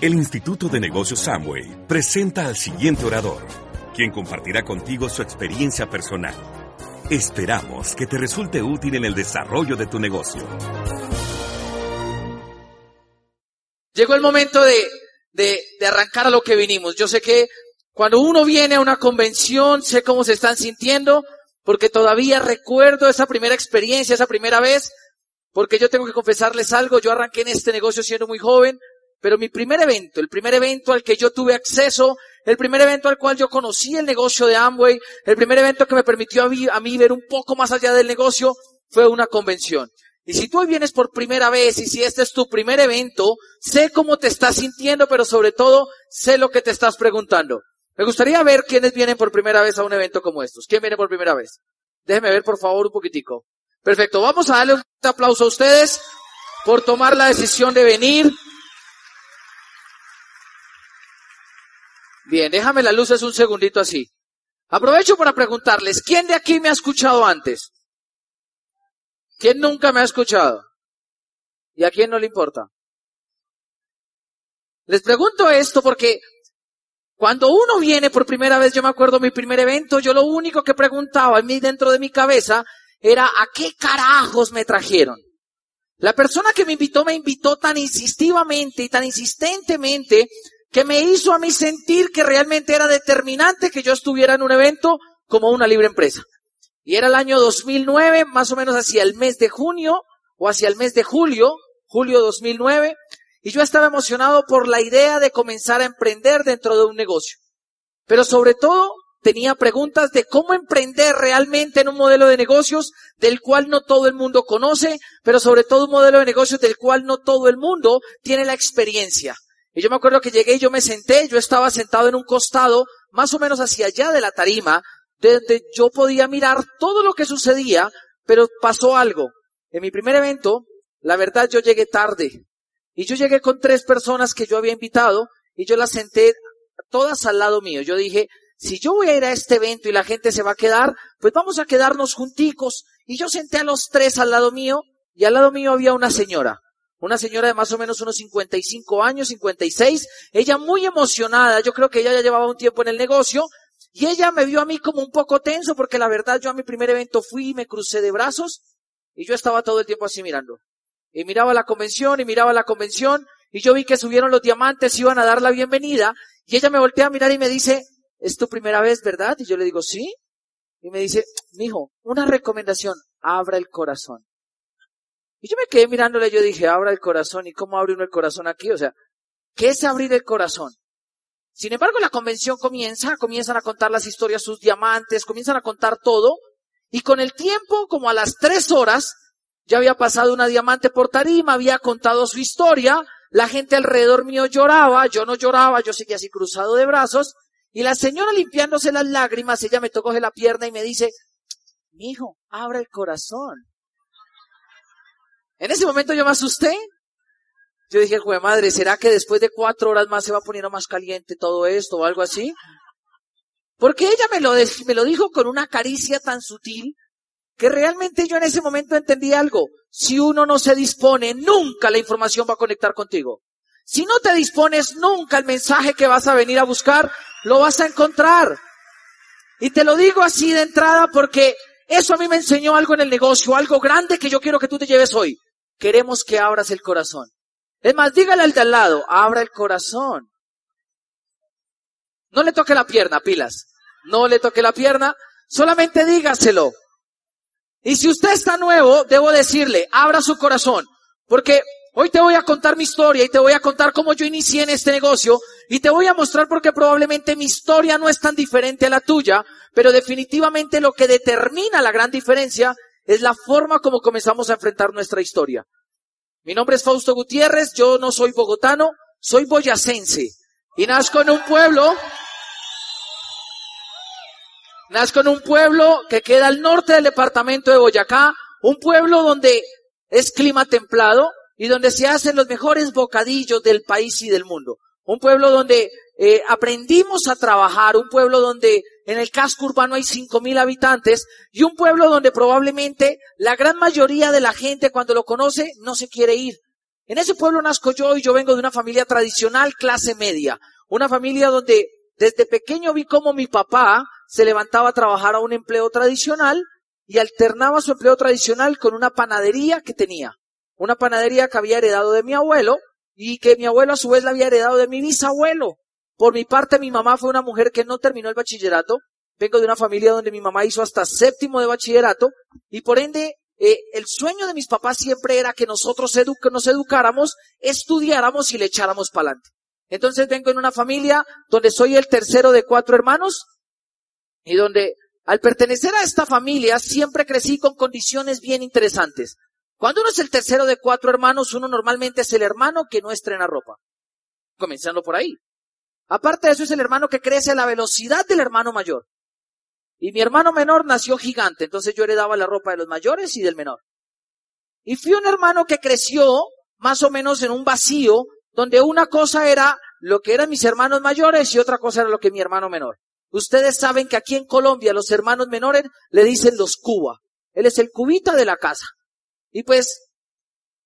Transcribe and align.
El 0.00 0.14
Instituto 0.14 0.70
de 0.70 0.80
Negocios 0.80 1.20
Samway 1.20 1.86
presenta 1.86 2.46
al 2.46 2.56
siguiente 2.56 3.04
orador, 3.04 3.46
quien 3.94 4.10
compartirá 4.10 4.62
contigo 4.62 5.10
su 5.10 5.20
experiencia 5.20 5.90
personal. 5.90 6.34
Esperamos 7.10 7.94
que 7.94 8.06
te 8.06 8.16
resulte 8.16 8.62
útil 8.62 8.94
en 8.94 9.04
el 9.04 9.14
desarrollo 9.14 9.76
de 9.76 9.86
tu 9.86 9.98
negocio. 9.98 10.40
Llegó 13.92 14.14
el 14.14 14.22
momento 14.22 14.62
de, 14.62 14.88
de, 15.34 15.86
arrancar 15.86 16.28
a 16.28 16.30
lo 16.30 16.40
que 16.40 16.56
vinimos. 16.56 16.96
Yo 16.96 17.06
sé 17.06 17.20
que 17.20 17.48
cuando 17.92 18.20
uno 18.20 18.46
viene 18.46 18.76
a 18.76 18.80
una 18.80 18.96
convención, 18.96 19.82
sé 19.82 20.02
cómo 20.02 20.24
se 20.24 20.32
están 20.32 20.56
sintiendo, 20.56 21.24
porque 21.62 21.90
todavía 21.90 22.38
recuerdo 22.38 23.06
esa 23.06 23.26
primera 23.26 23.54
experiencia, 23.54 24.14
esa 24.14 24.26
primera 24.26 24.60
vez, 24.60 24.92
porque 25.52 25.78
yo 25.78 25.90
tengo 25.90 26.06
que 26.06 26.14
confesarles 26.14 26.72
algo, 26.72 27.00
yo 27.00 27.12
arranqué 27.12 27.42
en 27.42 27.48
este 27.48 27.70
negocio 27.70 28.02
siendo 28.02 28.26
muy 28.26 28.38
joven, 28.38 28.78
pero 29.20 29.38
mi 29.38 29.48
primer 29.48 29.80
evento, 29.80 30.20
el 30.20 30.28
primer 30.28 30.54
evento 30.54 30.92
al 30.92 31.02
que 31.02 31.16
yo 31.16 31.30
tuve 31.30 31.54
acceso, 31.54 32.16
el 32.44 32.56
primer 32.56 32.80
evento 32.80 33.08
al 33.08 33.18
cual 33.18 33.36
yo 33.36 33.48
conocí 33.48 33.96
el 33.96 34.06
negocio 34.06 34.46
de 34.46 34.56
Amway, 34.56 34.98
el 35.26 35.36
primer 35.36 35.58
evento 35.58 35.86
que 35.86 35.94
me 35.94 36.02
permitió 36.02 36.44
a 36.44 36.80
mí, 36.80 36.98
ver 36.98 37.12
un 37.12 37.22
poco 37.28 37.54
más 37.54 37.70
allá 37.72 37.92
del 37.92 38.06
negocio, 38.06 38.54
fue 38.88 39.06
una 39.06 39.26
convención. 39.26 39.88
Y 40.24 40.34
si 40.34 40.48
tú 40.48 40.60
hoy 40.60 40.66
vienes 40.66 40.92
por 40.92 41.10
primera 41.10 41.50
vez 41.50 41.78
y 41.78 41.86
si 41.86 42.02
este 42.02 42.22
es 42.22 42.32
tu 42.32 42.48
primer 42.48 42.80
evento, 42.80 43.36
sé 43.60 43.90
cómo 43.90 44.16
te 44.16 44.28
estás 44.28 44.56
sintiendo, 44.56 45.06
pero 45.06 45.24
sobre 45.24 45.52
todo 45.52 45.88
sé 46.08 46.38
lo 46.38 46.50
que 46.50 46.62
te 46.62 46.70
estás 46.70 46.96
preguntando. 46.96 47.60
Me 47.96 48.04
gustaría 48.04 48.42
ver 48.42 48.64
quiénes 48.66 48.94
vienen 48.94 49.16
por 49.16 49.32
primera 49.32 49.60
vez 49.60 49.78
a 49.78 49.84
un 49.84 49.92
evento 49.92 50.22
como 50.22 50.42
estos. 50.42 50.66
¿Quién 50.68 50.80
viene 50.80 50.96
por 50.96 51.08
primera 51.08 51.34
vez? 51.34 51.60
Déjeme 52.04 52.30
ver 52.30 52.42
por 52.42 52.58
favor 52.58 52.86
un 52.86 52.92
poquitico. 52.92 53.44
Perfecto. 53.82 54.20
Vamos 54.20 54.48
a 54.50 54.56
darle 54.56 54.74
un 54.74 54.82
aplauso 55.02 55.44
a 55.44 55.48
ustedes 55.48 56.00
por 56.64 56.82
tomar 56.82 57.16
la 57.16 57.26
decisión 57.26 57.74
de 57.74 57.84
venir. 57.84 58.30
Bien, 62.30 62.52
déjame 62.52 62.84
las 62.84 62.94
luces 62.94 63.22
un 63.22 63.34
segundito 63.34 63.80
así. 63.80 64.08
Aprovecho 64.68 65.16
para 65.16 65.32
preguntarles, 65.32 66.00
¿quién 66.00 66.28
de 66.28 66.34
aquí 66.34 66.60
me 66.60 66.68
ha 66.68 66.72
escuchado 66.72 67.26
antes? 67.26 67.72
¿Quién 69.36 69.58
nunca 69.58 69.90
me 69.90 69.98
ha 69.98 70.04
escuchado? 70.04 70.62
¿Y 71.74 71.82
a 71.82 71.90
quién 71.90 72.08
no 72.08 72.20
le 72.20 72.26
importa? 72.26 72.68
Les 74.86 75.02
pregunto 75.02 75.50
esto 75.50 75.82
porque 75.82 76.20
cuando 77.16 77.48
uno 77.48 77.80
viene 77.80 78.10
por 78.10 78.24
primera 78.24 78.58
vez, 78.58 78.72
yo 78.74 78.82
me 78.82 78.88
acuerdo 78.88 79.18
mi 79.18 79.32
primer 79.32 79.58
evento, 79.58 79.98
yo 79.98 80.14
lo 80.14 80.22
único 80.22 80.62
que 80.62 80.74
preguntaba 80.74 81.40
en 81.40 81.46
mí 81.46 81.58
dentro 81.58 81.90
de 81.90 81.98
mi 81.98 82.10
cabeza 82.10 82.64
era 83.00 83.26
¿a 83.26 83.48
qué 83.52 83.74
carajos 83.74 84.52
me 84.52 84.64
trajeron? 84.64 85.16
La 85.96 86.12
persona 86.12 86.52
que 86.52 86.64
me 86.64 86.74
invitó 86.74 87.04
me 87.04 87.14
invitó 87.14 87.56
tan 87.56 87.76
insistivamente 87.76 88.84
y 88.84 88.88
tan 88.88 89.02
insistentemente 89.02 90.28
que 90.70 90.84
me 90.84 91.00
hizo 91.00 91.32
a 91.32 91.38
mí 91.38 91.50
sentir 91.50 92.10
que 92.10 92.22
realmente 92.22 92.74
era 92.74 92.86
determinante 92.86 93.70
que 93.70 93.82
yo 93.82 93.92
estuviera 93.92 94.34
en 94.34 94.42
un 94.42 94.52
evento 94.52 94.98
como 95.26 95.50
una 95.50 95.66
libre 95.66 95.86
empresa. 95.86 96.22
Y 96.82 96.96
era 96.96 97.08
el 97.08 97.14
año 97.14 97.38
2009, 97.38 98.24
más 98.26 98.50
o 98.52 98.56
menos 98.56 98.74
hacia 98.74 99.02
el 99.02 99.14
mes 99.14 99.38
de 99.38 99.48
junio 99.48 100.02
o 100.36 100.48
hacia 100.48 100.68
el 100.68 100.76
mes 100.76 100.94
de 100.94 101.02
julio, 101.02 101.54
julio 101.86 102.20
2009, 102.20 102.94
y 103.42 103.50
yo 103.50 103.62
estaba 103.62 103.86
emocionado 103.86 104.44
por 104.46 104.68
la 104.68 104.80
idea 104.80 105.18
de 105.18 105.30
comenzar 105.30 105.80
a 105.80 105.86
emprender 105.86 106.44
dentro 106.44 106.76
de 106.76 106.84
un 106.84 106.96
negocio. 106.96 107.38
Pero 108.06 108.24
sobre 108.24 108.54
todo 108.54 108.92
tenía 109.22 109.54
preguntas 109.54 110.10
de 110.12 110.24
cómo 110.24 110.54
emprender 110.54 111.14
realmente 111.14 111.80
en 111.80 111.88
un 111.88 111.96
modelo 111.96 112.26
de 112.26 112.36
negocios 112.36 112.92
del 113.18 113.40
cual 113.40 113.68
no 113.68 113.82
todo 113.82 114.06
el 114.06 114.14
mundo 114.14 114.44
conoce, 114.44 114.98
pero 115.22 115.40
sobre 115.40 115.64
todo 115.64 115.84
un 115.86 115.90
modelo 115.90 116.20
de 116.20 116.24
negocios 116.24 116.60
del 116.60 116.76
cual 116.76 117.04
no 117.04 117.18
todo 117.18 117.48
el 117.48 117.56
mundo 117.56 118.00
tiene 118.22 118.44
la 118.44 118.54
experiencia. 118.54 119.36
Y 119.72 119.82
yo 119.82 119.90
me 119.90 119.96
acuerdo 119.96 120.20
que 120.20 120.30
llegué 120.30 120.54
y 120.54 120.58
yo 120.58 120.70
me 120.70 120.80
senté, 120.80 121.28
yo 121.28 121.38
estaba 121.38 121.70
sentado 121.70 122.08
en 122.08 122.14
un 122.14 122.24
costado, 122.24 122.86
más 123.10 123.32
o 123.34 123.38
menos 123.38 123.60
hacia 123.60 123.86
allá 123.86 124.10
de 124.10 124.20
la 124.20 124.32
tarima, 124.32 124.82
donde 125.18 125.62
yo 125.74 125.90
podía 125.90 126.26
mirar 126.28 126.64
todo 126.78 127.02
lo 127.02 127.12
que 127.14 127.24
sucedía, 127.24 127.90
pero 128.24 128.48
pasó 128.60 128.96
algo. 128.96 129.30
En 129.70 129.82
mi 129.82 129.90
primer 129.90 130.16
evento, 130.16 130.64
la 131.00 131.16
verdad 131.16 131.48
yo 131.48 131.60
llegué 131.60 131.86
tarde. 131.86 132.44
Y 132.94 133.04
yo 133.06 133.14
llegué 133.14 133.40
con 133.40 133.60
tres 133.60 133.84
personas 133.84 134.34
que 134.34 134.46
yo 134.46 134.56
había 134.56 134.72
invitado 134.72 135.28
y 135.54 135.66
yo 135.66 135.76
las 135.76 135.90
senté 135.90 136.34
todas 136.90 137.26
al 137.26 137.38
lado 137.38 137.60
mío. 137.60 137.82
Yo 137.82 137.96
dije, 137.96 138.28
si 138.56 138.78
yo 138.80 138.94
voy 138.94 139.08
a 139.08 139.16
ir 139.16 139.24
a 139.24 139.32
este 139.32 139.56
evento 139.56 139.88
y 139.88 139.92
la 139.92 140.04
gente 140.04 140.32
se 140.32 140.42
va 140.42 140.52
a 140.52 140.56
quedar, 140.56 140.94
pues 141.18 141.32
vamos 141.32 141.58
a 141.58 141.64
quedarnos 141.64 142.14
junticos. 142.14 142.84
Y 143.06 143.16
yo 143.16 143.28
senté 143.28 143.58
a 143.58 143.64
los 143.64 143.88
tres 143.90 144.18
al 144.18 144.30
lado 144.30 144.50
mío 144.52 144.82
y 145.14 145.24
al 145.24 145.34
lado 145.34 145.52
mío 145.52 145.72
había 145.72 145.94
una 145.94 146.10
señora. 146.10 146.59
Una 147.00 147.16
señora 147.16 147.48
de 147.48 147.54
más 147.54 147.72
o 147.72 147.78
menos 147.78 148.00
unos 148.02 148.16
55 148.16 149.02
años, 149.02 149.28
56. 149.28 150.06
Ella 150.32 150.58
muy 150.58 150.84
emocionada. 150.84 151.60
Yo 151.60 151.72
creo 151.72 151.88
que 151.88 152.00
ella 152.00 152.12
ya 152.12 152.20
llevaba 152.20 152.46
un 152.46 152.56
tiempo 152.56 152.82
en 152.82 152.88
el 152.88 152.98
negocio. 152.98 153.46
Y 153.92 154.06
ella 154.06 154.30
me 154.30 154.44
vio 154.44 154.60
a 154.60 154.66
mí 154.66 154.78
como 154.78 155.00
un 155.00 155.10
poco 155.10 155.40
tenso 155.40 155.74
porque 155.74 155.98
la 155.98 156.08
verdad 156.08 156.40
yo 156.40 156.50
a 156.50 156.54
mi 156.54 156.62
primer 156.62 156.90
evento 156.90 157.22
fui 157.22 157.48
y 157.48 157.54
me 157.54 157.66
crucé 157.66 158.02
de 158.02 158.12
brazos. 158.12 158.60
Y 159.14 159.26
yo 159.26 159.34
estaba 159.34 159.62
todo 159.62 159.80
el 159.80 159.86
tiempo 159.86 160.04
así 160.04 160.22
mirando. 160.22 160.58
Y 161.10 161.24
miraba 161.24 161.54
la 161.54 161.64
convención 161.64 162.20
y 162.20 162.24
miraba 162.26 162.52
la 162.52 162.64
convención. 162.64 163.26
Y 163.50 163.62
yo 163.62 163.72
vi 163.72 163.84
que 163.84 163.96
subieron 163.96 164.30
los 164.30 164.42
diamantes 164.42 164.98
iban 164.98 165.18
a 165.18 165.24
dar 165.24 165.40
la 165.40 165.50
bienvenida. 165.50 166.14
Y 166.44 166.56
ella 166.56 166.68
me 166.68 166.78
voltea 166.78 167.06
a 167.06 167.10
mirar 167.10 167.32
y 167.32 167.38
me 167.38 167.48
dice, 167.48 167.82
es 168.18 168.36
tu 168.36 168.46
primera 168.46 168.82
vez, 168.82 169.00
¿verdad? 169.02 169.36
Y 169.38 169.46
yo 169.46 169.56
le 169.56 169.64
digo, 169.64 169.80
sí. 169.82 170.14
Y 170.82 170.90
me 170.90 171.00
dice, 171.00 171.24
mijo, 171.52 171.92
una 172.02 172.26
recomendación, 172.26 172.94
abra 173.20 173.56
el 173.56 173.68
corazón. 173.68 174.26
Y 175.40 175.48
yo 175.48 175.56
me 175.58 175.66
quedé 175.66 175.88
mirándole, 175.88 176.30
yo 176.30 176.42
dije, 176.42 176.68
abra 176.68 176.90
el 176.90 177.00
corazón, 177.00 177.46
¿y 177.46 177.52
cómo 177.52 177.78
abre 177.78 177.94
uno 177.94 178.04
el 178.04 178.10
corazón 178.10 178.46
aquí? 178.46 178.70
O 178.70 178.78
sea, 178.78 178.92
¿qué 179.54 179.68
es 179.68 179.84
abrir 179.84 180.12
el 180.12 180.22
corazón? 180.22 180.72
Sin 181.52 181.72
embargo, 181.72 181.98
la 181.98 182.10
convención 182.10 182.56
comienza, 182.58 183.16
comienzan 183.16 183.56
a 183.56 183.62
contar 183.62 183.90
las 183.90 184.06
historias, 184.06 184.42
sus 184.42 184.60
diamantes, 184.60 185.24
comienzan 185.24 185.56
a 185.56 185.62
contar 185.62 185.98
todo, 186.02 186.36
y 186.90 187.00
con 187.00 187.20
el 187.20 187.32
tiempo, 187.32 187.86
como 187.88 188.10
a 188.10 188.14
las 188.14 188.34
tres 188.36 188.70
horas, 188.70 189.14
ya 189.64 189.78
había 189.78 189.94
pasado 189.94 190.34
una 190.34 190.46
diamante 190.46 190.90
por 190.90 191.08
tarima, 191.08 191.54
había 191.54 191.78
contado 191.78 192.26
su 192.26 192.38
historia, 192.38 193.02
la 193.30 193.48
gente 193.48 193.76
alrededor 193.76 194.24
mío 194.24 194.46
lloraba, 194.46 195.06
yo 195.06 195.24
no 195.24 195.36
lloraba, 195.36 195.80
yo 195.80 195.92
seguía 195.92 196.16
así 196.16 196.28
cruzado 196.28 196.74
de 196.74 196.86
brazos, 196.86 197.34
y 197.72 197.82
la 197.82 197.94
señora 197.94 198.32
limpiándose 198.32 198.92
las 198.92 199.06
lágrimas, 199.06 199.62
ella 199.62 199.80
me 199.80 199.90
tocó 199.90 200.12
la 200.12 200.32
pierna 200.32 200.66
y 200.66 200.72
me 200.72 200.82
dice, 200.82 201.10
mi 201.92 202.10
hijo, 202.10 202.36
abra 202.48 202.78
el 202.80 202.88
corazón. 202.88 203.69
En 205.60 205.70
ese 205.70 205.86
momento 205.86 206.14
yo 206.14 206.24
me 206.24 206.30
asusté. 206.30 206.76
Yo 207.90 208.00
dije, 208.00 208.18
joder 208.18 208.40
madre, 208.40 208.70
¿será 208.70 208.96
que 208.96 209.10
después 209.10 209.40
de 209.40 209.50
cuatro 209.50 209.90
horas 209.90 210.08
más 210.08 210.24
se 210.24 210.32
va 210.32 210.40
poniendo 210.40 210.70
más 210.70 210.86
caliente 210.86 211.36
todo 211.36 211.66
esto 211.66 211.98
o 211.98 212.04
algo 212.04 212.22
así? 212.22 212.52
Porque 213.76 214.06
ella 214.06 214.24
me 214.32 214.40
lo, 214.40 214.52
me 214.86 214.94
lo 214.94 215.04
dijo 215.04 215.30
con 215.30 215.46
una 215.46 215.66
caricia 215.66 216.18
tan 216.18 216.40
sutil 216.40 216.94
que 217.56 217.68
realmente 217.68 218.26
yo 218.26 218.38
en 218.38 218.44
ese 218.44 218.62
momento 218.62 218.96
entendí 218.96 219.34
algo. 219.34 219.66
Si 219.90 220.18
uno 220.18 220.46
no 220.46 220.58
se 220.58 220.74
dispone, 220.74 221.34
nunca 221.34 221.90
la 221.90 221.98
información 221.98 222.46
va 222.48 222.54
a 222.54 222.58
conectar 222.58 222.94
contigo. 222.94 223.42
Si 223.84 224.06
no 224.06 224.18
te 224.20 224.32
dispones, 224.32 224.94
nunca 224.96 225.36
el 225.36 225.44
mensaje 225.44 225.92
que 225.92 226.06
vas 226.06 226.26
a 226.26 226.34
venir 226.34 226.58
a 226.58 226.64
buscar 226.64 227.12
lo 227.44 227.58
vas 227.58 227.80
a 227.80 227.86
encontrar. 227.86 228.58
Y 229.58 229.70
te 229.70 229.84
lo 229.84 229.96
digo 229.96 230.22
así 230.22 230.52
de 230.52 230.62
entrada 230.62 231.08
porque 231.12 231.54
eso 231.86 232.14
a 232.14 232.16
mí 232.16 232.28
me 232.28 232.36
enseñó 232.36 232.76
algo 232.76 232.94
en 232.94 233.00
el 233.00 233.10
negocio, 233.10 233.54
algo 233.54 233.78
grande 233.78 234.18
que 234.18 234.30
yo 234.30 234.40
quiero 234.40 234.58
que 234.58 234.68
tú 234.68 234.78
te 234.78 234.86
lleves 234.86 235.12
hoy. 235.12 235.36
Queremos 235.80 236.22
que 236.22 236.38
abras 236.38 236.70
el 236.70 236.80
corazón. 236.80 237.28
Es 237.80 237.94
más, 237.94 238.14
dígale 238.14 238.42
al 238.42 238.52
de 238.52 238.60
al 238.60 238.70
lado, 238.70 239.04
abra 239.08 239.40
el 239.40 239.50
corazón. 239.50 240.30
No 242.30 242.44
le 242.44 242.52
toque 242.52 242.74
la 242.74 242.86
pierna, 242.86 243.18
pilas. 243.18 243.66
No 244.04 244.28
le 244.28 244.38
toque 244.38 244.62
la 244.62 244.72
pierna, 244.72 245.14
solamente 245.48 246.04
dígaselo. 246.04 246.72
Y 247.82 247.96
si 247.96 248.08
usted 248.08 248.30
está 248.32 248.56
nuevo, 248.56 249.04
debo 249.04 249.32
decirle, 249.32 249.88
abra 249.90 250.22
su 250.22 250.36
corazón. 250.38 250.86
Porque 251.26 251.62
Hoy 251.92 252.08
te 252.08 252.20
voy 252.20 252.34
a 252.34 252.42
contar 252.42 252.76
mi 252.76 252.84
historia 252.84 253.24
y 253.24 253.28
te 253.28 253.40
voy 253.40 253.52
a 253.52 253.58
contar 253.58 253.92
cómo 253.92 254.12
yo 254.12 254.24
inicié 254.24 254.62
en 254.62 254.70
este 254.70 254.92
negocio 254.92 255.40
y 255.68 255.80
te 255.80 255.90
voy 255.90 256.06
a 256.06 256.14
mostrar 256.14 256.46
porque 256.46 256.72
probablemente 256.72 257.34
mi 257.34 257.46
historia 257.46 257.98
no 257.98 258.08
es 258.08 258.20
tan 258.20 258.36
diferente 258.36 258.86
a 258.86 258.90
la 258.90 259.00
tuya, 259.00 259.44
pero 259.74 259.90
definitivamente 259.90 260.80
lo 260.80 260.92
que 260.92 261.08
determina 261.08 261.82
la 261.82 261.90
gran 261.90 262.12
diferencia 262.12 262.76
es 263.04 263.20
la 263.20 263.34
forma 263.34 263.80
como 263.80 264.00
comenzamos 264.00 264.50
a 264.50 264.54
enfrentar 264.54 264.92
nuestra 264.92 265.20
historia. 265.20 265.64
Mi 266.42 266.54
nombre 266.54 266.76
es 266.76 266.82
Fausto 266.82 267.14
Gutiérrez, 267.14 267.72
yo 267.74 267.98
no 267.98 268.12
soy 268.12 268.32
bogotano, 268.32 268.90
soy 269.18 269.44
boyacense 269.44 270.28
y 270.76 270.86
nazco 270.86 271.20
en 271.20 271.30
un 271.30 271.40
pueblo, 271.44 271.94
nazco 274.90 275.20
en 275.20 275.28
un 275.28 275.40
pueblo 275.40 276.00
que 276.08 276.22
queda 276.22 276.46
al 276.46 276.60
norte 276.60 276.94
del 276.94 277.04
departamento 277.04 277.70
de 277.70 277.78
Boyacá, 277.78 278.34
un 278.62 278.76
pueblo 278.76 279.22
donde 279.22 279.62
es 280.08 280.32
clima 280.32 280.64
templado, 280.64 281.30
y 281.60 281.68
donde 281.68 281.90
se 281.90 282.08
hacen 282.08 282.36
los 282.36 282.48
mejores 282.48 282.90
bocadillos 282.94 283.62
del 283.62 283.82
país 283.82 284.22
y 284.22 284.30
del 284.30 284.46
mundo. 284.46 284.78
Un 285.04 285.18
pueblo 285.18 285.50
donde 285.50 285.90
eh, 286.22 286.42
aprendimos 286.48 287.28
a 287.28 287.34
trabajar, 287.34 287.96
un 287.96 288.10
pueblo 288.10 288.40
donde 288.40 288.82
en 289.06 289.18
el 289.18 289.30
casco 289.30 289.64
urbano 289.64 289.94
hay 289.94 290.02
cinco 290.02 290.42
mil 290.42 290.58
habitantes 290.58 291.26
y 291.50 291.62
un 291.62 291.74
pueblo 291.74 292.10
donde 292.10 292.30
probablemente 292.30 293.20
la 293.38 293.56
gran 293.56 293.78
mayoría 293.78 294.30
de 294.30 294.42
la 294.42 294.52
gente 294.52 294.90
cuando 294.90 295.14
lo 295.14 295.24
conoce 295.24 295.72
no 295.78 295.94
se 295.94 296.08
quiere 296.08 296.34
ir. 296.34 296.56
En 297.06 297.16
ese 297.16 297.34
pueblo 297.34 297.62
nazco 297.62 297.92
yo 297.92 298.18
y 298.18 298.20
yo 298.20 298.34
vengo 298.34 298.52
de 298.52 298.60
una 298.60 298.70
familia 298.70 299.06
tradicional, 299.06 299.72
clase 299.72 300.14
media. 300.14 300.60
Una 300.90 301.08
familia 301.08 301.48
donde 301.48 301.88
desde 302.18 302.44
pequeño 302.44 302.92
vi 302.92 303.06
cómo 303.06 303.32
mi 303.32 303.46
papá 303.46 304.04
se 304.28 304.44
levantaba 304.44 304.90
a 304.90 304.92
trabajar 304.92 305.36
a 305.36 305.40
un 305.40 305.54
empleo 305.54 305.88
tradicional 305.88 306.62
y 307.06 307.16
alternaba 307.16 307.80
su 307.80 307.92
empleo 307.92 308.14
tradicional 308.16 308.76
con 308.76 308.92
una 308.92 309.08
panadería 309.08 309.80
que 309.80 309.94
tenía. 309.94 310.34
Una 310.76 310.96
panadería 310.96 311.48
que 311.48 311.56
había 311.56 311.78
heredado 311.78 312.12
de 312.12 312.22
mi 312.22 312.34
abuelo 312.34 312.76
y 313.14 313.38
que 313.38 313.56
mi 313.56 313.64
abuelo 313.64 313.94
a 313.94 313.96
su 313.96 314.10
vez 314.10 314.22
la 314.22 314.32
había 314.32 314.48
heredado 314.48 314.76
de 314.76 314.86
mi 314.86 315.00
bisabuelo. 315.00 315.78
Por 316.20 316.34
mi 316.34 316.44
parte, 316.44 316.78
mi 316.78 316.90
mamá 316.90 317.16
fue 317.16 317.30
una 317.30 317.40
mujer 317.40 317.70
que 317.72 317.82
no 317.82 317.96
terminó 317.96 318.28
el 318.28 318.34
bachillerato. 318.34 318.98
Vengo 319.38 319.58
de 319.58 319.64
una 319.64 319.74
familia 319.74 320.12
donde 320.12 320.30
mi 320.30 320.42
mamá 320.42 320.66
hizo 320.66 320.82
hasta 320.82 321.06
séptimo 321.06 321.60
de 321.60 321.66
bachillerato 321.66 322.28
y 322.68 322.82
por 322.82 322.98
ende 322.98 323.36
eh, 323.56 323.78
el 323.94 324.04
sueño 324.06 324.46
de 324.46 324.52
mis 324.52 324.66
papás 324.66 324.98
siempre 324.98 325.38
era 325.38 325.54
que 325.54 325.64
nosotros 325.64 326.14
nos 326.52 326.66
educáramos, 326.66 327.36
estudiáramos 327.58 328.52
y 328.52 328.58
le 328.58 328.66
echáramos 328.66 329.08
para 329.08 329.30
adelante. 329.30 329.48
Entonces 329.88 330.28
vengo 330.28 330.50
en 330.50 330.58
una 330.58 330.70
familia 330.70 331.24
donde 331.48 331.70
soy 331.70 331.96
el 331.96 332.06
tercero 332.06 332.52
de 332.52 332.64
cuatro 332.64 332.96
hermanos 332.96 333.46
y 334.44 334.56
donde 334.56 334.96
al 335.24 335.40
pertenecer 335.40 335.94
a 335.94 336.02
esta 336.02 336.26
familia 336.26 336.78
siempre 336.80 337.24
crecí 337.24 337.58
con 337.58 337.76
condiciones 337.76 338.42
bien 338.42 338.62
interesantes. 338.62 339.36
Cuando 339.78 340.02
uno 340.02 340.10
es 340.10 340.18
el 340.18 340.28
tercero 340.28 340.66
de 340.66 340.76
cuatro 340.76 341.08
hermanos, 341.08 341.54
uno 341.54 341.66
normalmente 341.66 342.20
es 342.20 342.32
el 342.34 342.42
hermano 342.42 342.84
que 342.90 343.00
no 343.00 343.10
estrena 343.10 343.46
ropa. 343.46 343.76
Comenzando 344.58 345.02
por 345.02 345.16
ahí. 345.16 345.34
Aparte 346.10 346.48
de 346.48 346.54
eso 346.54 346.64
es 346.64 346.70
el 346.72 346.80
hermano 346.80 347.08
que 347.08 347.20
crece 347.20 347.52
a 347.52 347.54
la 347.54 347.66
velocidad 347.66 348.26
del 348.26 348.40
hermano 348.40 348.72
mayor. 348.72 349.06
Y 349.96 350.10
mi 350.10 350.20
hermano 350.20 350.52
menor 350.52 350.84
nació 350.84 351.16
gigante, 351.16 351.64
entonces 351.64 351.94
yo 351.94 352.02
heredaba 352.02 352.36
la 352.36 352.46
ropa 352.46 352.72
de 352.72 352.78
los 352.78 352.88
mayores 352.88 353.36
y 353.36 353.42
del 353.42 353.54
menor. 353.54 353.78
Y 354.82 354.96
fui 354.96 355.12
un 355.12 355.24
hermano 355.24 355.66
que 355.66 355.78
creció 355.78 356.42
más 356.78 357.04
o 357.04 357.10
menos 357.10 357.42
en 357.44 357.52
un 357.52 357.62
vacío, 357.62 358.24
donde 358.52 358.80
una 358.80 359.06
cosa 359.06 359.48
era 359.48 359.78
lo 360.00 360.18
que 360.18 360.34
eran 360.34 360.50
mis 360.50 360.64
hermanos 360.64 361.00
mayores 361.00 361.54
y 361.54 361.60
otra 361.60 361.78
cosa 361.78 362.00
era 362.00 362.10
lo 362.10 362.18
que 362.18 362.32
mi 362.32 362.40
hermano 362.40 362.68
menor. 362.68 362.98
Ustedes 363.30 363.76
saben 363.76 364.08
que 364.08 364.16
aquí 364.16 364.34
en 364.34 364.46
Colombia 364.46 364.92
los 364.92 365.12
hermanos 365.12 365.46
menores 365.46 365.84
le 366.10 366.24
dicen 366.24 366.56
los 366.56 366.76
cuba. 366.76 367.20
Él 367.52 367.66
es 367.66 367.78
el 367.78 367.90
cubita 367.92 368.34
de 368.34 368.46
la 368.46 368.56
casa. 368.56 368.86
Y 369.52 369.62
pues, 369.62 370.10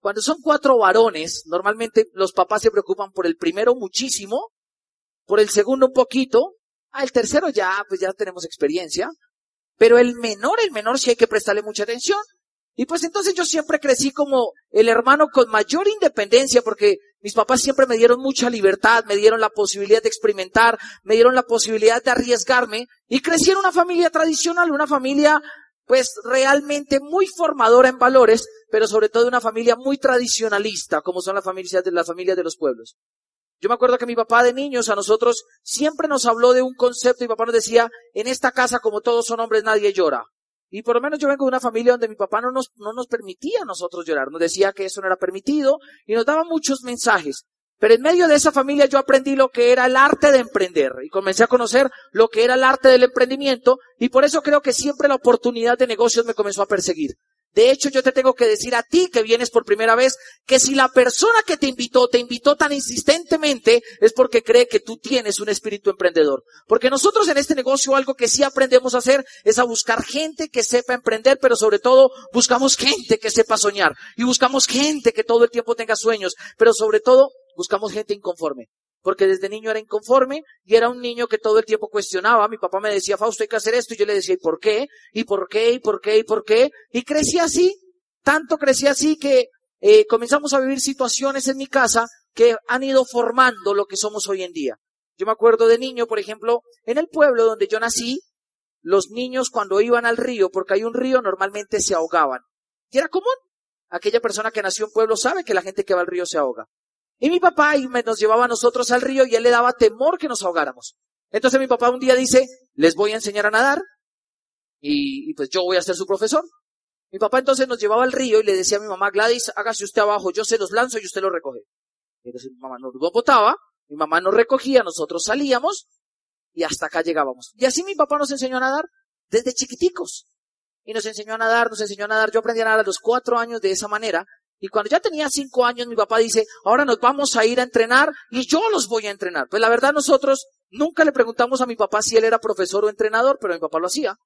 cuando 0.00 0.20
son 0.20 0.37
cuatro 0.43 0.77
varones, 0.77 1.44
normalmente 1.47 2.09
los 2.12 2.32
papás 2.32 2.61
se 2.61 2.70
preocupan 2.70 3.11
por 3.12 3.27
el 3.27 3.37
primero 3.37 3.75
muchísimo, 3.75 4.50
por 5.26 5.41
el 5.41 5.49
segundo 5.49 5.87
un 5.87 5.93
poquito, 5.93 6.55
el 7.00 7.12
tercero 7.12 7.49
ya, 7.49 7.85
pues 7.88 8.00
ya 8.00 8.12
tenemos 8.12 8.44
experiencia. 8.44 9.11
Pero 9.76 9.99
el 9.99 10.15
menor, 10.15 10.61
el 10.62 10.71
menor 10.71 10.99
sí 10.99 11.11
hay 11.11 11.17
que 11.17 11.26
prestarle 11.26 11.62
mucha 11.62 11.82
atención. 11.82 12.21
Y 12.76 12.87
pues 12.87 13.05
entonces 13.05 13.35
yo 13.35 13.44
siempre 13.44 13.79
crecí 13.79 14.11
como 14.11 14.53
el 14.71 14.88
hermano 14.88 15.29
con 15.32 15.49
mayor 15.49 15.87
independencia 15.87 16.61
porque 16.62 16.97
mis 17.21 17.32
papás 17.32 17.61
siempre 17.61 17.87
me 17.87 17.97
dieron 17.97 18.21
mucha 18.21 18.50
libertad, 18.50 19.05
me 19.06 19.17
dieron 19.17 19.41
la 19.41 19.49
posibilidad 19.49 20.03
de 20.03 20.09
experimentar, 20.09 20.76
me 21.05 21.15
dieron 21.15 21.37
la 21.37 21.44
posibilidad 21.44 22.03
de 22.03 22.11
arriesgarme 22.11 22.87
y 23.06 23.20
crecí 23.20 23.53
en 23.53 23.59
una 23.59 23.70
familia 23.70 24.11
tradicional, 24.11 24.73
una 24.73 24.88
familia 24.88 25.41
pues 25.87 26.15
realmente 26.25 26.99
muy 26.99 27.27
formadora 27.27 27.88
en 27.88 27.99
valores, 27.99 28.47
pero 28.70 28.88
sobre 28.88 29.09
todo 29.09 29.29
una 29.29 29.41
familia 29.41 29.77
muy 29.77 29.99
tradicionalista, 29.99 31.00
como 31.00 31.20
son 31.20 31.37
las 31.37 31.44
familias 31.44 31.85
de 31.85 31.93
las 31.93 32.06
familias 32.06 32.37
de 32.37 32.43
los 32.43 32.56
pueblos. 32.56 32.97
Yo 33.61 33.69
me 33.69 33.75
acuerdo 33.75 33.99
que 33.99 34.06
mi 34.06 34.15
papá 34.15 34.43
de 34.43 34.53
niños 34.53 34.89
a 34.89 34.95
nosotros 34.95 35.45
siempre 35.62 36.09
nos 36.09 36.27
habló 36.27 36.53
de 36.53 36.62
un 36.62 36.75
concepto 36.75 37.25
y 37.25 37.29
papá 37.29 37.47
nos 37.47 37.55
decía, 37.55 37.89
en 38.12 38.27
esta 38.27 38.53
casa 38.53 38.81
como 38.81 39.01
todos 39.01 39.27
son 39.27 39.41
hombres 39.41 39.65
nadie 39.65 39.93
llora. 39.93 40.25
Y 40.71 40.83
por 40.83 40.97
lo 40.97 41.01
menos 41.01 41.19
yo 41.19 41.29
vengo 41.29 41.45
de 41.45 41.51
una 41.51 41.61
familia 41.61 41.93
donde 41.93 42.09
mi 42.09 42.17
papá 42.17 42.41
no 42.41 42.51
nos, 42.51 42.73
no 42.77 42.93
nos 42.93 43.06
permitía 43.06 43.62
a 43.62 43.65
nosotros 43.65 44.05
llorar, 44.05 44.31
nos 44.31 44.41
decía 44.41 44.73
que 44.73 44.87
eso 44.87 45.01
no 45.01 45.06
era 45.06 45.17
permitido 45.17 45.79
y 46.05 46.15
nos 46.15 46.27
daba 46.27 46.45
muchos 46.45 46.83
mensajes. 46.83 47.45
Pero 47.79 47.95
en 47.95 48.03
medio 48.03 48.29
de 48.29 48.37
esa 48.37 48.53
familia 48.53 48.87
yo 48.87 48.99
aprendí 48.99 49.37
lo 49.37 49.51
que 49.51 49.73
era 49.73 49.87
el 49.87 49.97
arte 49.97 50.33
de 50.33 50.39
emprender 50.39 50.93
y 51.05 51.09
comencé 51.09 51.45
a 51.45 51.49
conocer 51.49 51.91
lo 52.12 52.29
que 52.29 52.45
era 52.45 52.55
el 52.55 52.65
arte 52.65 52.89
del 52.89 53.05
emprendimiento 53.05 53.79
y 53.99 54.09
por 54.09 54.25
eso 54.25 54.43
creo 54.43 54.62
que 54.62 54.73
siempre 54.73 55.09
la 55.09 55.17
oportunidad 55.17 55.79
de 55.79 55.87
negocios 55.87 56.25
me 56.25 56.35
comenzó 56.35 56.62
a 56.62 56.67
perseguir. 56.67 57.17
De 57.55 57.71
hecho, 57.71 57.89
yo 57.89 58.03
te 58.03 58.12
tengo 58.12 58.35
que 58.35 58.47
decir 58.47 58.75
a 58.75 58.83
ti 58.83 59.09
que 59.12 59.23
vienes 59.23 59.51
por 59.51 59.65
primera 59.65 59.95
vez 59.95 60.17
que 60.47 60.59
si 60.59 60.75
la 60.75 60.89
persona 60.89 61.43
que 61.47 61.56
te 61.56 61.67
invitó 61.67 62.09
te 62.09 62.19
invitó 62.19 62.56
tan 62.56 62.73
insistentemente 62.73 63.83
es 64.01 64.12
porque 64.12 64.43
cree 64.43 64.67
que 64.67 64.81
tú 64.81 64.97
tienes 64.97 65.41
un 65.41 65.49
espíritu 65.49 65.91
emprendedor. 65.91 66.43
Porque 66.67 66.91
nosotros 66.91 67.29
en 67.29 67.39
este 67.39 67.55
negocio 67.55 67.95
algo 67.95 68.15
que 68.15 68.29
sí 68.29 68.43
aprendemos 68.43 68.95
a 68.95 68.99
hacer 68.99 69.25
es 69.45 69.59
a 69.59 69.65
buscar 69.65 70.05
gente 70.05 70.49
que 70.49 70.62
sepa 70.62 70.95
emprender, 70.95 71.39
pero 71.41 71.56
sobre 71.56 71.79
todo 71.79 72.11
buscamos 72.33 72.77
gente 72.77 73.19
que 73.19 73.31
sepa 73.31 73.56
soñar 73.56 73.95
y 74.17 74.25
buscamos 74.25 74.67
gente 74.67 75.12
que 75.12 75.25
todo 75.25 75.45
el 75.45 75.51
tiempo 75.51 75.75
tenga 75.75 75.97
sueños, 75.97 76.35
pero 76.59 76.73
sobre 76.73 77.01
todo 77.01 77.31
buscamos 77.56 77.93
gente 77.93 78.15
inconforme 78.15 78.69
porque 79.05 79.27
desde 79.27 79.51
niño 79.51 79.71
era 79.71 79.79
inconforme 79.79 80.45
y 80.65 80.77
era 80.77 80.89
un 80.89 80.99
niño 81.03 81.27
que 81.27 81.37
todo 81.37 81.59
el 81.59 81.67
tiempo 81.67 81.89
cuestionaba. 81.89 82.49
Mi 82.49 82.56
papá 82.56 82.81
me 82.81 82.91
decía, 82.91 83.19
Fausto, 83.19 83.43
hay 83.43 83.49
que 83.49 83.56
hacer 83.56 83.75
esto. 83.75 83.93
Y 83.93 83.99
yo 83.99 84.06
le 84.06 84.15
decía, 84.15 84.35
¿y 84.35 84.39
por 84.39 84.59
qué? 84.59 84.87
¿Y 85.12 85.25
por 85.25 85.47
qué? 85.47 85.73
¿Y 85.73 85.79
por 85.79 86.01
qué? 86.01 86.17
¿Y 86.17 86.25
por 86.25 86.43
qué? 86.43 86.71
Y 86.91 87.05
crecí 87.05 87.39
así, 87.39 87.79
tanto 88.23 88.56
crecí 88.56 88.87
así 88.87 89.19
que 89.19 89.49
eh, 89.81 90.06
comenzamos 90.06 90.55
a 90.55 90.61
vivir 90.61 90.81
situaciones 90.81 91.47
en 91.49 91.59
mi 91.59 91.67
casa 91.67 92.06
que 92.33 92.56
han 92.67 92.83
ido 92.83 93.05
formando 93.05 93.75
lo 93.75 93.85
que 93.85 93.99
somos 93.99 94.27
hoy 94.27 94.43
en 94.43 94.53
día. 94.53 94.79
Yo 95.19 95.27
me 95.27 95.33
acuerdo 95.33 95.69
de 95.69 95.77
niño, 95.77 96.06
por 96.06 96.19
ejemplo, 96.19 96.62
en 96.87 96.97
el 96.97 97.09
pueblo 97.09 97.45
donde 97.45 97.69
yo 97.69 97.79
nací, 97.81 98.21
los 98.81 99.11
niños 99.11 99.51
cuando 99.51 99.83
iban 99.83 100.06
al 100.06 100.17
río, 100.17 100.49
porque 100.49 100.75
hay 100.75 100.85
un 100.85 100.95
río, 100.95 101.21
normalmente 101.21 101.81
se 101.81 101.95
ahogaban. 101.95 102.41
Y 102.91 102.97
era 102.97 103.09
común. 103.09 103.35
Aquella 103.91 104.21
persona 104.21 104.51
que 104.51 104.62
nació 104.62 104.87
en 104.87 104.93
pueblo 104.93 105.19
sabe 105.19 105.45
que 105.45 105.53
la 105.53 105.61
gente 105.61 105.85
que 105.85 105.93
va 105.93 106.01
al 106.01 106.06
río 106.06 106.25
se 106.25 106.39
ahoga. 106.39 106.69
Y 107.19 107.31
mi 107.31 107.40
papá 107.40 107.75
nos 108.05 108.19
llevaba 108.19 108.44
a 108.44 108.49
nosotros 108.49 108.90
al 108.90 109.00
río 109.00 109.25
y 109.26 109.34
él 109.34 109.43
le 109.43 109.50
daba 109.50 109.72
temor 109.72 110.19
que 110.19 110.28
nos 110.28 110.43
ahogáramos. 110.43 110.96
Entonces 111.31 111.58
mi 111.61 111.66
papá 111.66 111.90
un 111.90 112.00
día 112.00 112.14
dice, 112.14 112.46
les 112.75 112.94
voy 112.94 113.12
a 113.12 113.16
enseñar 113.16 113.46
a 113.46 113.50
nadar 113.50 113.82
y, 114.81 115.32
pues 115.34 115.49
yo 115.49 115.62
voy 115.62 115.76
a 115.76 115.82
ser 115.82 115.94
su 115.94 116.06
profesor. 116.06 116.44
Mi 117.11 117.19
papá 117.19 117.38
entonces 117.38 117.66
nos 117.66 117.78
llevaba 117.78 118.05
al 118.05 118.12
río 118.12 118.40
y 118.40 118.43
le 118.43 118.55
decía 118.55 118.78
a 118.78 118.81
mi 118.81 118.88
mamá, 118.88 119.11
Gladys, 119.11 119.52
hágase 119.56 119.84
usted 119.84 120.02
abajo, 120.02 120.31
yo 120.31 120.44
se 120.44 120.58
los 120.58 120.72
lanzo 120.72 120.99
y 120.99 121.06
usted 121.06 121.22
los 121.22 121.32
recoge. 121.32 121.61
Entonces 122.22 122.50
mi 122.52 122.58
mamá 122.58 122.76
nos 122.78 122.93
botaba, 122.94 123.56
mi 123.88 123.96
mamá 123.96 124.20
nos 124.20 124.34
recogía, 124.34 124.82
nosotros 124.82 125.25
salíamos 125.25 125.87
y 126.52 126.64
hasta 126.64 126.87
acá 126.87 127.02
llegábamos. 127.02 127.52
Y 127.55 127.64
así 127.64 127.82
mi 127.84 127.94
papá 127.94 128.19
nos 128.19 128.31
enseñó 128.31 128.56
a 128.58 128.60
nadar 128.60 128.84
desde 129.28 129.55
chiquiticos. 129.55 130.26
Y 130.84 130.93
nos 130.93 131.06
enseñó 131.06 131.34
a 131.34 131.38
nadar, 131.38 131.70
nos 131.70 131.81
enseñó 131.81 132.05
a 132.05 132.08
nadar. 132.08 132.31
Yo 132.31 132.40
aprendí 132.40 132.60
a 132.60 132.64
nadar 132.64 132.81
a 132.81 132.84
los 132.84 132.99
cuatro 132.99 133.38
años 133.38 133.60
de 133.60 133.70
esa 133.70 133.88
manera. 133.88 134.26
Y 134.61 134.69
cuando 134.69 134.91
ya 134.91 135.01
tenía 135.01 135.29
cinco 135.29 135.65
años, 135.67 135.87
mi 135.87 135.97
papá 135.97 136.19
dice, 136.19 136.47
ahora 136.65 136.85
nos 136.85 136.99
vamos 136.99 137.37
a 137.37 137.45
ir 137.45 137.61
a 137.61 137.65
entrenar 137.65 138.12
y 138.31 138.47
yo 138.47 138.71
los 138.71 138.89
voy 138.89 139.06
a 139.06 139.11
entrenar. 139.11 139.49
Pues 139.49 139.61
la 139.61 139.69
verdad 139.69 139.93
nosotros 139.93 140.46
nunca 140.70 141.05
le 141.05 141.13
preguntamos 141.13 141.61
a 141.61 141.67
mi 141.67 141.77
papá 141.77 142.03
si 142.03 142.17
él 142.17 142.25
era 142.25 142.39
profesor 142.39 142.84
o 142.84 142.89
entrenador, 142.89 143.39
pero 143.41 143.55
mi 143.55 143.61
papá 143.61 143.79
lo 143.79 143.87
hacía. 143.87 144.17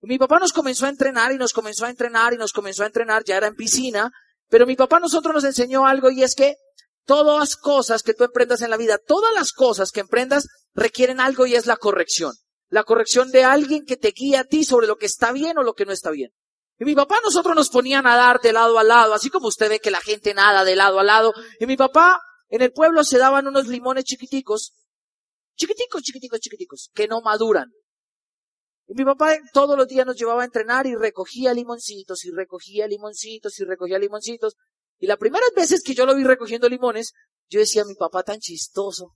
Mi 0.00 0.18
papá 0.18 0.38
nos 0.38 0.52
comenzó 0.52 0.86
a 0.86 0.90
entrenar 0.90 1.32
y 1.32 1.38
nos 1.38 1.52
comenzó 1.52 1.86
a 1.86 1.90
entrenar 1.90 2.34
y 2.34 2.36
nos 2.36 2.52
comenzó 2.52 2.82
a 2.82 2.86
entrenar, 2.86 3.24
ya 3.24 3.36
era 3.36 3.46
en 3.46 3.54
piscina, 3.54 4.10
pero 4.48 4.66
mi 4.66 4.76
papá 4.76 5.00
nosotros 5.00 5.34
nos 5.34 5.44
enseñó 5.44 5.86
algo 5.86 6.10
y 6.10 6.22
es 6.22 6.34
que 6.34 6.56
todas 7.04 7.38
las 7.38 7.56
cosas 7.56 8.02
que 8.02 8.14
tú 8.14 8.24
emprendas 8.24 8.62
en 8.62 8.70
la 8.70 8.76
vida, 8.76 8.98
todas 8.98 9.32
las 9.34 9.52
cosas 9.52 9.90
que 9.90 10.00
emprendas 10.00 10.46
requieren 10.74 11.20
algo 11.20 11.46
y 11.46 11.54
es 11.54 11.66
la 11.66 11.76
corrección. 11.76 12.34
La 12.68 12.84
corrección 12.84 13.30
de 13.30 13.44
alguien 13.44 13.84
que 13.84 13.96
te 13.96 14.12
guía 14.12 14.40
a 14.40 14.44
ti 14.44 14.64
sobre 14.64 14.86
lo 14.86 14.96
que 14.96 15.06
está 15.06 15.32
bien 15.32 15.58
o 15.58 15.62
lo 15.62 15.74
que 15.74 15.86
no 15.86 15.92
está 15.92 16.10
bien. 16.10 16.30
Y 16.78 16.84
mi 16.84 16.94
papá 16.94 17.18
nosotros 17.22 17.54
nos 17.54 17.70
ponía 17.70 18.00
a 18.00 18.02
nadar 18.02 18.40
de 18.40 18.52
lado 18.52 18.78
a 18.78 18.84
lado, 18.84 19.14
así 19.14 19.30
como 19.30 19.48
usted 19.48 19.68
ve 19.68 19.78
que 19.78 19.90
la 19.90 20.00
gente 20.00 20.34
nada 20.34 20.64
de 20.64 20.74
lado 20.74 20.98
a 20.98 21.04
lado. 21.04 21.32
Y 21.60 21.66
mi 21.66 21.76
papá, 21.76 22.20
en 22.48 22.62
el 22.62 22.72
pueblo 22.72 23.04
se 23.04 23.18
daban 23.18 23.46
unos 23.46 23.68
limones 23.68 24.04
chiquiticos, 24.04 24.72
chiquiticos, 25.56 26.02
chiquiticos, 26.02 26.40
chiquiticos, 26.40 26.90
que 26.92 27.06
no 27.06 27.20
maduran. 27.20 27.70
Y 28.86 28.94
mi 28.94 29.04
papá 29.04 29.36
todos 29.52 29.78
los 29.78 29.86
días 29.86 30.04
nos 30.04 30.16
llevaba 30.16 30.42
a 30.42 30.44
entrenar 30.44 30.86
y 30.86 30.94
recogía 30.94 31.54
limoncitos 31.54 32.24
y 32.24 32.30
recogía 32.32 32.86
limoncitos 32.86 33.58
y 33.58 33.64
recogía 33.64 33.98
limoncitos. 33.98 34.56
Y 34.98 35.06
las 35.06 35.16
primeras 35.16 35.50
veces 35.56 35.82
que 35.82 35.94
yo 35.94 36.06
lo 36.06 36.14
vi 36.14 36.24
recogiendo 36.24 36.68
limones, 36.68 37.12
yo 37.48 37.60
decía, 37.60 37.84
mi 37.84 37.94
papá 37.94 38.22
tan 38.22 38.40
chistoso, 38.40 39.14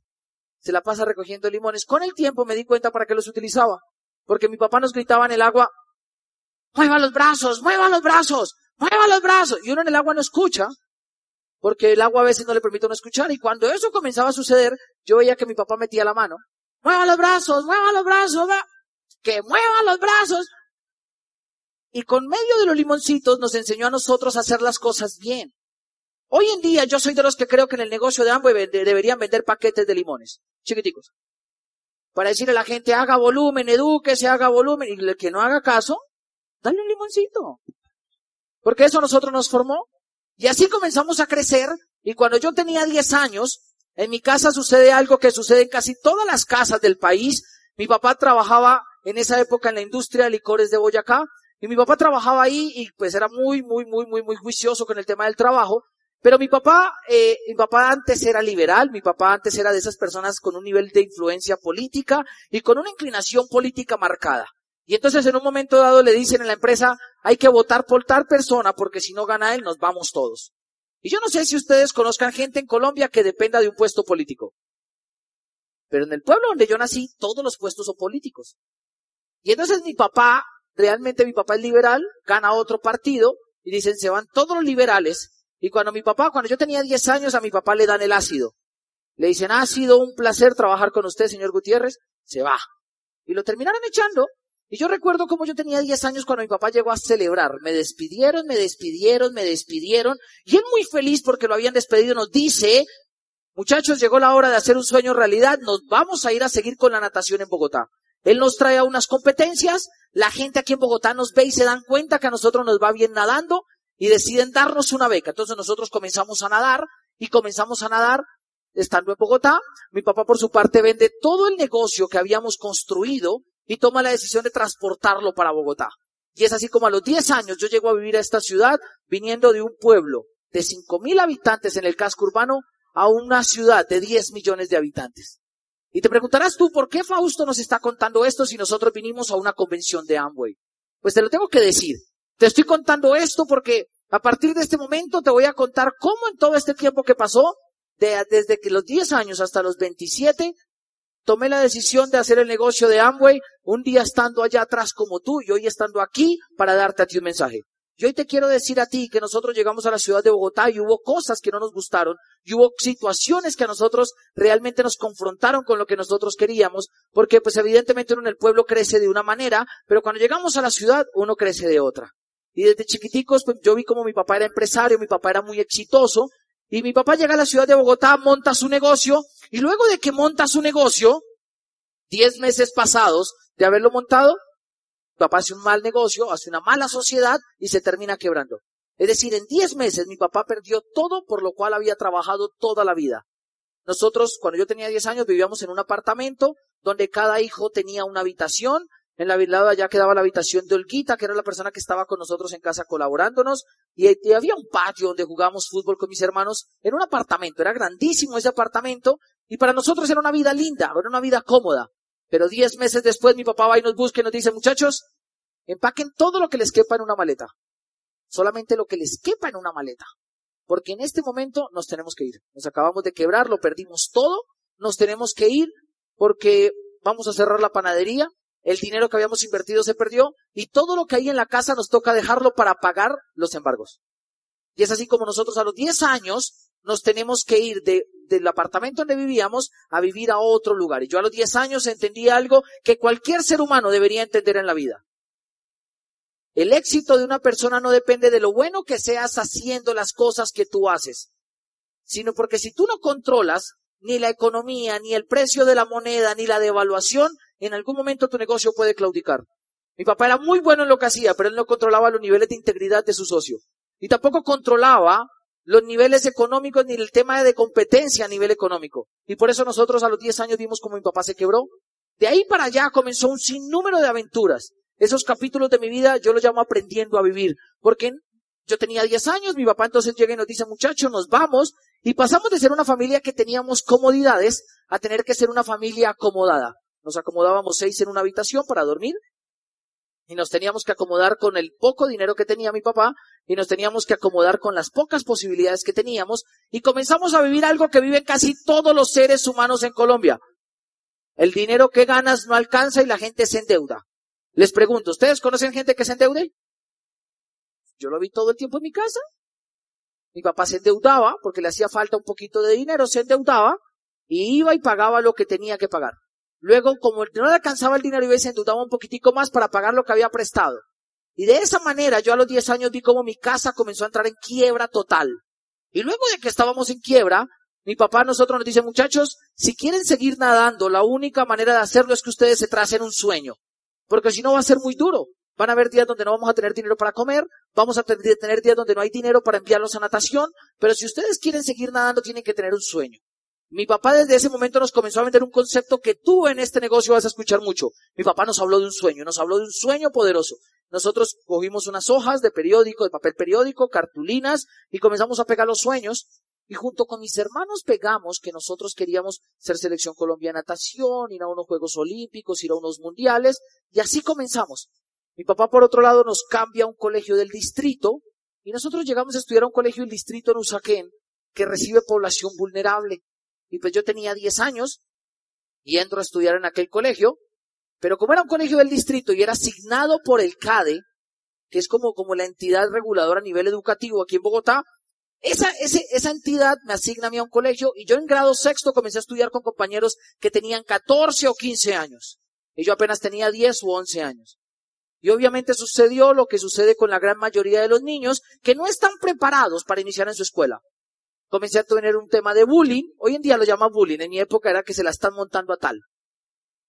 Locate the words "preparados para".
399.21-400.01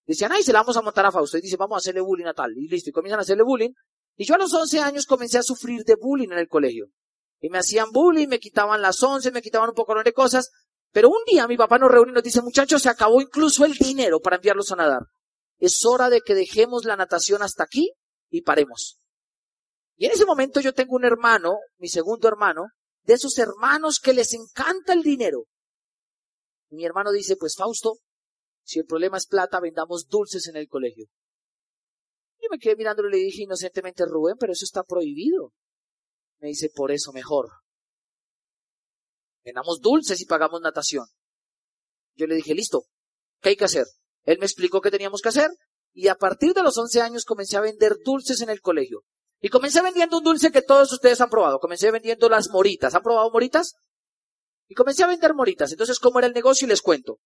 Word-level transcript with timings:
Decían, 0.06 0.32
ay, 0.32 0.44
se 0.44 0.54
la 0.54 0.60
vamos 0.60 0.78
a 0.78 0.82
montar 0.82 1.06
a 1.06 1.12
Fausto. 1.12 1.38
Y 1.38 1.42
dice, 1.42 1.58
vamos 1.58 1.76
a 1.76 1.80
hacerle 1.80 2.02
bullying 2.02 2.26
a 2.26 2.34
tal. 2.34 2.52
Y 2.58 2.68
listo. 2.68 2.90
Y 2.90 2.94
comienzan 2.94 3.20
a 3.20 3.22
hacerle 3.22 3.44
bullying. 3.44 3.72
Y 4.16 4.26
yo 4.26 4.36
a 4.36 4.38
los 4.38 4.54
11 4.54 4.80
años 4.82 5.06
comencé 5.06 5.38
a 5.38 5.44
sufrir 5.44 5.84
de 5.84 5.96
bullying 5.96 6.30
en 6.32 6.40
el 6.40 6.48
colegio. 6.48 6.88
Y 7.40 7.50
me 7.50 7.60
hacían 7.60 7.92
bullying, 7.92 8.28
me 8.28 8.40
quitaban 8.40 8.82
las 8.82 9.02
11, 9.02 9.32
me 9.32 9.42
quitaban 9.42 9.70
un 9.70 9.76
poco 9.76 9.96
de 10.04 10.14
cosas. 10.14 10.50
Pero 10.92 11.10
un 11.10 11.24
día 11.26 11.48
mi 11.48 11.56
papá 11.58 11.78
nos 11.78 11.92
reúne 11.92 12.12
y 12.12 12.16
nos 12.16 12.24
dice, 12.24 12.42
muchachos, 12.42 12.82
se 12.82 12.90
acabó 12.90 13.22
incluso 13.22 13.64
el 13.64 13.74
dinero 13.74 14.20
para 14.20 14.38
enviarlos 14.38 14.72
a 14.72 14.76
nadar. 14.76 15.04
Es 15.58 15.86
hora 15.86 16.10
de 16.10 16.22
que 16.22 16.36
dejemos 16.36 16.86
la 16.86 16.96
natación 16.96 17.42
hasta 17.42 17.64
aquí 17.64 17.92
y 18.30 18.42
paremos. 18.42 19.00
Y 19.96 20.06
en 20.06 20.12
ese 20.14 20.26
momento 20.26 20.60
yo 20.62 20.74
tengo 20.74 20.96
un 20.96 21.06
hermano, 21.06 21.58
mi 21.78 21.90
segundo 21.90 22.28
hermano, 22.28 22.68
de 23.10 23.16
esos 23.16 23.40
hermanos 23.40 24.00
que 24.00 24.14
les 24.14 24.36
encanta 24.36 24.94
el 24.94 25.02
dinero. 25.02 25.48
mi 26.70 26.86
hermano 26.86 27.12
dice, 27.12 27.38
pues 27.38 27.56
Fausto, 27.58 27.98
si 28.64 28.78
el 28.78 28.86
problema 28.86 29.18
es 29.18 29.26
plata, 29.26 29.60
vendamos 29.60 30.06
dulces 30.08 30.46
en 30.48 30.56
el 30.56 30.68
colegio. 30.68 31.08
Yo 32.40 32.50
me 32.52 32.60
quedé 32.60 32.76
mirándolo 32.76 33.10
y 33.10 33.14
le 33.14 33.18
dije 33.18 33.42
inocentemente, 33.42 34.06
Rubén, 34.06 34.36
pero 34.40 34.54
eso 34.54 34.64
está 34.64 34.84
prohibido. 34.84 35.54
Me 36.38 36.50
dice, 36.50 36.70
por 36.70 36.92
eso 36.92 37.12
mejor. 37.12 37.50
Vendamos 39.44 39.80
dulces 39.82 40.22
y 40.22 40.26
pagamos 40.26 40.62
natación. 40.62 41.08
Yo 42.14 42.28
le 42.28 42.36
dije, 42.36 42.54
listo, 42.54 42.84
¿qué 43.42 43.50
hay 43.50 43.56
que 43.56 43.66
hacer? 43.66 43.88
Él 44.26 44.38
me 44.38 44.46
explicó 44.46 44.82
qué 44.82 44.92
teníamos 44.92 45.22
que 45.22 45.30
hacer 45.30 45.50
y 45.94 46.10
a 46.10 46.16
partir 46.16 46.54
de 46.54 46.62
los 46.62 46.78
11 46.78 47.02
años 47.02 47.26
comencé 47.26 47.58
a 47.58 47.62
vender 47.62 47.96
dulces 48.06 48.40
en 48.42 48.52
el 48.52 48.62
colegio. 48.62 49.02
Y 49.42 49.50
comencé 49.50 49.82
vendiendo 49.82 50.18
un 50.18 50.24
dulce 50.24 50.52
que 50.52 50.62
todos 50.62 50.92
ustedes 50.92 51.22
han 51.22 51.30
probado. 51.30 51.60
Comencé 51.60 51.92
vendiendo 51.92 52.28
las 52.30 52.50
moritas. 52.50 52.94
¿Han 52.96 53.02
probado 53.02 53.32
moritas? 53.32 53.76
Y 54.68 54.76
comencé 54.76 55.04
a 55.04 55.08
vender 55.08 55.34
moritas. 55.34 55.72
Entonces, 55.72 56.00
¿cómo 56.00 56.20
era 56.20 56.28
el 56.28 56.34
negocio? 56.34 56.66
Y 56.66 56.70
les 56.70 56.82
cuento. 56.82 57.20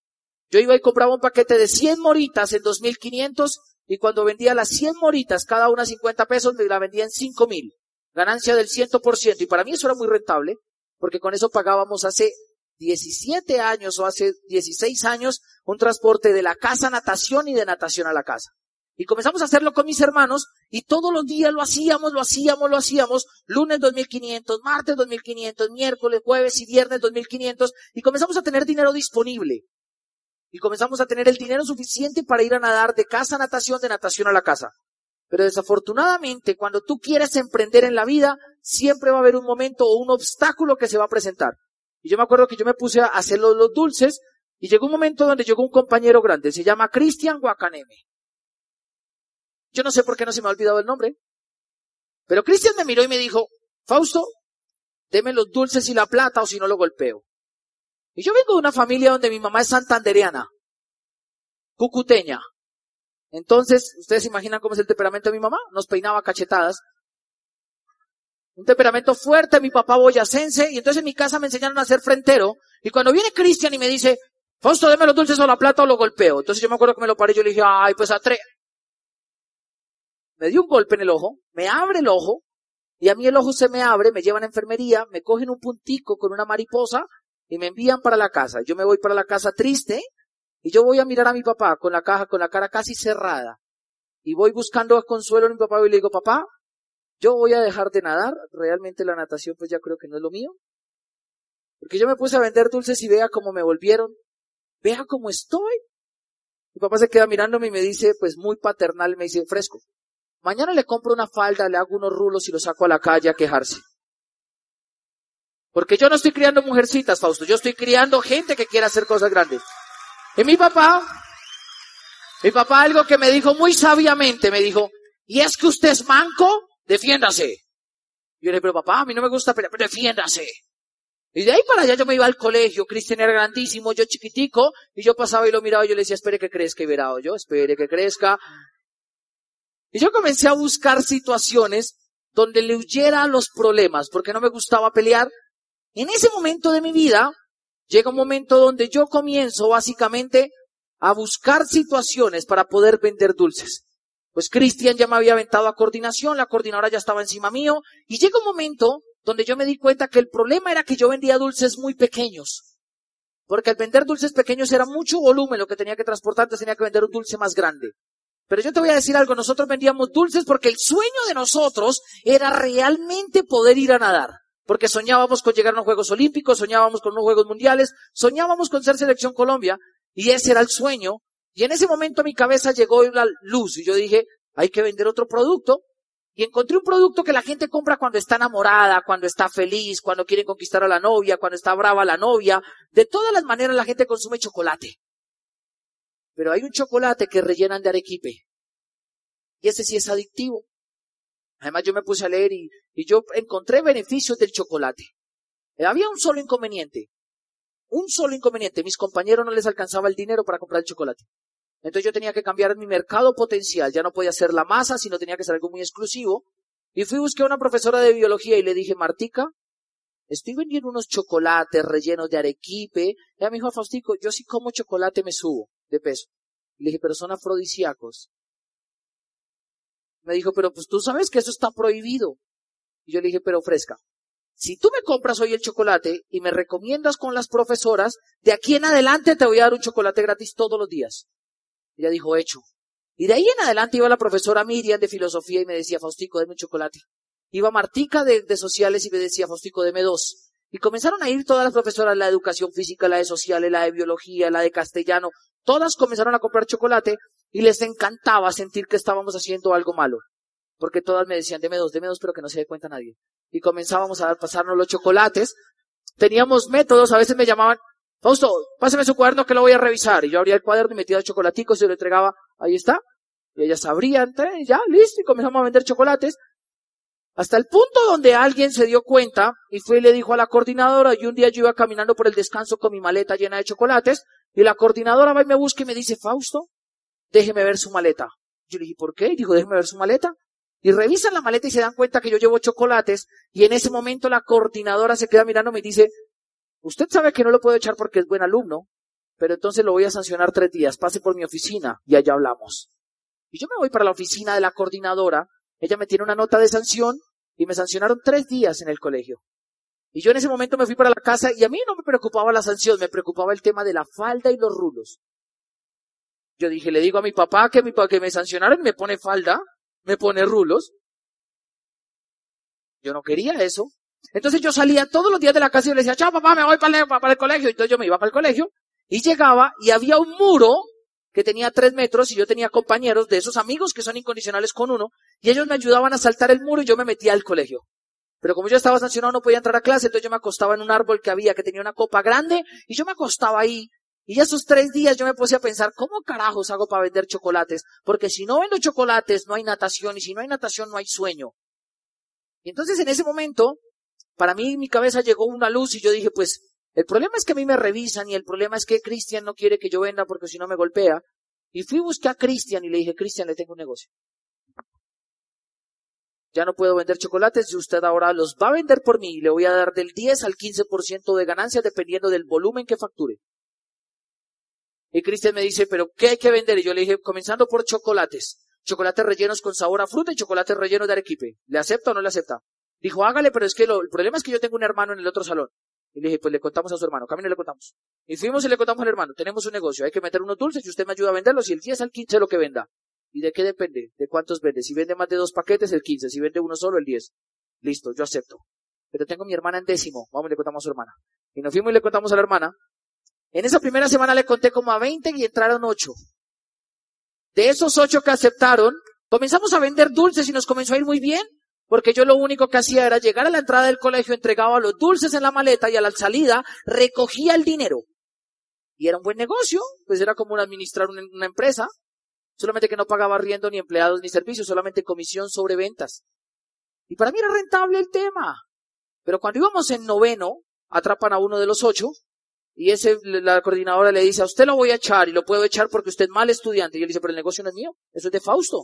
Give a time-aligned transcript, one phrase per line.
[0.49, 3.49] Yo iba y compraba un paquete de 100 moritas en 2.500
[3.87, 7.73] y cuando vendía las 100 moritas, cada una 50 pesos, me la vendía en 5.000.
[8.13, 9.41] Ganancia del 100%.
[9.41, 10.57] Y para mí eso era muy rentable
[10.99, 12.31] porque con eso pagábamos hace
[12.77, 17.65] 17 años o hace 16 años un transporte de la casa a natación y de
[17.65, 18.51] natación a la casa.
[19.03, 22.69] Y comenzamos a hacerlo con mis hermanos y todos los días lo hacíamos, lo hacíamos,
[22.69, 23.25] lo hacíamos.
[23.47, 29.65] Lunes 2500, martes 2500, miércoles, jueves y viernes 2500 y comenzamos a tener dinero disponible.
[30.51, 33.81] Y comenzamos a tener el dinero suficiente para ir a nadar de casa a natación,
[33.81, 34.69] de natación a la casa.
[35.27, 39.83] Pero desafortunadamente, cuando tú quieres emprender en la vida, siempre va a haber un momento
[39.83, 41.55] o un obstáculo que se va a presentar.
[42.01, 44.21] Y yo me acuerdo que yo me puse a hacer los, dulces
[44.59, 48.05] y llegó un momento donde llegó un compañero grande, se llama Cristian Guacaneme.
[49.73, 51.17] Yo no sé por qué no se me ha olvidado el nombre.
[52.27, 53.49] Pero Cristian me miró y me dijo,
[53.85, 54.25] Fausto,
[55.09, 57.23] deme los dulces y la plata o si no lo golpeo.
[58.13, 60.47] Y yo vengo de una familia donde mi mamá es santandereana,
[61.75, 62.39] cucuteña.
[63.31, 65.57] Entonces, ¿ustedes se imaginan cómo es el temperamento de mi mamá?
[65.71, 66.79] Nos peinaba cachetadas.
[68.55, 71.99] Un temperamento fuerte, mi papá boyacense, y entonces en mi casa me enseñaron a ser
[72.01, 72.57] frentero.
[72.83, 74.19] Y cuando viene Cristian y me dice,
[74.61, 76.41] Fausto, deme los dulces o la plata o lo golpeo.
[76.41, 78.19] Entonces yo me acuerdo que me lo paré y yo le dije, ay, pues a
[78.19, 78.37] tres
[80.43, 82.43] me dio un golpe en el ojo, me abre el ojo,
[82.99, 85.57] y a mí el ojo se me abre, me llevan a enfermería, me cogen un
[85.57, 87.05] puntico con una mariposa
[87.47, 88.59] y me envían para la casa.
[88.65, 90.01] Yo me voy para la casa triste
[90.61, 92.93] y yo voy a mirar a mi papá con la caja, con la cara casi
[92.93, 93.61] cerrada.
[94.21, 96.45] Y voy buscando consuelo en mi papá y le digo, papá,
[97.21, 98.33] yo voy a dejar de nadar.
[98.51, 100.51] Realmente la natación pues ya creo que no es lo mío.
[101.79, 104.13] Porque yo me puse a vender dulces y vea cómo me volvieron.
[104.81, 105.79] Vea cómo estoy.
[106.73, 109.79] Mi papá se queda mirándome y me dice, pues muy paternal, me dice, fresco.
[110.43, 113.29] Mañana le compro una falda, le hago unos rulos y lo saco a la calle
[113.29, 113.77] a quejarse.
[115.71, 117.45] Porque yo no estoy criando mujercitas, Fausto.
[117.45, 119.61] Yo estoy criando gente que quiere hacer cosas grandes.
[120.35, 121.01] Y mi papá,
[122.43, 124.91] mi papá algo que me dijo muy sabiamente, me dijo,
[125.25, 127.57] y es que usted es manco, defiéndase.
[128.39, 130.45] Yo le dije, pero papá, a mí no me gusta pelear, pero defiéndase.
[131.33, 134.71] Y de ahí para allá yo me iba al colegio, Cristian era grandísimo, yo chiquitico,
[134.93, 137.13] y yo pasaba y lo miraba y yo le decía, espere que crezca y verá,
[137.23, 138.37] yo, espere que crezca.
[139.93, 141.95] Y yo comencé a buscar situaciones
[142.33, 145.29] donde le huyera a los problemas, porque no me gustaba pelear.
[145.93, 147.31] En ese momento de mi vida,
[147.87, 150.49] llega un momento donde yo comienzo básicamente
[150.99, 153.85] a buscar situaciones para poder vender dulces.
[154.31, 158.17] Pues Cristian ya me había aventado a coordinación, la coordinadora ya estaba encima mío, y
[158.17, 161.37] llega un momento donde yo me di cuenta que el problema era que yo vendía
[161.37, 162.77] dulces muy pequeños.
[163.45, 166.75] Porque al vender dulces pequeños era mucho volumen lo que tenía que transportar, entonces tenía
[166.75, 167.91] que vender un dulce más grande.
[168.53, 172.03] Pero yo te voy a decir algo, nosotros vendíamos dulces porque el sueño de nosotros
[172.23, 174.29] era realmente poder ir a nadar.
[174.67, 178.83] Porque soñábamos con llegar a los Juegos Olímpicos, soñábamos con unos Juegos Mundiales, soñábamos con
[178.83, 179.79] ser selección Colombia,
[180.13, 181.15] y ese era el sueño.
[181.55, 185.07] Y en ese momento mi cabeza llegó la luz, y yo dije, hay que vender
[185.07, 185.79] otro producto.
[186.35, 190.25] Y encontré un producto que la gente compra cuando está enamorada, cuando está feliz, cuando
[190.25, 192.61] quiere conquistar a la novia, cuando está brava la novia.
[192.91, 194.99] De todas las maneras la gente consume chocolate.
[196.35, 198.45] Pero hay un chocolate que rellenan de arequipe.
[199.61, 200.65] Y ese sí es adictivo.
[201.59, 205.03] Además yo me puse a leer y, y yo encontré beneficios del chocolate.
[205.77, 207.09] Había un solo inconveniente.
[207.89, 208.83] Un solo inconveniente.
[208.83, 211.23] Mis compañeros no les alcanzaba el dinero para comprar el chocolate.
[211.81, 213.91] Entonces yo tenía que cambiar mi mercado potencial.
[213.91, 216.43] Ya no podía ser la masa, sino tenía que ser algo muy exclusivo.
[216.93, 219.47] Y fui a buscar a una profesora de biología y le dije, Martica,
[220.27, 223.03] estoy vendiendo unos chocolates rellenos de arequipe.
[223.03, 226.25] Y ella me dijo, Faustico, yo si como chocolate me subo de peso.
[226.77, 228.29] le dije, pero son afrodisíacos.
[230.23, 232.37] Me dijo, pero pues tú sabes que eso está prohibido.
[233.05, 233.97] Y yo le dije, pero fresca.
[234.55, 238.75] Si tú me compras hoy el chocolate y me recomiendas con las profesoras, de aquí
[238.75, 241.27] en adelante te voy a dar un chocolate gratis todos los días.
[241.95, 242.59] Ella dijo, hecho.
[243.15, 246.39] Y de ahí en adelante iba la profesora Miriam de filosofía y me decía, Faustico,
[246.39, 246.99] deme un chocolate.
[247.51, 250.52] Iba Martica de, de sociales y me decía, Faustico, deme dos.
[250.73, 253.83] Y comenzaron a ir todas las profesoras, la de educación física, la de sociales, la
[253.83, 255.29] de biología, la de castellano.
[255.63, 257.17] Todas comenzaron a comprar chocolate
[257.51, 260.17] y les encantaba sentir que estábamos haciendo algo malo.
[260.79, 263.13] Porque todas me decían, deme dos, deme dos, pero que no se dé cuenta nadie.
[263.51, 265.53] Y comenzábamos a pasarnos los chocolates.
[266.17, 267.77] Teníamos métodos, a veces me llamaban,
[268.19, 270.25] Fausto, páseme su cuaderno que lo voy a revisar.
[270.25, 272.99] Y yo abría el cuaderno y metía los chocolaticos y lo entregaba, ahí está.
[273.53, 274.33] Y ellas abrían,
[274.65, 276.35] ya, listo, y comenzamos a vender chocolates.
[277.35, 280.47] Hasta el punto donde alguien se dio cuenta y fue y le dijo a la
[280.47, 283.63] coordinadora, y un día yo iba caminando por el descanso con mi maleta llena de
[283.63, 286.69] chocolates, y la coordinadora va y me busca y me dice, Fausto,
[287.31, 288.29] déjeme ver su maleta.
[288.69, 289.27] Yo le dije, ¿por qué?
[289.27, 290.33] Y dijo, déjeme ver su maleta.
[290.81, 293.89] Y revisan la maleta y se dan cuenta que yo llevo chocolates, y en ese
[293.89, 296.09] momento la coordinadora se queda mirando y me dice,
[296.83, 298.89] Usted sabe que no lo puedo echar porque es buen alumno,
[299.37, 300.97] pero entonces lo voy a sancionar tres días.
[300.97, 302.91] Pase por mi oficina y allá hablamos.
[303.51, 305.47] Y yo me voy para la oficina de la coordinadora.
[305.83, 307.19] Ella me tiene una nota de sanción
[307.57, 309.41] y me sancionaron tres días en el colegio.
[310.13, 312.03] Y yo en ese momento me fui para la casa y a mí no me
[312.03, 315.19] preocupaba la sanción, me preocupaba el tema de la falda y los rulos.
[316.57, 319.17] Yo dije, le digo a mi papá que, mi, que me sancionaron y me pone
[319.17, 319.59] falda,
[320.03, 320.93] me pone rulos.
[323.01, 323.91] Yo no quería eso.
[324.31, 326.63] Entonces yo salía todos los días de la casa y le decía, chao papá, me
[326.63, 327.67] voy para el colegio.
[327.67, 328.69] Entonces yo me iba para el colegio
[329.09, 330.77] y llegaba y había un muro
[331.33, 334.91] que tenía tres metros y yo tenía compañeros de esos amigos que son incondicionales con
[334.91, 335.09] uno
[335.41, 337.81] y ellos me ayudaban a saltar el muro y yo me metía al colegio.
[338.39, 340.81] Pero como yo estaba sancionado no podía entrar a clase, entonces yo me acostaba en
[340.81, 343.89] un árbol que había que tenía una copa grande y yo me acostaba ahí.
[344.25, 347.83] Y esos tres días yo me puse a pensar, ¿cómo carajos hago para vender chocolates?
[348.03, 351.05] Porque si no vendo chocolates no hay natación y si no hay natación no hay
[351.05, 351.51] sueño.
[352.63, 353.79] Y entonces en ese momento
[354.35, 357.43] para mí en mi cabeza llegó una luz y yo dije, pues, el problema es
[357.43, 360.01] que a mí me revisan y el problema es que Cristian no quiere que yo
[360.01, 361.21] venda porque si no me golpea.
[361.71, 364.11] Y fui a buscar a Cristian y le dije, Cristian, le tengo un negocio.
[366.53, 369.41] Ya no puedo vender chocolates y usted ahora los va a vender por mí y
[369.41, 373.39] le voy a dar del 10 al 15% de ganancia dependiendo del volumen que facture.
[375.11, 376.77] Y Cristian me dice, pero ¿qué hay que vender?
[376.77, 378.67] Y yo le dije, comenzando por chocolates.
[378.83, 381.57] Chocolates rellenos con sabor a fruta y chocolates rellenos de arequipe.
[381.65, 382.59] ¿Le acepta o no le acepta?
[382.99, 385.27] Dijo, hágale, pero es que el problema es que yo tengo un hermano en el
[385.27, 385.69] otro salón.
[386.13, 387.95] Y le dije, pues le contamos a su hermano, camino le contamos.
[388.27, 390.85] Y fuimos y le contamos al hermano, tenemos un negocio, hay que meter unos dulces
[390.85, 392.87] y usted me ayuda a venderlos y el 10 al 15 lo que venda.
[393.31, 394.11] ¿Y de qué depende?
[394.17, 394.83] ¿De cuántos vende?
[394.83, 396.29] Si vende más de dos paquetes, el 15.
[396.29, 397.31] Si vende uno solo, el 10.
[397.81, 398.57] Listo, yo acepto.
[399.11, 400.27] Pero tengo mi hermana en décimo.
[400.31, 401.13] Vamos y le contamos a su hermana.
[401.55, 402.71] Y nos fuimos y le contamos a la hermana.
[403.51, 406.11] En esa primera semana le conté como a 20 y entraron 8.
[407.55, 408.93] De esos 8 que aceptaron,
[409.29, 411.41] comenzamos a vender dulces y nos comenzó a ir muy bien.
[411.87, 414.97] Porque yo lo único que hacía era llegar a la entrada del colegio, entregaba los
[414.97, 418.03] dulces en la maleta y a la salida recogía el dinero.
[418.97, 421.87] Y era un buen negocio, pues era como administrar una, empresa,
[422.55, 426.23] solamente que no pagaba riendo ni empleados ni servicios, solamente comisión sobre ventas.
[427.07, 428.61] Y para mí era rentable el tema.
[429.23, 432.11] Pero cuando íbamos en noveno, atrapan a uno de los ocho,
[432.75, 435.63] y ese, la coordinadora le dice, a usted lo voy a echar, y lo puedo
[435.63, 436.97] echar porque usted es mal estudiante.
[436.97, 438.83] Y él dice, pero el negocio no es mío, eso es de Fausto.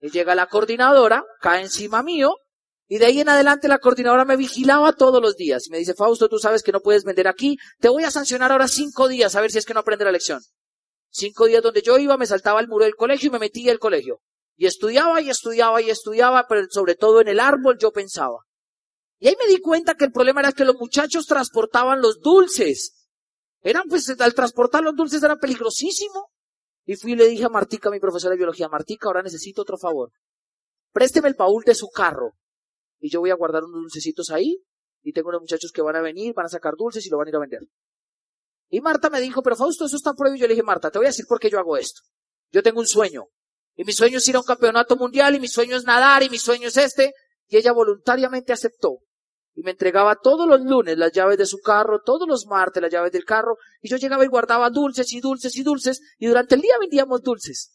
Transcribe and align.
Y 0.00 0.10
llega 0.10 0.34
la 0.34 0.46
coordinadora, 0.46 1.24
cae 1.40 1.62
encima 1.62 2.02
mío, 2.02 2.36
y 2.88 2.98
de 2.98 3.06
ahí 3.06 3.20
en 3.20 3.28
adelante 3.28 3.68
la 3.68 3.78
coordinadora 3.78 4.24
me 4.24 4.36
vigilaba 4.36 4.92
todos 4.92 5.22
los 5.22 5.36
días. 5.36 5.66
Y 5.66 5.70
me 5.70 5.78
dice, 5.78 5.94
Fausto, 5.94 6.28
tú 6.28 6.38
sabes 6.38 6.62
que 6.62 6.72
no 6.72 6.80
puedes 6.80 7.04
vender 7.04 7.28
aquí, 7.28 7.56
te 7.78 7.88
voy 7.88 8.04
a 8.04 8.10
sancionar 8.10 8.50
ahora 8.50 8.66
cinco 8.66 9.06
días, 9.06 9.36
a 9.36 9.40
ver 9.40 9.52
si 9.52 9.58
es 9.58 9.64
que 9.64 9.74
no 9.74 9.80
aprende 9.80 10.04
la 10.04 10.12
lección. 10.12 10.40
Cinco 11.10 11.46
días 11.46 11.62
donde 11.62 11.82
yo 11.82 11.98
iba, 11.98 12.16
me 12.16 12.26
saltaba 12.26 12.60
el 12.60 12.68
muro 12.68 12.84
del 12.84 12.96
colegio 12.96 13.28
y 13.28 13.30
me 13.30 13.38
metía 13.38 13.70
al 13.70 13.78
colegio. 13.78 14.20
Y 14.56 14.66
estudiaba 14.66 15.20
y 15.20 15.30
estudiaba 15.30 15.80
y 15.80 15.90
estudiaba, 15.90 16.46
pero 16.48 16.66
sobre 16.70 16.94
todo 16.94 17.20
en 17.20 17.28
el 17.28 17.40
árbol 17.40 17.78
yo 17.78 17.92
pensaba. 17.92 18.38
Y 19.20 19.28
ahí 19.28 19.36
me 19.38 19.52
di 19.52 19.60
cuenta 19.60 19.94
que 19.94 20.06
el 20.06 20.12
problema 20.12 20.40
era 20.40 20.52
que 20.52 20.64
los 20.64 20.76
muchachos 20.76 21.26
transportaban 21.26 22.00
los 22.00 22.20
dulces. 22.20 23.06
Eran 23.62 23.84
pues, 23.88 24.08
al 24.18 24.34
transportar 24.34 24.82
los 24.82 24.96
dulces 24.96 25.22
era 25.22 25.36
peligrosísimo. 25.36 26.29
Y 26.90 26.96
fui 26.96 27.12
y 27.12 27.14
le 27.14 27.28
dije 27.28 27.44
a 27.44 27.48
Martica, 27.48 27.88
mi 27.88 28.00
profesora 28.00 28.32
de 28.32 28.38
biología, 28.38 28.68
Martica, 28.68 29.06
ahora 29.06 29.22
necesito 29.22 29.62
otro 29.62 29.78
favor. 29.78 30.10
Présteme 30.92 31.28
el 31.28 31.34
baúl 31.34 31.62
de 31.64 31.76
su 31.76 31.88
carro. 31.88 32.32
Y 32.98 33.08
yo 33.08 33.20
voy 33.20 33.30
a 33.30 33.36
guardar 33.36 33.62
unos 33.62 33.82
dulcecitos 33.82 34.28
ahí. 34.30 34.60
Y 35.00 35.12
tengo 35.12 35.28
unos 35.28 35.42
muchachos 35.42 35.70
que 35.70 35.82
van 35.82 35.94
a 35.94 36.00
venir, 36.00 36.34
van 36.34 36.46
a 36.46 36.48
sacar 36.48 36.74
dulces 36.76 37.06
y 37.06 37.08
lo 37.08 37.18
van 37.18 37.28
a 37.28 37.30
ir 37.30 37.36
a 37.36 37.38
vender. 37.38 37.60
Y 38.70 38.80
Marta 38.80 39.08
me 39.08 39.20
dijo, 39.20 39.40
pero 39.40 39.54
Fausto, 39.54 39.84
eso 39.84 39.94
está 39.94 40.14
prohibido. 40.14 40.40
Yo 40.40 40.48
le 40.48 40.54
dije, 40.54 40.64
Marta, 40.64 40.90
te 40.90 40.98
voy 40.98 41.06
a 41.06 41.10
decir 41.10 41.26
por 41.28 41.38
qué 41.38 41.48
yo 41.48 41.60
hago 41.60 41.76
esto. 41.76 42.00
Yo 42.50 42.60
tengo 42.60 42.80
un 42.80 42.88
sueño. 42.88 43.26
Y 43.76 43.84
mi 43.84 43.92
sueño 43.92 44.18
es 44.18 44.26
ir 44.26 44.34
a 44.34 44.40
un 44.40 44.44
campeonato 44.44 44.96
mundial, 44.96 45.36
y 45.36 45.38
mi 45.38 45.46
sueño 45.46 45.76
es 45.76 45.84
nadar, 45.84 46.24
y 46.24 46.28
mi 46.28 46.38
sueño 46.38 46.66
es 46.66 46.76
este. 46.76 47.14
Y 47.46 47.56
ella 47.56 47.70
voluntariamente 47.70 48.52
aceptó. 48.52 48.98
Y 49.54 49.62
me 49.62 49.72
entregaba 49.72 50.16
todos 50.16 50.46
los 50.46 50.60
lunes 50.60 50.96
las 50.96 51.12
llaves 51.12 51.36
de 51.38 51.46
su 51.46 51.58
carro, 51.58 52.00
todos 52.04 52.28
los 52.28 52.46
martes 52.46 52.82
las 52.82 52.92
llaves 52.92 53.12
del 53.12 53.24
carro, 53.24 53.56
y 53.80 53.88
yo 53.88 53.96
llegaba 53.96 54.24
y 54.24 54.28
guardaba 54.28 54.70
dulces 54.70 55.12
y 55.12 55.20
dulces 55.20 55.56
y 55.56 55.62
dulces, 55.62 56.00
y 56.18 56.26
durante 56.26 56.54
el 56.54 56.60
día 56.60 56.78
vendíamos 56.80 57.22
dulces. 57.22 57.72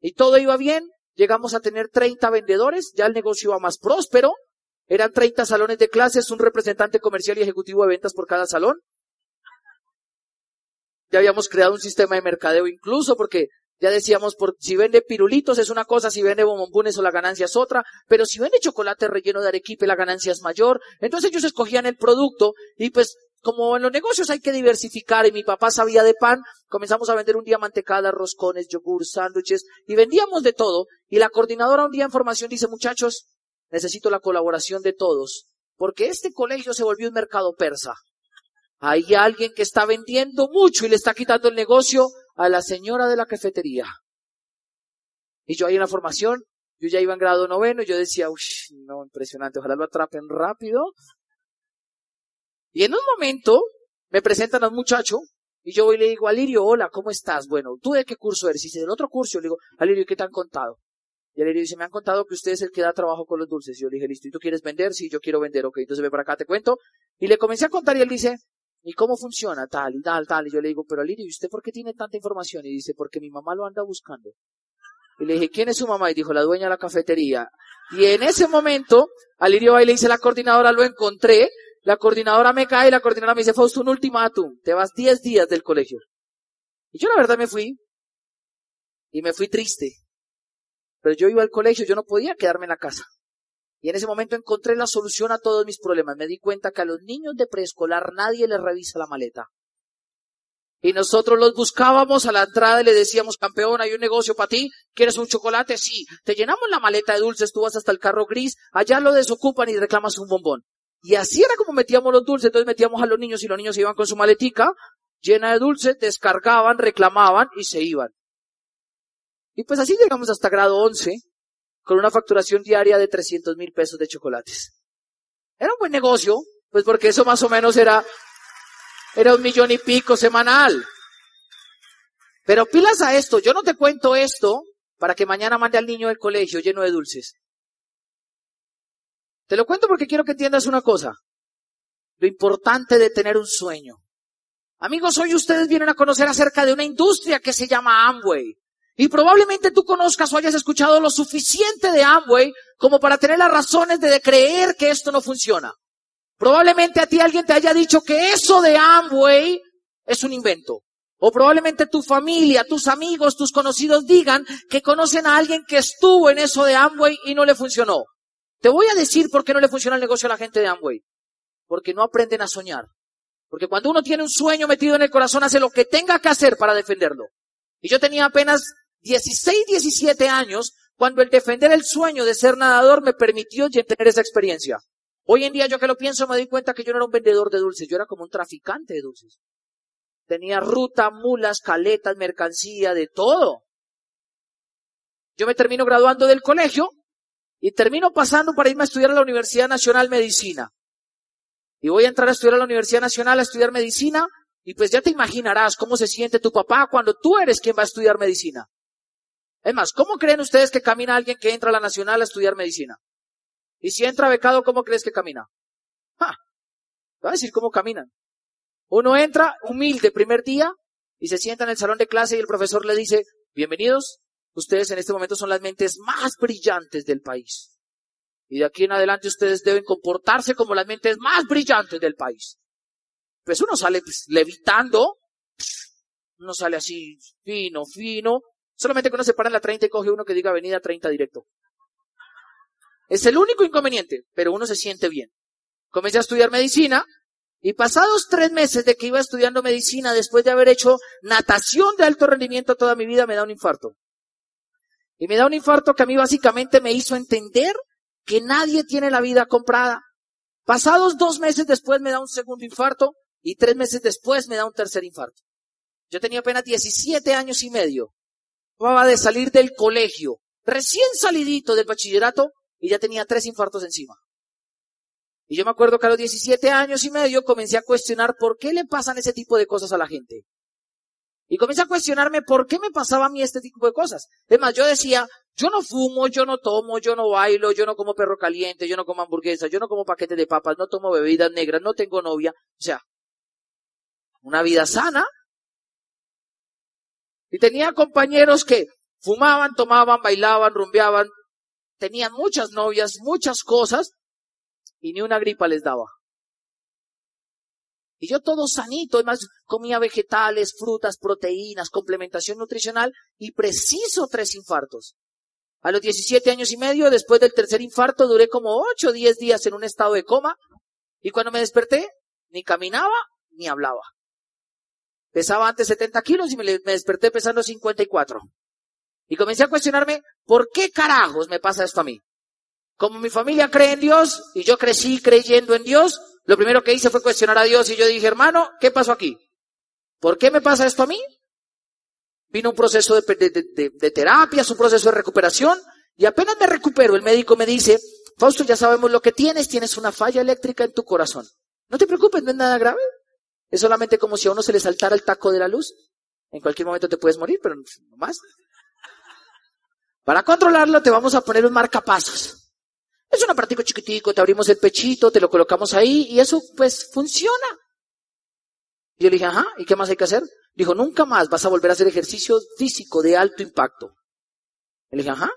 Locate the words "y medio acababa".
267.62-269.06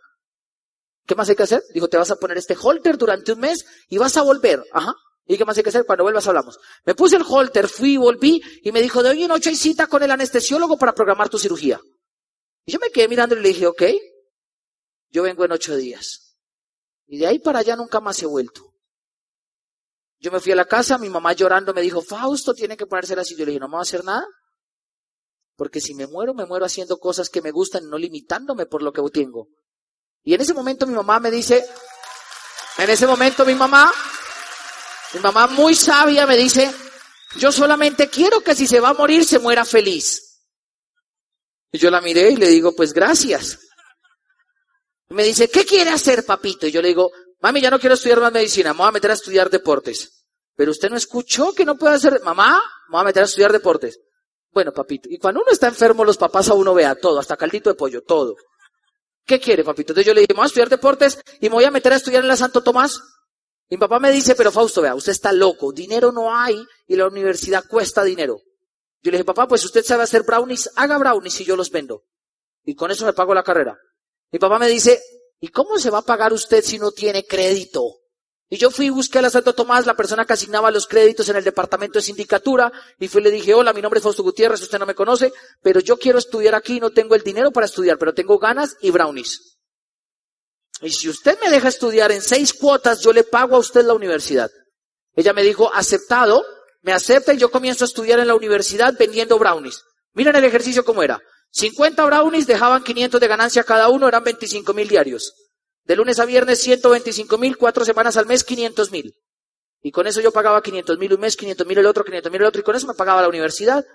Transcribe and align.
¿qué 1.05 1.15
más 1.15 1.29
hay 1.29 1.35
que 1.35 1.43
hacer? 1.43 1.63
Dijo, 1.73 1.87
te 1.87 1.97
vas 1.97 2.11
a 2.11 2.17
poner 2.17 2.37
este 2.37 2.55
holter 2.59 2.97
durante 2.97 3.31
un 3.33 3.39
mes 3.39 3.65
y 3.89 3.97
vas 3.97 4.17
a 4.17 4.21
volver, 4.21 4.63
ajá. 4.71 4.93
¿Y 5.25 5.37
qué 5.37 5.45
más 5.45 5.57
hay 5.57 5.63
que 5.63 5.69
hacer? 5.69 5.85
Cuando 5.85 6.03
vuelvas 6.03 6.27
hablamos. 6.27 6.59
Me 6.85 6.95
puse 6.95 7.15
el 7.15 7.23
holter, 7.27 7.67
fui, 7.67 7.97
volví 7.97 8.41
y 8.61 8.71
me 8.71 8.81
dijo, 8.81 9.01
de 9.01 9.11
hoy 9.11 9.23
en 9.23 9.31
ocho 9.31 9.49
hay 9.49 9.55
cita 9.55 9.87
con 9.87 10.03
el 10.03 10.11
anestesiólogo 10.11 10.77
para 10.77 10.93
programar 10.93 11.29
tu 11.29 11.37
cirugía. 11.37 11.79
Y 12.65 12.73
yo 12.73 12.79
me 12.79 12.89
quedé 12.89 13.07
mirando 13.07 13.35
y 13.35 13.39
le 13.41 13.49
dije, 13.49 13.67
ok, 13.67 13.83
yo 15.09 15.23
vengo 15.23 15.45
en 15.45 15.51
ocho 15.51 15.75
días. 15.75 16.37
Y 17.07 17.17
de 17.17 17.27
ahí 17.27 17.39
para 17.39 17.59
allá 17.59 17.75
nunca 17.75 17.99
más 17.99 18.21
he 18.21 18.25
vuelto. 18.25 18.73
Yo 20.19 20.31
me 20.31 20.39
fui 20.39 20.53
a 20.53 20.55
la 20.55 20.65
casa, 20.65 20.97
mi 20.97 21.09
mamá 21.09 21.33
llorando 21.33 21.73
me 21.73 21.81
dijo, 21.81 22.01
Fausto, 22.01 22.53
tiene 22.53 22.77
que 22.77 22.85
ponerse 22.85 23.13
así. 23.13 23.35
Yo 23.35 23.45
le 23.45 23.51
dije, 23.51 23.59
no 23.59 23.67
me 23.67 23.77
a 23.77 23.81
hacer 23.81 24.03
nada. 24.05 24.25
Porque 25.55 25.81
si 25.81 25.93
me 25.93 26.07
muero, 26.07 26.33
me 26.33 26.45
muero 26.45 26.65
haciendo 26.65 26.97
cosas 26.97 27.29
que 27.29 27.41
me 27.41 27.51
gustan, 27.51 27.89
no 27.89 27.97
limitándome 27.97 28.65
por 28.65 28.81
lo 28.81 28.91
que 28.91 29.01
tengo. 29.11 29.49
Y 30.23 30.33
en 30.33 30.41
ese 30.41 30.53
momento 30.53 30.87
mi 30.87 30.93
mamá 30.93 31.19
me 31.19 31.29
dice, 31.29 31.65
en 32.77 32.89
ese 32.89 33.05
momento 33.05 33.45
mi 33.45 33.53
mamá, 33.53 33.91
mi 35.13 35.19
mamá 35.19 35.47
muy 35.47 35.75
sabia 35.75 36.25
me 36.25 36.37
dice, 36.37 36.73
yo 37.37 37.51
solamente 37.51 38.09
quiero 38.09 38.41
que 38.41 38.55
si 38.55 38.67
se 38.67 38.79
va 38.79 38.89
a 38.89 38.93
morir 38.93 39.25
se 39.25 39.39
muera 39.39 39.65
feliz. 39.65 40.41
Y 41.71 41.77
yo 41.79 41.89
la 41.89 42.01
miré 42.01 42.31
y 42.31 42.35
le 42.35 42.47
digo, 42.47 42.75
pues 42.75 42.93
gracias 42.93 43.59
me 45.13 45.23
dice, 45.23 45.47
¿qué 45.47 45.65
quiere 45.65 45.91
hacer, 45.91 46.25
papito? 46.25 46.67
Y 46.67 46.71
yo 46.71 46.81
le 46.81 46.89
digo, 46.89 47.11
mami, 47.39 47.61
ya 47.61 47.69
no 47.69 47.79
quiero 47.79 47.95
estudiar 47.95 48.19
más 48.19 48.33
medicina, 48.33 48.73
me 48.73 48.79
voy 48.79 48.87
a 48.87 48.91
meter 48.91 49.11
a 49.11 49.13
estudiar 49.13 49.49
deportes. 49.49 50.25
Pero 50.55 50.71
usted 50.71 50.89
no 50.89 50.97
escuchó 50.97 51.53
que 51.53 51.65
no 51.65 51.77
puede 51.77 51.95
hacer, 51.95 52.21
mamá, 52.23 52.61
me 52.89 52.93
voy 52.93 53.01
a 53.01 53.05
meter 53.05 53.23
a 53.23 53.25
estudiar 53.25 53.51
deportes. 53.51 53.99
Bueno, 54.51 54.71
papito, 54.71 55.09
y 55.09 55.17
cuando 55.17 55.41
uno 55.41 55.51
está 55.51 55.67
enfermo, 55.67 56.03
los 56.03 56.17
papás 56.17 56.49
a 56.49 56.53
uno 56.53 56.73
vea 56.73 56.95
todo, 56.95 57.19
hasta 57.19 57.37
caldito 57.37 57.69
de 57.69 57.75
pollo, 57.75 58.01
todo. 58.03 58.35
¿Qué 59.25 59.39
quiere, 59.39 59.63
papito? 59.63 59.93
Entonces 59.93 60.07
yo 60.07 60.13
le 60.13 60.21
dije, 60.21 60.33
me 60.33 60.37
voy 60.37 60.43
a 60.43 60.47
estudiar 60.47 60.69
deportes 60.69 61.19
y 61.39 61.49
me 61.49 61.55
voy 61.55 61.63
a 61.63 61.71
meter 61.71 61.93
a 61.93 61.95
estudiar 61.95 62.23
en 62.23 62.27
la 62.27 62.35
Santo 62.35 62.61
Tomás. 62.61 62.99
Mi 63.69 63.77
papá 63.77 63.99
me 63.99 64.11
dice, 64.11 64.35
pero 64.35 64.51
Fausto, 64.51 64.81
vea, 64.81 64.95
usted 64.95 65.11
está 65.11 65.31
loco, 65.31 65.71
dinero 65.71 66.11
no 66.11 66.35
hay 66.35 66.63
y 66.87 66.95
la 66.95 67.07
universidad 67.07 67.63
cuesta 67.67 68.03
dinero. 68.03 68.41
Yo 69.01 69.11
le 69.11 69.17
dije, 69.17 69.25
papá, 69.25 69.47
pues 69.47 69.65
usted 69.65 69.83
sabe 69.83 70.03
hacer 70.03 70.23
brownies, 70.23 70.69
haga 70.75 70.97
brownies 70.97 71.41
y 71.41 71.45
yo 71.45 71.55
los 71.55 71.71
vendo. 71.71 72.03
Y 72.63 72.75
con 72.75 72.91
eso 72.91 73.05
me 73.05 73.13
pago 73.13 73.33
la 73.33 73.43
carrera. 73.43 73.77
Mi 74.31 74.39
papá 74.39 74.59
me 74.59 74.67
dice, 74.67 75.01
¿y 75.39 75.49
cómo 75.49 75.77
se 75.77 75.89
va 75.89 75.99
a 75.99 76.03
pagar 76.03 76.33
usted 76.33 76.63
si 76.63 76.79
no 76.79 76.91
tiene 76.91 77.25
crédito? 77.25 77.99
Y 78.49 78.57
yo 78.57 78.69
fui 78.69 78.85
y 78.85 78.89
busqué 78.89 79.17
a 79.17 79.23
la 79.23 79.29
Santo 79.29 79.53
Tomás, 79.53 79.85
la 79.85 79.95
persona 79.95 80.25
que 80.25 80.33
asignaba 80.33 80.69
los 80.69 80.85
créditos 80.85 81.27
en 81.29 81.37
el 81.37 81.43
departamento 81.43 81.97
de 81.97 82.03
sindicatura, 82.03 82.71
y 82.99 83.07
fui 83.07 83.21
y 83.21 83.23
le 83.23 83.31
dije, 83.31 83.53
hola, 83.53 83.73
mi 83.73 83.81
nombre 83.81 83.97
es 83.97 84.03
Fausto 84.03 84.21
Gutiérrez, 84.21 84.61
usted 84.61 84.79
no 84.79 84.85
me 84.85 84.93
conoce, 84.93 85.33
pero 85.61 85.79
yo 85.79 85.97
quiero 85.97 86.19
estudiar 86.19 86.53
aquí, 86.53 86.79
no 86.79 86.91
tengo 86.91 87.15
el 87.15 87.23
dinero 87.23 87.51
para 87.51 87.65
estudiar, 87.65 87.97
pero 87.97 88.13
tengo 88.13 88.37
ganas 88.37 88.77
y 88.79 88.91
brownies. 88.91 89.52
Y 90.81 90.91
si 90.91 91.09
usted 91.09 91.39
me 91.41 91.49
deja 91.49 91.69
estudiar 91.69 92.11
en 92.11 92.21
seis 92.21 92.53
cuotas, 92.53 93.01
yo 93.01 93.13
le 93.13 93.23
pago 93.23 93.55
a 93.55 93.59
usted 93.59 93.85
la 93.85 93.93
universidad. 93.93 94.51
Ella 95.15 95.33
me 95.33 95.43
dijo, 95.43 95.73
aceptado, 95.73 96.43
me 96.81 96.91
acepta 96.93 97.33
y 97.33 97.37
yo 97.37 97.51
comienzo 97.51 97.85
a 97.85 97.87
estudiar 97.87 98.19
en 98.19 98.27
la 98.27 98.35
universidad 98.35 98.93
vendiendo 98.97 99.39
brownies. 99.39 99.83
Miren 100.13 100.35
el 100.35 100.43
ejercicio 100.43 100.83
cómo 100.83 101.03
era. 101.03 101.21
50 101.51 102.03
brownies 102.05 102.47
dejaban 102.47 102.83
500 102.83 103.21
de 103.21 103.27
ganancia 103.27 103.63
cada 103.63 103.89
uno, 103.89 104.07
eran 104.07 104.23
25 104.23 104.73
mil 104.73 104.87
diarios. 104.87 105.33
De 105.85 105.95
lunes 105.95 106.19
a 106.19 106.25
viernes 106.25 106.59
125 106.59 107.37
mil, 107.37 107.57
cuatro 107.57 107.85
semanas 107.85 108.17
al 108.17 108.25
mes 108.25 108.43
500 108.43 108.91
mil. 108.91 109.13
Y 109.81 109.91
con 109.91 110.07
eso 110.07 110.21
yo 110.21 110.31
pagaba 110.31 110.63
500 110.63 110.97
mil 110.97 111.13
un 111.13 111.19
mes, 111.19 111.35
500 111.35 111.67
mil 111.67 111.77
el 111.77 111.85
otro, 111.85 112.03
500 112.03 112.31
mil 112.31 112.41
el 112.41 112.47
otro, 112.47 112.61
y 112.61 112.63
con 112.63 112.75
eso 112.75 112.87
me 112.87 112.93
pagaba 112.93 113.21
la 113.21 113.27
universidad. 113.27 113.85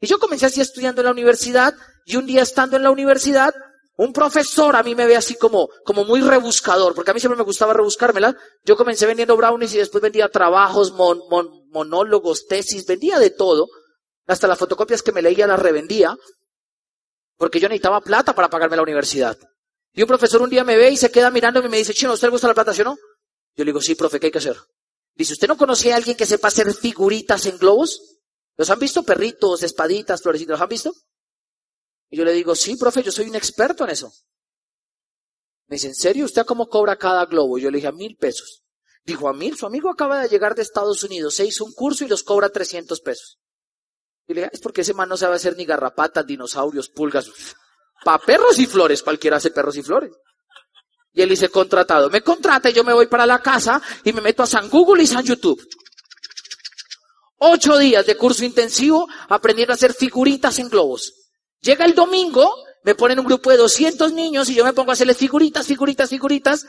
Y 0.00 0.06
yo 0.06 0.18
comencé 0.18 0.46
así 0.46 0.60
estudiando 0.60 1.00
en 1.00 1.06
la 1.06 1.12
universidad, 1.12 1.74
y 2.04 2.16
un 2.16 2.26
día 2.26 2.42
estando 2.42 2.76
en 2.76 2.82
la 2.82 2.90
universidad, 2.90 3.54
un 3.96 4.12
profesor 4.12 4.76
a 4.76 4.82
mí 4.82 4.94
me 4.94 5.06
ve 5.06 5.16
así 5.16 5.36
como, 5.36 5.68
como 5.84 6.04
muy 6.04 6.20
rebuscador, 6.20 6.94
porque 6.94 7.10
a 7.10 7.14
mí 7.14 7.20
siempre 7.20 7.38
me 7.38 7.44
gustaba 7.44 7.72
rebuscármela. 7.72 8.36
Yo 8.64 8.76
comencé 8.76 9.06
vendiendo 9.06 9.36
brownies 9.36 9.74
y 9.74 9.78
después 9.78 10.02
vendía 10.02 10.28
trabajos, 10.28 10.92
monólogos, 10.92 12.46
tesis, 12.46 12.86
vendía 12.86 13.18
de 13.18 13.30
todo. 13.30 13.68
Hasta 14.26 14.48
las 14.48 14.58
fotocopias 14.58 15.02
que 15.02 15.12
me 15.12 15.22
leía 15.22 15.46
las 15.46 15.58
revendía 15.58 16.16
porque 17.36 17.60
yo 17.60 17.68
necesitaba 17.68 18.00
plata 18.00 18.34
para 18.34 18.48
pagarme 18.48 18.76
la 18.76 18.82
universidad. 18.82 19.36
Y 19.92 20.02
un 20.02 20.08
profesor 20.08 20.42
un 20.42 20.50
día 20.50 20.64
me 20.64 20.76
ve 20.76 20.90
y 20.90 20.96
se 20.96 21.10
queda 21.10 21.30
mirándome 21.30 21.68
y 21.68 21.70
me 21.70 21.76
dice, 21.78 21.94
chino, 21.94 22.10
¿a 22.10 22.14
usted 22.14 22.28
le 22.28 22.32
gusta 22.32 22.48
la 22.48 22.54
plata, 22.54 22.74
sí 22.74 22.82
o 22.82 22.84
no? 22.84 22.96
Yo 23.56 23.64
le 23.64 23.70
digo, 23.70 23.80
sí, 23.80 23.94
profe, 23.94 24.20
¿qué 24.20 24.26
hay 24.26 24.32
que 24.32 24.38
hacer? 24.38 24.56
Dice, 25.14 25.32
¿usted 25.32 25.48
no 25.48 25.56
conoce 25.56 25.92
a 25.92 25.96
alguien 25.96 26.16
que 26.16 26.26
sepa 26.26 26.48
hacer 26.48 26.72
figuritas 26.74 27.46
en 27.46 27.56
globos? 27.58 28.18
¿Los 28.56 28.68
han 28.68 28.78
visto? 28.78 29.02
Perritos, 29.02 29.62
espaditas, 29.62 30.22
florecitas, 30.22 30.52
¿los 30.52 30.60
han 30.60 30.68
visto? 30.68 30.92
Y 32.10 32.16
yo 32.16 32.24
le 32.24 32.32
digo, 32.32 32.54
sí, 32.54 32.76
profe, 32.76 33.02
yo 33.02 33.12
soy 33.12 33.28
un 33.28 33.34
experto 33.34 33.84
en 33.84 33.90
eso. 33.90 34.12
Me 35.68 35.74
dice, 35.74 35.88
¿en 35.88 35.94
serio? 35.94 36.24
¿Usted 36.24 36.44
cómo 36.44 36.68
cobra 36.68 36.96
cada 36.96 37.26
globo? 37.26 37.58
Yo 37.58 37.70
le 37.70 37.78
dije, 37.78 37.88
a 37.88 37.92
mil 37.92 38.16
pesos. 38.16 38.62
Dijo, 39.04 39.28
a 39.28 39.32
mil, 39.32 39.56
su 39.56 39.66
amigo 39.66 39.90
acaba 39.90 40.20
de 40.20 40.28
llegar 40.28 40.54
de 40.54 40.62
Estados 40.62 41.02
Unidos, 41.04 41.34
se 41.34 41.46
hizo 41.46 41.64
un 41.64 41.72
curso 41.72 42.04
y 42.04 42.08
los 42.08 42.24
cobra 42.24 42.48
300 42.48 43.00
pesos. 43.00 43.38
Y 44.26 44.34
le 44.34 44.42
dije, 44.42 44.50
es 44.54 44.60
porque 44.60 44.80
ese 44.80 44.94
man 44.94 45.08
no 45.08 45.16
sabe 45.16 45.36
hacer 45.36 45.56
ni 45.56 45.64
garrapatas, 45.64 46.26
dinosaurios, 46.26 46.88
pulgas. 46.88 47.30
Pa' 48.04 48.18
perros 48.18 48.58
y 48.58 48.66
flores, 48.66 49.02
cualquiera 49.02 49.36
hace 49.36 49.50
perros 49.50 49.76
y 49.76 49.82
flores. 49.82 50.12
Y 51.12 51.22
él 51.22 51.28
dice, 51.28 51.48
contratado. 51.48 52.10
Me 52.10 52.20
contrata 52.20 52.68
y 52.68 52.72
yo 52.72 52.84
me 52.84 52.92
voy 52.92 53.06
para 53.06 53.26
la 53.26 53.40
casa 53.40 53.80
y 54.04 54.12
me 54.12 54.20
meto 54.20 54.42
a 54.42 54.46
San 54.46 54.68
Google 54.68 55.02
y 55.02 55.06
San 55.06 55.24
YouTube. 55.24 55.66
Ocho 57.38 57.78
días 57.78 58.04
de 58.04 58.16
curso 58.16 58.44
intensivo 58.44 59.06
aprendiendo 59.28 59.72
a 59.72 59.76
hacer 59.76 59.94
figuritas 59.94 60.58
en 60.58 60.68
globos. 60.68 61.14
Llega 61.66 61.84
el 61.84 61.96
domingo, 61.96 62.48
me 62.84 62.94
ponen 62.94 63.18
un 63.18 63.26
grupo 63.26 63.50
de 63.50 63.56
200 63.56 64.12
niños 64.12 64.48
y 64.48 64.54
yo 64.54 64.64
me 64.64 64.72
pongo 64.72 64.92
a 64.92 64.94
hacerle 64.94 65.14
figuritas, 65.14 65.66
figuritas, 65.66 66.08
figuritas. 66.08 66.64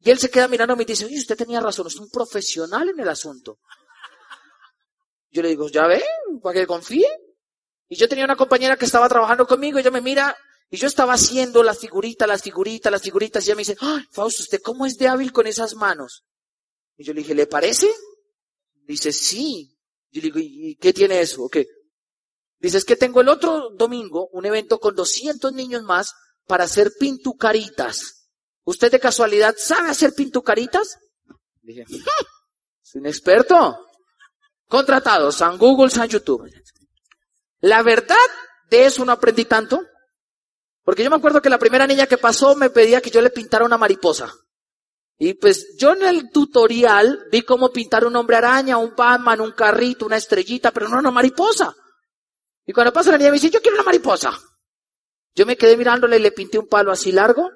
Y 0.00 0.10
él 0.10 0.18
se 0.18 0.28
queda 0.28 0.48
mirando 0.48 0.74
y 0.76 0.84
dice, 0.84 1.04
oye, 1.04 1.18
usted 1.18 1.36
tenía 1.36 1.60
razón, 1.60 1.86
es 1.86 1.94
un 1.94 2.10
profesional 2.10 2.88
en 2.88 2.98
el 2.98 3.08
asunto. 3.08 3.58
Yo 5.30 5.42
le 5.42 5.50
digo, 5.50 5.68
ya 5.68 5.86
ve, 5.86 6.02
para 6.42 6.58
que 6.58 6.66
confíe. 6.66 7.06
Y 7.88 7.94
yo 7.94 8.08
tenía 8.08 8.24
una 8.24 8.34
compañera 8.34 8.76
que 8.76 8.86
estaba 8.86 9.08
trabajando 9.08 9.46
conmigo 9.46 9.78
y 9.78 9.82
ella 9.82 9.92
me 9.92 10.00
mira 10.00 10.36
Y 10.68 10.78
yo 10.78 10.88
estaba 10.88 11.12
haciendo 11.12 11.62
las 11.62 11.78
figuritas, 11.78 12.26
las 12.26 12.42
figuritas, 12.42 12.90
las 12.90 13.02
figuritas, 13.02 13.44
y 13.44 13.50
ella 13.50 13.56
me 13.56 13.60
dice, 13.60 13.76
¡ay, 13.80 14.02
Fausto, 14.10 14.42
¿usted 14.42 14.60
cómo 14.60 14.84
es 14.84 14.96
de 14.96 15.06
hábil 15.06 15.30
con 15.32 15.46
esas 15.46 15.76
manos? 15.76 16.24
Y 16.96 17.04
yo 17.04 17.12
le 17.12 17.20
dije, 17.20 17.36
¿le 17.36 17.46
parece? 17.46 17.88
Dice, 18.84 19.12
sí. 19.12 19.78
Yo 20.10 20.22
le 20.22 20.32
digo, 20.32 20.40
¿y 20.40 20.74
qué 20.74 20.92
tiene 20.92 21.20
eso? 21.20 21.44
¿O 21.44 21.48
qué? 21.48 21.68
Dice, 22.60 22.76
es 22.76 22.84
que 22.84 22.96
tengo 22.96 23.22
el 23.22 23.28
otro 23.28 23.70
domingo 23.70 24.28
un 24.32 24.44
evento 24.44 24.78
con 24.78 24.94
200 24.94 25.52
niños 25.52 25.82
más 25.82 26.12
para 26.46 26.64
hacer 26.64 26.92
pintucaritas. 26.98 28.28
¿Usted 28.64 28.90
de 28.92 29.00
casualidad 29.00 29.54
sabe 29.56 29.88
hacer 29.88 30.12
pintucaritas? 30.14 30.98
Dije, 31.62 31.84
es 31.88 32.94
un 32.94 33.06
experto. 33.06 33.86
Contratado, 34.66 35.32
San 35.32 35.56
Google, 35.56 35.90
San 35.90 36.08
YouTube. 36.08 36.48
La 37.60 37.82
verdad 37.82 38.16
de 38.68 38.86
eso 38.86 39.04
no 39.04 39.12
aprendí 39.12 39.46
tanto. 39.46 39.80
Porque 40.84 41.02
yo 41.02 41.10
me 41.10 41.16
acuerdo 41.16 41.42
que 41.42 41.50
la 41.50 41.58
primera 41.58 41.86
niña 41.86 42.06
que 42.06 42.18
pasó 42.18 42.54
me 42.56 42.70
pedía 42.70 43.00
que 43.00 43.10
yo 43.10 43.20
le 43.20 43.30
pintara 43.30 43.64
una 43.64 43.78
mariposa. 43.78 44.32
Y 45.18 45.34
pues 45.34 45.76
yo 45.78 45.92
en 45.92 46.02
el 46.02 46.30
tutorial 46.30 47.26
vi 47.30 47.42
cómo 47.42 47.70
pintar 47.70 48.06
un 48.06 48.16
hombre 48.16 48.36
araña, 48.36 48.78
un 48.78 48.94
Batman, 48.96 49.40
un 49.40 49.52
carrito, 49.52 50.06
una 50.06 50.16
estrellita, 50.16 50.70
pero 50.70 50.88
no 50.88 50.98
una 50.98 51.10
mariposa. 51.10 51.74
Y 52.66 52.72
cuando 52.72 52.92
pasa 52.92 53.10
la 53.10 53.18
niña 53.18 53.30
me 53.30 53.34
dice, 53.34 53.50
yo 53.50 53.60
quiero 53.60 53.76
una 53.76 53.84
mariposa. 53.84 54.38
Yo 55.34 55.46
me 55.46 55.56
quedé 55.56 55.76
mirándole 55.76 56.16
y 56.16 56.20
le 56.20 56.32
pinté 56.32 56.58
un 56.58 56.68
palo 56.68 56.92
así 56.92 57.12
largo 57.12 57.50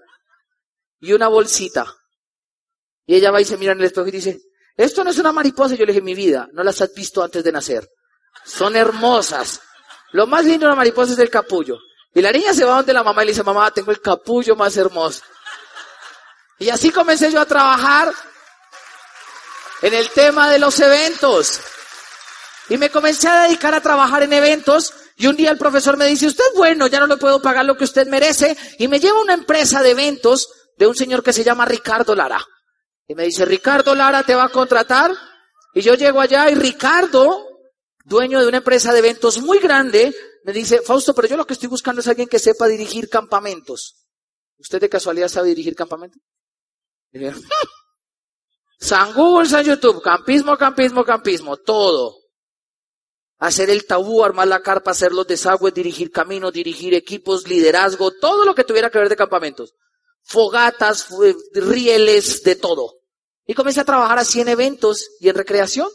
y 1.01 1.13
una 1.13 1.29
bolsita. 1.29 1.87
Y 3.07 3.17
ella 3.17 3.31
va 3.31 3.41
y 3.41 3.45
se 3.45 3.57
mira 3.57 3.73
en 3.73 3.79
el 3.79 3.85
espejo 3.85 4.07
y 4.09 4.13
dice, 4.13 4.41
esto 4.77 5.05
no 5.05 5.11
es 5.11 5.19
una 5.19 5.33
mariposa. 5.33 5.75
Yo 5.75 5.85
le 5.85 5.93
dije, 5.93 6.03
mi 6.03 6.15
vida, 6.15 6.49
no 6.53 6.63
las 6.63 6.81
has 6.81 6.95
visto 6.95 7.23
antes 7.23 7.45
de 7.45 7.53
nacer. 7.53 7.89
Son 8.45 8.75
hermosas. 8.77 9.61
Lo 10.13 10.27
más 10.27 10.45
lindo 10.45 10.61
de 10.61 10.67
una 10.67 10.77
mariposa 10.77 11.13
es 11.13 11.19
el 11.19 11.31
capullo. 11.31 11.79
Y 12.15 12.23
la 12.23 12.31
niña 12.31 12.55
se 12.55 12.65
va 12.65 12.77
donde 12.77 12.93
la 12.93 13.03
mamá 13.03 13.23
y 13.23 13.27
le 13.27 13.33
dice, 13.33 13.43
mamá, 13.43 13.71
tengo 13.73 13.91
el 13.91 14.01
capullo 14.01 14.55
más 14.57 14.77
hermoso. 14.77 15.23
Y 16.59 16.71
así 16.71 16.91
comencé 16.91 17.31
yo 17.33 17.41
a 17.41 17.47
trabajar 17.47 18.13
en 19.83 19.95
el 19.95 20.09
tema 20.11 20.49
de 20.49 20.59
los 20.59 20.79
eventos. 20.79 21.61
Y 22.69 22.79
me 22.79 22.91
comencé 22.91 23.29
a 23.29 23.43
dedicar 23.45 23.75
a 23.75 23.81
trabajar 23.81 24.23
en 24.23 24.33
eventos. 24.33 24.93
Y 25.17 25.27
un 25.27 25.37
día 25.37 25.51
el 25.51 25.59
profesor 25.59 25.97
me 25.97 26.07
dice, 26.07 26.27
usted 26.27 26.45
bueno, 26.57 26.87
ya 26.87 27.01
no 27.01 27.07
le 27.07 27.17
puedo 27.17 27.41
pagar 27.41 27.65
lo 27.65 27.77
que 27.77 27.85
usted 27.85 28.07
merece. 28.09 28.57
Y 28.79 28.89
me 28.89 29.01
lleva 29.01 29.19
a 29.19 29.23
una 29.23 29.35
empresa 29.35 29.83
de 29.83 29.91
eventos 29.91 30.49
de 30.77 30.87
un 30.87 30.95
señor 30.95 31.23
que 31.23 31.33
se 31.33 31.45
llama 31.45 31.65
Ricardo 31.65 32.15
Lara. 32.15 32.45
Y 33.07 33.15
me 33.15 33.25
dice, 33.25 33.45
Ricardo 33.45 33.95
Lara 33.95 34.23
te 34.23 34.35
va 34.35 34.45
a 34.45 34.49
contratar. 34.49 35.13
Y 35.75 35.83
yo 35.83 35.95
llego 35.95 36.21
allá 36.21 36.51
y 36.51 36.55
Ricardo, 36.55 37.47
dueño 38.05 38.41
de 38.41 38.47
una 38.47 38.59
empresa 38.59 38.93
de 38.93 39.01
eventos 39.01 39.41
muy 39.41 39.59
grande, 39.59 40.15
me 40.45 40.53
dice, 40.53 40.83
Fausto, 40.83 41.15
pero 41.15 41.27
yo 41.27 41.37
lo 41.37 41.47
que 41.47 41.55
estoy 41.55 41.69
buscando 41.69 42.01
es 42.01 42.09
alguien 42.09 42.29
que 42.29 42.39
sepa 42.39 42.67
dirigir 42.67 43.09
campamentos. 43.09 44.07
¿Usted 44.59 44.81
de 44.81 44.89
casualidad 44.89 45.29
sabe 45.29 45.49
dirigir 45.49 45.75
campamentos? 45.75 46.21
San 48.79 49.15
Google, 49.15 49.49
San 49.49 49.65
YouTube, 49.65 50.03
campismo, 50.03 50.57
campismo, 50.57 51.05
campismo, 51.05 51.57
todo. 51.57 52.24
Hacer 53.39 53.71
el 53.71 53.87
tabú, 53.87 54.25
armar 54.25 54.49
la 54.49 54.61
carpa, 54.61 54.93
hacer 54.93 55.13
los 55.13 55.27
desagües, 55.27 55.75
dirigir 55.75 56.11
caminos, 56.11 56.53
dirigir 56.53 56.95
equipos, 56.95 57.49
liderazgo, 57.49 58.13
todo 58.13 58.45
lo 58.45 58.55
que 58.55 58.65
tuviera 58.65 58.91
que 58.91 58.99
ver 58.99 59.09
de 59.09 59.17
campamentos 59.17 59.75
fogatas, 60.25 61.09
rieles, 61.53 62.43
de 62.43 62.57
todo. 62.57 63.01
Y 63.47 63.55
comencé 63.55 63.81
a 63.81 63.85
trabajar 63.85 64.19
así 64.19 64.41
en 64.41 64.49
eventos 64.49 65.11
y 65.21 65.29
en 65.29 65.37
recreación. 65.37 65.89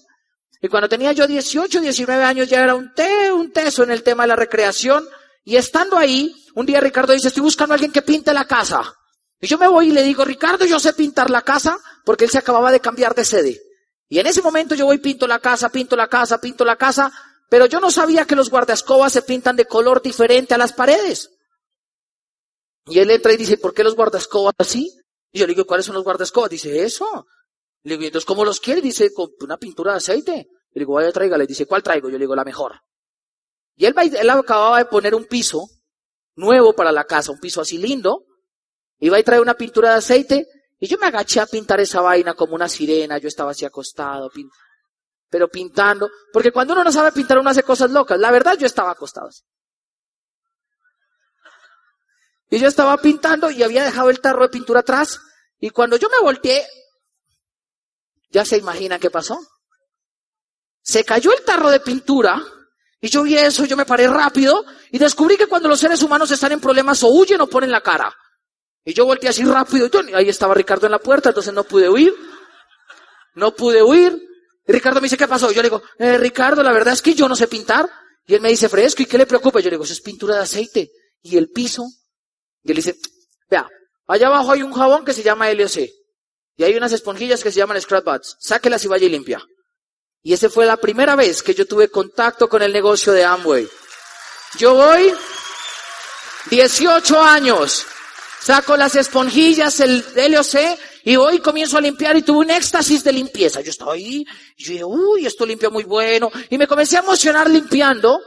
Y 0.61 0.67
cuando 0.67 0.87
tenía 0.87 1.11
yo 1.13 1.25
18, 1.25 1.81
19 1.81 2.23
años 2.23 2.47
ya 2.47 2.63
era 2.63 2.75
un, 2.75 2.93
te, 2.93 3.31
un 3.31 3.51
teso 3.51 3.83
en 3.83 3.91
el 3.91 4.03
tema 4.03 4.23
de 4.23 4.27
la 4.27 4.35
recreación. 4.35 5.07
Y 5.43 5.55
estando 5.55 5.97
ahí, 5.97 6.33
un 6.53 6.65
día 6.65 6.79
Ricardo 6.79 7.13
dice, 7.13 7.29
estoy 7.29 7.41
buscando 7.41 7.73
a 7.73 7.75
alguien 7.75 7.91
que 7.91 8.03
pinte 8.03 8.33
la 8.33 8.45
casa. 8.45 8.93
Y 9.41 9.47
yo 9.47 9.57
me 9.57 9.67
voy 9.67 9.87
y 9.87 9.91
le 9.91 10.03
digo, 10.03 10.23
Ricardo, 10.23 10.65
yo 10.65 10.79
sé 10.79 10.93
pintar 10.93 11.29
la 11.29 11.41
casa 11.41 11.77
porque 12.05 12.25
él 12.25 12.29
se 12.29 12.37
acababa 12.37 12.71
de 12.71 12.81
cambiar 12.81 13.15
de 13.15 13.25
sede. 13.25 13.61
Y 14.09 14.19
en 14.19 14.27
ese 14.27 14.41
momento 14.41 14.75
yo 14.75 14.85
voy, 14.85 14.97
pinto 14.97 15.25
la 15.27 15.39
casa, 15.39 15.69
pinto 15.69 15.95
la 15.95 16.07
casa, 16.07 16.39
pinto 16.39 16.65
la 16.65 16.75
casa, 16.75 17.11
pero 17.49 17.65
yo 17.65 17.79
no 17.79 17.89
sabía 17.89 18.25
que 18.25 18.35
los 18.35 18.49
guardascobas 18.49 19.11
se 19.11 19.23
pintan 19.23 19.55
de 19.55 19.65
color 19.65 20.01
diferente 20.01 20.53
a 20.53 20.57
las 20.57 20.71
paredes. 20.71 21.31
Y 22.85 22.99
él 22.99 23.09
entra 23.09 23.33
y 23.33 23.37
dice, 23.37 23.57
¿por 23.57 23.73
qué 23.73 23.83
los 23.83 23.95
guardascobas 23.95 24.53
así? 24.57 24.91
Y 25.31 25.39
yo 25.39 25.47
le 25.47 25.53
digo, 25.53 25.65
¿cuáles 25.65 25.85
son 25.85 25.95
los 25.95 26.03
guardascobas? 26.03 26.49
Dice, 26.49 26.83
eso. 26.83 27.25
Le 27.83 27.95
digo, 27.95 28.03
entonces, 28.03 28.25
¿cómo 28.25 28.45
los 28.45 28.59
quiere? 28.59 28.81
Dice, 28.81 29.11
con 29.13 29.29
una 29.41 29.57
pintura 29.57 29.93
de 29.93 29.97
aceite. 29.97 30.47
Le 30.71 30.79
digo, 30.79 30.93
vaya, 30.93 31.11
tráigale. 31.11 31.47
Dice, 31.47 31.65
¿cuál 31.65 31.83
traigo? 31.83 32.09
Yo 32.09 32.17
le 32.17 32.23
digo, 32.23 32.35
la 32.35 32.43
mejor. 32.43 32.81
Y 33.75 33.85
él, 33.85 33.95
él 33.97 34.29
acababa 34.29 34.77
de 34.79 34.85
poner 34.85 35.15
un 35.15 35.25
piso 35.25 35.67
nuevo 36.35 36.73
para 36.73 36.91
la 36.91 37.05
casa, 37.05 37.31
un 37.31 37.39
piso 37.39 37.61
así 37.61 37.77
lindo. 37.77 38.25
Iba 38.99 39.19
y 39.19 39.23
trae 39.23 39.39
una 39.39 39.55
pintura 39.55 39.91
de 39.91 39.97
aceite. 39.97 40.47
Y 40.79 40.87
yo 40.87 40.97
me 40.97 41.07
agaché 41.07 41.39
a 41.39 41.45
pintar 41.45 41.79
esa 41.79 42.01
vaina 42.01 42.33
como 42.33 42.55
una 42.55 42.69
sirena. 42.69 43.17
Yo 43.17 43.27
estaba 43.27 43.51
así 43.51 43.65
acostado, 43.65 44.29
pero 45.29 45.47
pintando. 45.47 46.09
Porque 46.33 46.51
cuando 46.51 46.73
uno 46.73 46.83
no 46.83 46.91
sabe 46.91 47.11
pintar, 47.11 47.39
uno 47.39 47.49
hace 47.49 47.63
cosas 47.63 47.91
locas. 47.91 48.19
La 48.19 48.31
verdad, 48.31 48.57
yo 48.57 48.65
estaba 48.65 48.91
acostado. 48.91 49.29
Y 52.49 52.59
yo 52.59 52.67
estaba 52.67 52.97
pintando 52.97 53.51
y 53.51 53.61
había 53.63 53.83
dejado 53.83 54.09
el 54.09 54.19
tarro 54.19 54.43
de 54.43 54.49
pintura 54.49 54.79
atrás. 54.79 55.19
Y 55.59 55.69
cuando 55.69 55.97
yo 55.97 56.09
me 56.09 56.19
volteé, 56.19 56.65
ya 58.31 58.43
se 58.45 58.57
imagina 58.57 58.99
qué 58.99 59.09
pasó. 59.09 59.39
Se 60.81 61.03
cayó 61.03 61.31
el 61.31 61.43
tarro 61.43 61.69
de 61.69 61.79
pintura 61.79 62.41
y 63.01 63.09
yo 63.09 63.23
vi 63.23 63.37
eso, 63.37 63.65
yo 63.65 63.77
me 63.77 63.85
paré 63.85 64.07
rápido 64.07 64.65
y 64.91 64.97
descubrí 64.97 65.37
que 65.37 65.47
cuando 65.47 65.69
los 65.69 65.79
seres 65.79 66.01
humanos 66.01 66.31
están 66.31 66.51
en 66.51 66.59
problemas 66.59 67.03
o 67.03 67.09
huyen 67.09 67.41
o 67.41 67.47
ponen 67.47 67.71
la 67.71 67.81
cara. 67.81 68.15
Y 68.83 68.93
yo 68.93 69.05
volteé 69.05 69.29
así 69.29 69.43
rápido 69.43 69.89
y 70.07 70.13
ahí 70.13 70.29
estaba 70.29 70.55
Ricardo 70.55 70.87
en 70.87 70.93
la 70.93 70.99
puerta, 70.99 71.29
entonces 71.29 71.53
no 71.53 71.63
pude 71.63 71.89
huir. 71.89 72.13
No 73.35 73.53
pude 73.53 73.83
huir. 73.83 74.28
Ricardo 74.71 75.01
me 75.01 75.05
dice, 75.05 75.17
¿qué 75.17 75.27
pasó? 75.27 75.51
Yo 75.51 75.61
le 75.61 75.69
digo, 75.69 75.81
eh, 75.97 76.17
Ricardo, 76.17 76.63
la 76.63 76.71
verdad 76.71 76.93
es 76.93 77.01
que 77.01 77.13
yo 77.13 77.27
no 77.27 77.35
sé 77.35 77.47
pintar. 77.47 77.89
Y 78.25 78.35
él 78.35 78.41
me 78.41 78.49
dice, 78.49 78.69
fresco, 78.69 79.01
¿y 79.01 79.05
qué 79.05 79.17
le 79.17 79.25
preocupa? 79.25 79.59
Yo 79.59 79.65
le 79.65 79.71
digo, 79.71 79.83
eso 79.83 79.93
es 79.93 80.01
pintura 80.01 80.35
de 80.35 80.41
aceite. 80.41 80.91
Y 81.21 81.37
el 81.37 81.49
piso 81.49 81.85
y 82.63 82.71
él 82.71 82.75
dice, 82.75 82.95
vea, 83.49 83.67
allá 84.07 84.27
abajo 84.27 84.51
hay 84.51 84.63
un 84.63 84.73
jabón 84.73 85.05
que 85.05 85.13
se 85.13 85.23
llama 85.23 85.51
LOC. 85.51 85.89
Y 86.57 86.63
hay 86.63 86.75
unas 86.75 86.91
esponjillas 86.91 87.41
que 87.41 87.51
se 87.51 87.57
llaman 87.57 87.81
Scrap 87.81 88.05
Buds. 88.05 88.37
Sáquelas 88.39 88.83
y 88.83 88.87
vaya 88.87 89.05
y 89.05 89.09
limpia. 89.09 89.41
Y 90.21 90.33
esa 90.33 90.49
fue 90.49 90.65
la 90.65 90.77
primera 90.77 91.15
vez 91.15 91.41
que 91.41 91.53
yo 91.55 91.65
tuve 91.65 91.89
contacto 91.89 92.49
con 92.49 92.61
el 92.61 92.73
negocio 92.73 93.13
de 93.13 93.23
Amway. 93.23 93.67
Yo 94.57 94.73
voy 94.73 95.13
18 96.49 97.21
años, 97.21 97.85
saco 98.41 98.75
las 98.75 98.95
esponjillas, 98.95 99.79
el 99.79 100.03
LOC, 100.15 100.77
y 101.03 101.15
voy 101.15 101.35
y 101.35 101.39
comienzo 101.39 101.77
a 101.77 101.81
limpiar 101.81 102.15
y 102.17 102.21
tuve 102.21 102.39
un 102.39 102.51
éxtasis 102.51 103.03
de 103.03 103.13
limpieza. 103.13 103.61
Yo 103.61 103.71
estaba 103.71 103.93
ahí, 103.93 104.25
yo 104.57 104.71
dije, 104.71 104.83
uy, 104.83 105.25
esto 105.25 105.45
limpia 105.45 105.69
muy 105.69 105.83
bueno. 105.83 106.31
Y 106.49 106.57
me 106.57 106.67
comencé 106.67 106.97
a 106.97 107.01
emocionar 107.01 107.49
limpiando, 107.49 108.19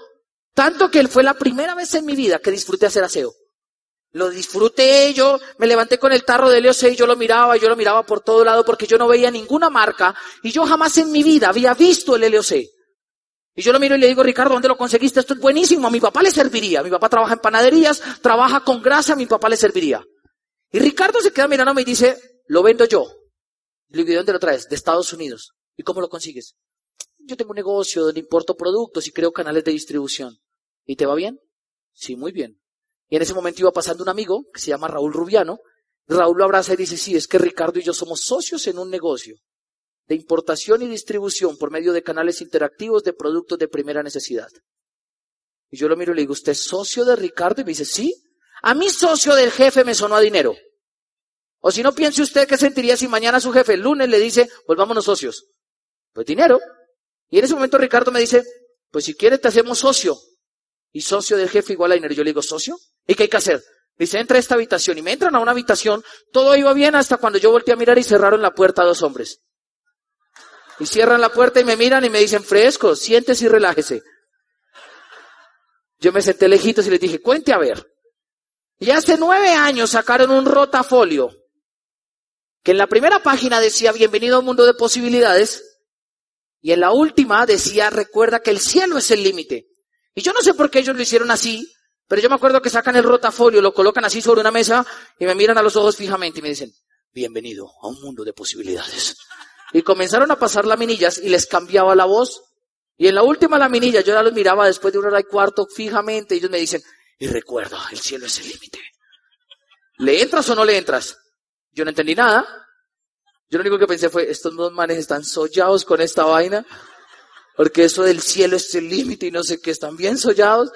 tanto 0.54 0.90
que 0.90 1.06
fue 1.08 1.22
la 1.22 1.34
primera 1.34 1.74
vez 1.74 1.94
en 1.94 2.06
mi 2.06 2.14
vida 2.14 2.38
que 2.38 2.50
disfruté 2.50 2.86
hacer 2.86 3.04
aseo. 3.04 3.32
Lo 4.14 4.28
disfruté, 4.28 5.14
yo 5.14 5.40
me 5.58 5.66
levanté 5.66 5.98
con 5.98 6.12
el 6.12 6.24
tarro 6.24 6.50
de 6.50 6.60
LOC 6.60 6.82
y 6.92 6.96
yo 6.96 7.06
lo 7.06 7.16
miraba, 7.16 7.56
yo 7.56 7.68
lo 7.68 7.76
miraba 7.76 8.04
por 8.04 8.20
todo 8.20 8.44
lado 8.44 8.62
porque 8.62 8.86
yo 8.86 8.98
no 8.98 9.08
veía 9.08 9.30
ninguna 9.30 9.70
marca 9.70 10.14
y 10.42 10.50
yo 10.52 10.66
jamás 10.66 10.98
en 10.98 11.10
mi 11.10 11.22
vida 11.22 11.48
había 11.48 11.72
visto 11.72 12.16
el 12.16 12.30
LOC. 12.30 12.52
Y 13.54 13.62
yo 13.62 13.72
lo 13.72 13.80
miro 13.80 13.96
y 13.96 13.98
le 13.98 14.08
digo, 14.08 14.22
Ricardo, 14.22 14.54
¿dónde 14.54 14.68
lo 14.68 14.76
conseguiste? 14.76 15.20
Esto 15.20 15.34
es 15.34 15.40
buenísimo, 15.40 15.86
a 15.86 15.90
mi 15.90 16.00
papá 16.00 16.22
le 16.22 16.30
serviría. 16.30 16.82
Mi 16.82 16.90
papá 16.90 17.08
trabaja 17.08 17.34
en 17.34 17.40
panaderías, 17.40 18.02
trabaja 18.22 18.60
con 18.60 18.82
grasa, 18.82 19.12
a 19.12 19.16
mi 19.16 19.26
papá 19.26 19.48
le 19.48 19.56
serviría. 19.56 20.02
Y 20.70 20.78
Ricardo 20.78 21.20
se 21.20 21.32
queda 21.32 21.48
mirándome 21.48 21.82
y 21.82 21.84
dice, 21.84 22.16
lo 22.46 22.62
vendo 22.62 22.84
yo. 22.84 23.06
Le 23.88 23.98
digo, 23.98 24.08
¿de 24.08 24.16
dónde 24.16 24.32
lo 24.32 24.38
traes? 24.38 24.68
De 24.68 24.76
Estados 24.76 25.12
Unidos. 25.12 25.52
¿Y 25.76 25.82
cómo 25.82 26.00
lo 26.00 26.08
consigues? 26.08 26.54
Yo 27.18 27.36
tengo 27.36 27.50
un 27.50 27.56
negocio 27.56 28.04
donde 28.04 28.20
importo 28.20 28.56
productos 28.56 29.06
y 29.06 29.12
creo 29.12 29.32
canales 29.32 29.64
de 29.64 29.72
distribución. 29.72 30.38
¿Y 30.84 30.96
te 30.96 31.06
va 31.06 31.14
bien? 31.14 31.38
Sí, 31.92 32.16
muy 32.16 32.32
bien. 32.32 32.60
Y 33.08 33.16
en 33.16 33.22
ese 33.22 33.34
momento 33.34 33.60
iba 33.60 33.72
pasando 33.72 34.02
un 34.02 34.08
amigo 34.08 34.44
que 34.52 34.60
se 34.60 34.68
llama 34.68 34.88
Raúl 34.88 35.12
Rubiano. 35.12 35.60
Raúl 36.06 36.38
lo 36.38 36.44
abraza 36.44 36.72
y 36.72 36.76
dice, 36.76 36.96
sí, 36.96 37.14
es 37.14 37.28
que 37.28 37.38
Ricardo 37.38 37.78
y 37.78 37.82
yo 37.82 37.92
somos 37.92 38.22
socios 38.22 38.66
en 38.66 38.78
un 38.78 38.90
negocio 38.90 39.36
de 40.06 40.14
importación 40.16 40.82
y 40.82 40.88
distribución 40.88 41.56
por 41.56 41.70
medio 41.70 41.92
de 41.92 42.02
canales 42.02 42.40
interactivos 42.40 43.04
de 43.04 43.12
productos 43.12 43.58
de 43.58 43.68
primera 43.68 44.02
necesidad. 44.02 44.48
Y 45.70 45.76
yo 45.76 45.88
lo 45.88 45.96
miro 45.96 46.12
y 46.12 46.16
le 46.16 46.22
digo, 46.22 46.32
¿usted 46.32 46.52
es 46.52 46.64
socio 46.64 47.04
de 47.04 47.16
Ricardo? 47.16 47.62
Y 47.62 47.64
me 47.64 47.70
dice, 47.70 47.84
sí. 47.84 48.14
A 48.62 48.74
mí 48.74 48.90
socio 48.90 49.34
del 49.34 49.50
jefe 49.50 49.84
me 49.84 49.94
sonó 49.94 50.16
a 50.16 50.20
dinero. 50.20 50.54
O 51.64 51.70
si 51.70 51.82
no, 51.82 51.94
piense 51.94 52.22
usted 52.22 52.48
qué 52.48 52.58
sentiría 52.58 52.96
si 52.96 53.06
mañana 53.06 53.38
su 53.38 53.52
jefe 53.52 53.74
el 53.74 53.80
lunes 53.80 54.08
le 54.08 54.18
dice, 54.18 54.50
volvámonos 54.66 55.04
socios. 55.04 55.46
Pues 56.12 56.26
dinero. 56.26 56.60
Y 57.30 57.38
en 57.38 57.44
ese 57.44 57.54
momento 57.54 57.78
Ricardo 57.78 58.10
me 58.10 58.18
dice, 58.18 58.42
pues 58.90 59.04
si 59.04 59.14
quiere 59.14 59.38
te 59.38 59.46
hacemos 59.46 59.78
socio. 59.78 60.18
Y 60.90 61.02
socio 61.02 61.36
del 61.36 61.48
jefe 61.48 61.74
igual 61.74 61.92
a 61.92 61.94
dinero. 61.94 62.14
Yo 62.14 62.24
le 62.24 62.30
digo, 62.30 62.42
¿socio? 62.42 62.76
¿Y 63.06 63.14
qué 63.14 63.22
hay 63.22 63.28
que 63.28 63.36
hacer? 63.36 63.62
Dice, 63.96 64.18
entra 64.18 64.38
a 64.38 64.40
esta 64.40 64.56
habitación. 64.56 64.98
Y 64.98 65.02
me 65.02 65.12
entran 65.12 65.36
a 65.36 65.38
una 65.38 65.52
habitación, 65.52 66.02
todo 66.32 66.56
iba 66.56 66.72
bien 66.72 66.96
hasta 66.96 67.16
cuando 67.18 67.38
yo 67.38 67.52
volteé 67.52 67.74
a 67.74 67.76
mirar 67.76 67.96
y 67.96 68.02
cerraron 68.02 68.42
la 68.42 68.50
puerta 68.50 68.82
a 68.82 68.84
dos 68.84 69.02
hombres. 69.02 69.40
Y 70.80 70.86
cierran 70.86 71.20
la 71.20 71.28
puerta 71.28 71.60
y 71.60 71.64
me 71.64 71.76
miran 71.76 72.04
y 72.04 72.10
me 72.10 72.18
dicen, 72.18 72.42
fresco, 72.42 72.96
siéntese 72.96 73.44
y 73.44 73.48
relájese. 73.48 74.02
Yo 76.00 76.10
me 76.10 76.22
senté 76.22 76.48
lejitos 76.48 76.88
y 76.88 76.90
les 76.90 76.98
dije, 76.98 77.22
cuente 77.22 77.52
a 77.52 77.58
ver. 77.58 77.88
Y 78.80 78.90
hace 78.90 79.16
nueve 79.16 79.50
años 79.50 79.90
sacaron 79.90 80.32
un 80.32 80.44
rotafolio 80.44 81.41
que 82.62 82.70
en 82.70 82.78
la 82.78 82.86
primera 82.86 83.22
página 83.22 83.60
decía 83.60 83.92
bienvenido 83.92 84.36
a 84.36 84.38
un 84.38 84.44
mundo 84.44 84.64
de 84.64 84.74
posibilidades 84.74 85.80
y 86.60 86.72
en 86.72 86.80
la 86.80 86.92
última 86.92 87.44
decía 87.44 87.90
recuerda 87.90 88.40
que 88.40 88.50
el 88.50 88.60
cielo 88.60 88.98
es 88.98 89.10
el 89.10 89.22
límite. 89.22 89.66
Y 90.14 90.22
yo 90.22 90.32
no 90.32 90.40
sé 90.42 90.54
por 90.54 90.70
qué 90.70 90.78
ellos 90.78 90.94
lo 90.94 91.02
hicieron 91.02 91.30
así, 91.30 91.68
pero 92.06 92.22
yo 92.22 92.28
me 92.28 92.36
acuerdo 92.36 92.62
que 92.62 92.70
sacan 92.70 92.94
el 92.94 93.02
rotafolio, 93.02 93.60
lo 93.60 93.74
colocan 93.74 94.04
así 94.04 94.22
sobre 94.22 94.42
una 94.42 94.52
mesa 94.52 94.86
y 95.18 95.24
me 95.26 95.34
miran 95.34 95.58
a 95.58 95.62
los 95.62 95.74
ojos 95.74 95.96
fijamente 95.96 96.38
y 96.38 96.42
me 96.42 96.50
dicen, 96.50 96.72
bienvenido 97.12 97.68
a 97.82 97.88
un 97.88 98.00
mundo 98.00 98.22
de 98.22 98.32
posibilidades. 98.32 99.16
Y 99.72 99.82
comenzaron 99.82 100.30
a 100.30 100.38
pasar 100.38 100.64
laminillas 100.64 101.18
y 101.18 101.30
les 101.30 101.46
cambiaba 101.46 101.96
la 101.96 102.04
voz. 102.04 102.42
Y 102.96 103.08
en 103.08 103.16
la 103.16 103.22
última 103.24 103.58
laminilla 103.58 104.02
yo 104.02 104.12
ya 104.12 104.22
los 104.22 104.34
miraba 104.34 104.66
después 104.66 104.92
de 104.92 105.00
una 105.00 105.08
hora 105.08 105.20
y 105.20 105.24
cuarto 105.24 105.66
fijamente 105.66 106.34
y 106.34 106.38
ellos 106.38 106.50
me 106.50 106.58
dicen, 106.58 106.82
y 107.18 107.26
recuerda, 107.26 107.88
el 107.90 107.98
cielo 107.98 108.26
es 108.26 108.38
el 108.38 108.48
límite. 108.50 108.78
¿Le 109.98 110.22
entras 110.22 110.48
o 110.50 110.54
no 110.54 110.64
le 110.64 110.76
entras? 110.76 111.21
Yo 111.72 111.84
no 111.84 111.90
entendí 111.90 112.14
nada. 112.14 112.46
Yo 113.48 113.58
lo 113.58 113.62
único 113.62 113.78
que 113.78 113.86
pensé 113.86 114.08
fue, 114.08 114.30
estos 114.30 114.56
dos 114.56 114.72
manes 114.72 114.96
están 114.98 115.24
sollados 115.24 115.84
con 115.84 116.00
esta 116.00 116.24
vaina, 116.24 116.64
porque 117.54 117.84
eso 117.84 118.02
del 118.02 118.22
cielo 118.22 118.56
es 118.56 118.74
el 118.74 118.88
límite 118.88 119.26
y 119.26 119.30
no 119.30 119.42
sé 119.42 119.60
qué, 119.60 119.70
están 119.70 119.96
bien 119.96 120.16
sollados. 120.16 120.70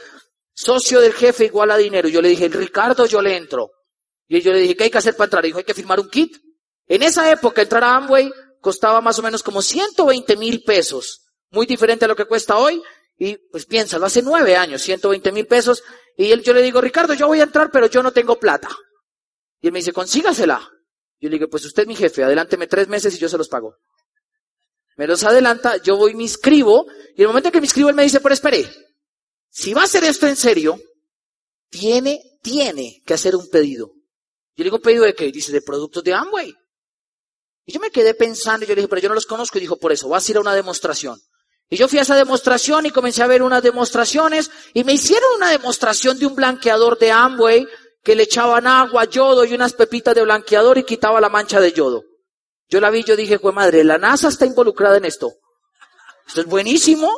Socio 0.52 1.00
del 1.00 1.14
jefe 1.14 1.46
igual 1.46 1.70
a 1.70 1.76
dinero. 1.76 2.08
Yo 2.08 2.20
le 2.20 2.28
dije, 2.28 2.48
Ricardo, 2.48 3.06
yo 3.06 3.22
le 3.22 3.36
entro. 3.36 3.70
Y 4.28 4.40
yo 4.40 4.52
le 4.52 4.60
dije, 4.60 4.76
¿qué 4.76 4.84
hay 4.84 4.90
que 4.90 4.98
hacer 4.98 5.16
para 5.16 5.26
entrar? 5.26 5.44
Y 5.44 5.48
dijo, 5.48 5.58
hay 5.58 5.64
que 5.64 5.74
firmar 5.74 6.00
un 6.00 6.10
kit. 6.10 6.36
En 6.86 7.02
esa 7.02 7.30
época 7.30 7.62
entrar 7.62 7.84
a 7.84 7.96
Amway 7.96 8.30
costaba 8.60 9.00
más 9.00 9.18
o 9.18 9.22
menos 9.22 9.42
como 9.42 9.62
120 9.62 10.36
mil 10.36 10.62
pesos. 10.62 11.22
Muy 11.50 11.66
diferente 11.66 12.04
a 12.04 12.08
lo 12.08 12.16
que 12.16 12.24
cuesta 12.24 12.56
hoy. 12.56 12.82
Y 13.18 13.36
pues 13.50 13.64
piénsalo, 13.64 14.04
hace 14.04 14.20
nueve 14.20 14.56
años, 14.56 14.82
120 14.82 15.32
mil 15.32 15.46
pesos. 15.46 15.82
Y 16.16 16.30
él, 16.30 16.42
yo 16.42 16.52
le 16.52 16.62
digo, 16.62 16.80
Ricardo, 16.80 17.14
yo 17.14 17.26
voy 17.26 17.40
a 17.40 17.44
entrar, 17.44 17.70
pero 17.70 17.86
yo 17.86 18.02
no 18.02 18.12
tengo 18.12 18.38
plata. 18.38 18.68
Y 19.60 19.68
él 19.68 19.72
me 19.72 19.78
dice, 19.78 19.92
consígasela. 19.92 20.70
Yo 21.20 21.28
le 21.28 21.36
digo, 21.36 21.48
pues 21.48 21.64
usted 21.64 21.82
es 21.82 21.88
mi 21.88 21.96
jefe, 21.96 22.22
adelánteme 22.22 22.66
tres 22.66 22.88
meses 22.88 23.14
y 23.14 23.18
yo 23.18 23.28
se 23.28 23.38
los 23.38 23.48
pago. 23.48 23.76
Me 24.96 25.06
los 25.06 25.24
adelanta, 25.24 25.76
yo 25.78 25.96
voy, 25.96 26.14
me 26.14 26.22
inscribo, 26.22 26.86
y 27.14 27.22
el 27.22 27.28
momento 27.28 27.48
en 27.48 27.52
que 27.52 27.60
me 27.60 27.66
inscribo, 27.66 27.88
él 27.88 27.94
me 27.94 28.02
dice, 28.02 28.20
pero 28.20 28.34
espere, 28.34 28.66
si 29.50 29.74
va 29.74 29.82
a 29.82 29.84
hacer 29.84 30.04
esto 30.04 30.26
en 30.26 30.36
serio, 30.36 30.78
tiene, 31.68 32.38
tiene 32.42 33.02
que 33.04 33.14
hacer 33.14 33.36
un 33.36 33.48
pedido. 33.48 33.88
Yo 33.88 34.62
le 34.62 34.64
digo, 34.64 34.76
¿un 34.76 34.82
pedido 34.82 35.04
de 35.04 35.14
qué? 35.14 35.30
Dice, 35.30 35.52
de 35.52 35.60
productos 35.60 36.02
de 36.02 36.14
Amway. 36.14 36.54
Y 37.66 37.72
yo 37.72 37.80
me 37.80 37.90
quedé 37.90 38.14
pensando, 38.14 38.64
y 38.64 38.68
yo 38.68 38.74
le 38.74 38.82
dije, 38.82 38.88
pero 38.88 39.02
yo 39.02 39.08
no 39.08 39.14
los 39.14 39.26
conozco, 39.26 39.58
y 39.58 39.62
dijo, 39.62 39.76
por 39.76 39.92
eso, 39.92 40.08
vas 40.08 40.26
a 40.26 40.30
ir 40.30 40.36
a 40.38 40.40
una 40.40 40.54
demostración. 40.54 41.20
Y 41.68 41.76
yo 41.76 41.88
fui 41.88 41.98
a 41.98 42.02
esa 42.02 42.14
demostración 42.14 42.86
y 42.86 42.90
comencé 42.90 43.22
a 43.22 43.26
ver 43.26 43.42
unas 43.42 43.62
demostraciones, 43.62 44.50
y 44.72 44.84
me 44.84 44.94
hicieron 44.94 45.28
una 45.36 45.50
demostración 45.50 46.18
de 46.18 46.26
un 46.26 46.36
blanqueador 46.36 46.98
de 46.98 47.10
Amway, 47.10 47.66
que 48.06 48.14
le 48.14 48.22
echaban 48.22 48.68
agua, 48.68 49.04
yodo 49.06 49.44
y 49.44 49.52
unas 49.52 49.72
pepitas 49.72 50.14
de 50.14 50.22
blanqueador 50.22 50.78
y 50.78 50.84
quitaba 50.84 51.20
la 51.20 51.28
mancha 51.28 51.58
de 51.58 51.72
yodo. 51.72 52.04
Yo 52.68 52.80
la 52.80 52.88
vi, 52.88 53.02
yo 53.02 53.16
dije, 53.16 53.40
pues 53.40 53.52
madre, 53.52 53.82
la 53.82 53.98
NASA 53.98 54.28
está 54.28 54.46
involucrada 54.46 54.98
en 54.98 55.06
esto. 55.06 55.32
Esto 56.24 56.42
es 56.42 56.46
buenísimo. 56.46 57.10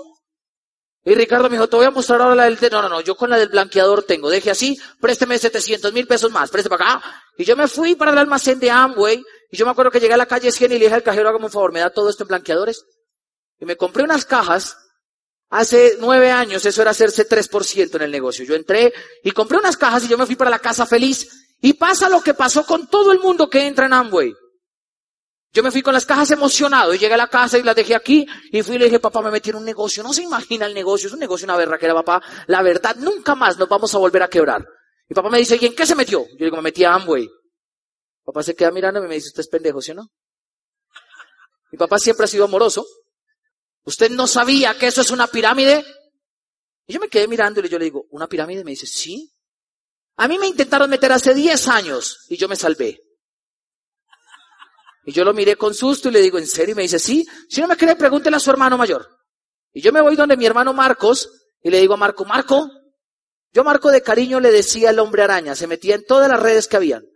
Y 1.04 1.14
Ricardo 1.14 1.50
me 1.50 1.56
dijo, 1.56 1.68
te 1.68 1.76
voy 1.76 1.84
a 1.84 1.90
mostrar 1.90 2.22
ahora 2.22 2.34
la 2.34 2.44
del... 2.44 2.58
No, 2.72 2.80
no, 2.80 2.88
no, 2.88 3.00
yo 3.02 3.16
con 3.16 3.28
la 3.28 3.36
del 3.36 3.50
blanqueador 3.50 4.04
tengo. 4.04 4.30
Deje 4.30 4.50
así, 4.50 4.78
présteme 4.98 5.36
700 5.36 5.92
mil 5.92 6.06
pesos 6.06 6.32
más, 6.32 6.48
présteme 6.48 6.78
para 6.78 6.94
acá. 6.94 7.22
Y 7.36 7.44
yo 7.44 7.54
me 7.54 7.68
fui 7.68 7.94
para 7.94 8.12
el 8.12 8.16
almacén 8.16 8.58
de 8.58 8.70
Amway. 8.70 9.22
Y 9.50 9.58
yo 9.58 9.66
me 9.66 9.72
acuerdo 9.72 9.90
que 9.90 10.00
llegué 10.00 10.14
a 10.14 10.16
la 10.16 10.24
calle 10.24 10.50
100 10.50 10.72
y 10.72 10.78
le 10.78 10.84
dije 10.86 10.94
al 10.94 11.02
cajero, 11.02 11.28
hágame 11.28 11.44
un 11.44 11.52
favor, 11.52 11.70
me 11.70 11.80
da 11.80 11.90
todo 11.90 12.08
esto 12.08 12.22
en 12.22 12.28
blanqueadores. 12.28 12.86
Y 13.60 13.66
me 13.66 13.76
compré 13.76 14.04
unas 14.04 14.24
cajas. 14.24 14.78
Hace 15.50 15.96
nueve 15.98 16.30
años 16.30 16.64
eso 16.66 16.82
era 16.82 16.90
hacerse 16.90 17.26
3% 17.26 17.94
en 17.96 18.02
el 18.02 18.10
negocio. 18.10 18.44
Yo 18.44 18.54
entré 18.54 18.92
y 19.22 19.30
compré 19.30 19.58
unas 19.58 19.76
cajas 19.76 20.04
y 20.04 20.08
yo 20.08 20.18
me 20.18 20.26
fui 20.26 20.36
para 20.36 20.50
la 20.50 20.58
casa 20.58 20.84
feliz. 20.84 21.26
Y 21.60 21.72
pasa 21.72 22.08
lo 22.08 22.20
que 22.20 22.34
pasó 22.34 22.64
con 22.64 22.88
todo 22.88 23.10
el 23.12 23.18
mundo 23.18 23.48
que 23.48 23.66
entra 23.66 23.86
en 23.86 23.92
Amway. 23.92 24.32
Yo 25.52 25.62
me 25.62 25.70
fui 25.70 25.82
con 25.82 25.94
las 25.94 26.04
cajas 26.04 26.30
emocionado 26.30 26.94
y 26.94 26.98
llegué 26.98 27.14
a 27.14 27.16
la 27.18 27.28
casa 27.28 27.58
y 27.58 27.62
las 27.62 27.74
dejé 27.74 27.94
aquí 27.94 28.26
y 28.52 28.62
fui 28.62 28.76
y 28.76 28.78
le 28.78 28.84
dije, 28.84 29.00
papá, 29.00 29.22
me 29.22 29.30
metí 29.30 29.50
en 29.50 29.56
un 29.56 29.64
negocio. 29.64 30.02
No 30.02 30.12
se 30.12 30.22
imagina 30.22 30.66
el 30.66 30.74
negocio, 30.74 31.06
es 31.06 31.14
un 31.14 31.18
negocio, 31.18 31.46
una 31.46 31.56
verra 31.56 31.78
que 31.78 31.86
era 31.86 31.94
papá. 31.94 32.22
La 32.46 32.62
verdad, 32.62 32.96
nunca 32.96 33.34
más 33.34 33.58
nos 33.58 33.68
vamos 33.68 33.94
a 33.94 33.98
volver 33.98 34.22
a 34.22 34.28
quebrar. 34.28 34.64
Mi 35.08 35.14
papá 35.14 35.30
me 35.30 35.38
dice, 35.38 35.58
¿y 35.60 35.64
en 35.64 35.74
qué 35.74 35.86
se 35.86 35.94
metió? 35.94 36.26
Yo 36.38 36.44
digo, 36.44 36.56
me 36.56 36.62
metí 36.62 36.84
a 36.84 36.94
Amway. 36.94 37.28
Papá 38.24 38.42
se 38.42 38.54
queda 38.54 38.70
mirando 38.70 39.02
y 39.02 39.08
me 39.08 39.14
dice, 39.14 39.28
usted 39.28 39.40
es 39.40 39.48
pendejo, 39.48 39.80
¿sí 39.80 39.92
o 39.92 39.94
no? 39.94 40.08
Mi 41.72 41.78
papá 41.78 41.98
siempre 41.98 42.24
ha 42.24 42.28
sido 42.28 42.44
amoroso. 42.44 42.84
¿Usted 43.88 44.10
no 44.10 44.26
sabía 44.26 44.76
que 44.76 44.88
eso 44.88 45.00
es 45.00 45.10
una 45.10 45.28
pirámide? 45.28 45.82
Y 46.86 46.92
yo 46.92 47.00
me 47.00 47.08
quedé 47.08 47.26
mirando 47.26 47.60
y 47.64 47.70
yo 47.70 47.78
le 47.78 47.86
digo, 47.86 48.04
¿una 48.10 48.26
pirámide? 48.26 48.62
Me 48.62 48.72
dice, 48.72 48.86
sí. 48.86 49.32
A 50.18 50.28
mí 50.28 50.38
me 50.38 50.46
intentaron 50.46 50.90
meter 50.90 51.10
hace 51.10 51.32
10 51.32 51.68
años 51.68 52.26
y 52.28 52.36
yo 52.36 52.48
me 52.48 52.56
salvé. 52.56 53.02
Y 55.06 55.12
yo 55.12 55.24
lo 55.24 55.32
miré 55.32 55.56
con 55.56 55.72
susto 55.72 56.10
y 56.10 56.12
le 56.12 56.20
digo, 56.20 56.36
¿en 56.36 56.46
serio? 56.46 56.72
Y 56.72 56.74
me 56.74 56.82
dice, 56.82 56.98
sí. 56.98 57.26
Si 57.48 57.62
no 57.62 57.66
me 57.66 57.78
cree, 57.78 57.96
pregúntele 57.96 58.36
a 58.36 58.40
su 58.40 58.50
hermano 58.50 58.76
mayor. 58.76 59.08
Y 59.72 59.80
yo 59.80 59.90
me 59.90 60.02
voy 60.02 60.16
donde 60.16 60.36
mi 60.36 60.44
hermano 60.44 60.74
Marcos 60.74 61.30
y 61.62 61.70
le 61.70 61.80
digo 61.80 61.94
a 61.94 61.96
Marco, 61.96 62.26
Marco, 62.26 62.70
yo 63.54 63.64
Marco 63.64 63.90
de 63.90 64.02
cariño 64.02 64.38
le 64.38 64.52
decía 64.52 64.90
al 64.90 64.98
hombre 64.98 65.22
araña, 65.22 65.54
se 65.54 65.66
metía 65.66 65.94
en 65.94 66.04
todas 66.04 66.28
las 66.28 66.38
redes 66.38 66.68
que 66.68 66.76
habían. 66.76 67.06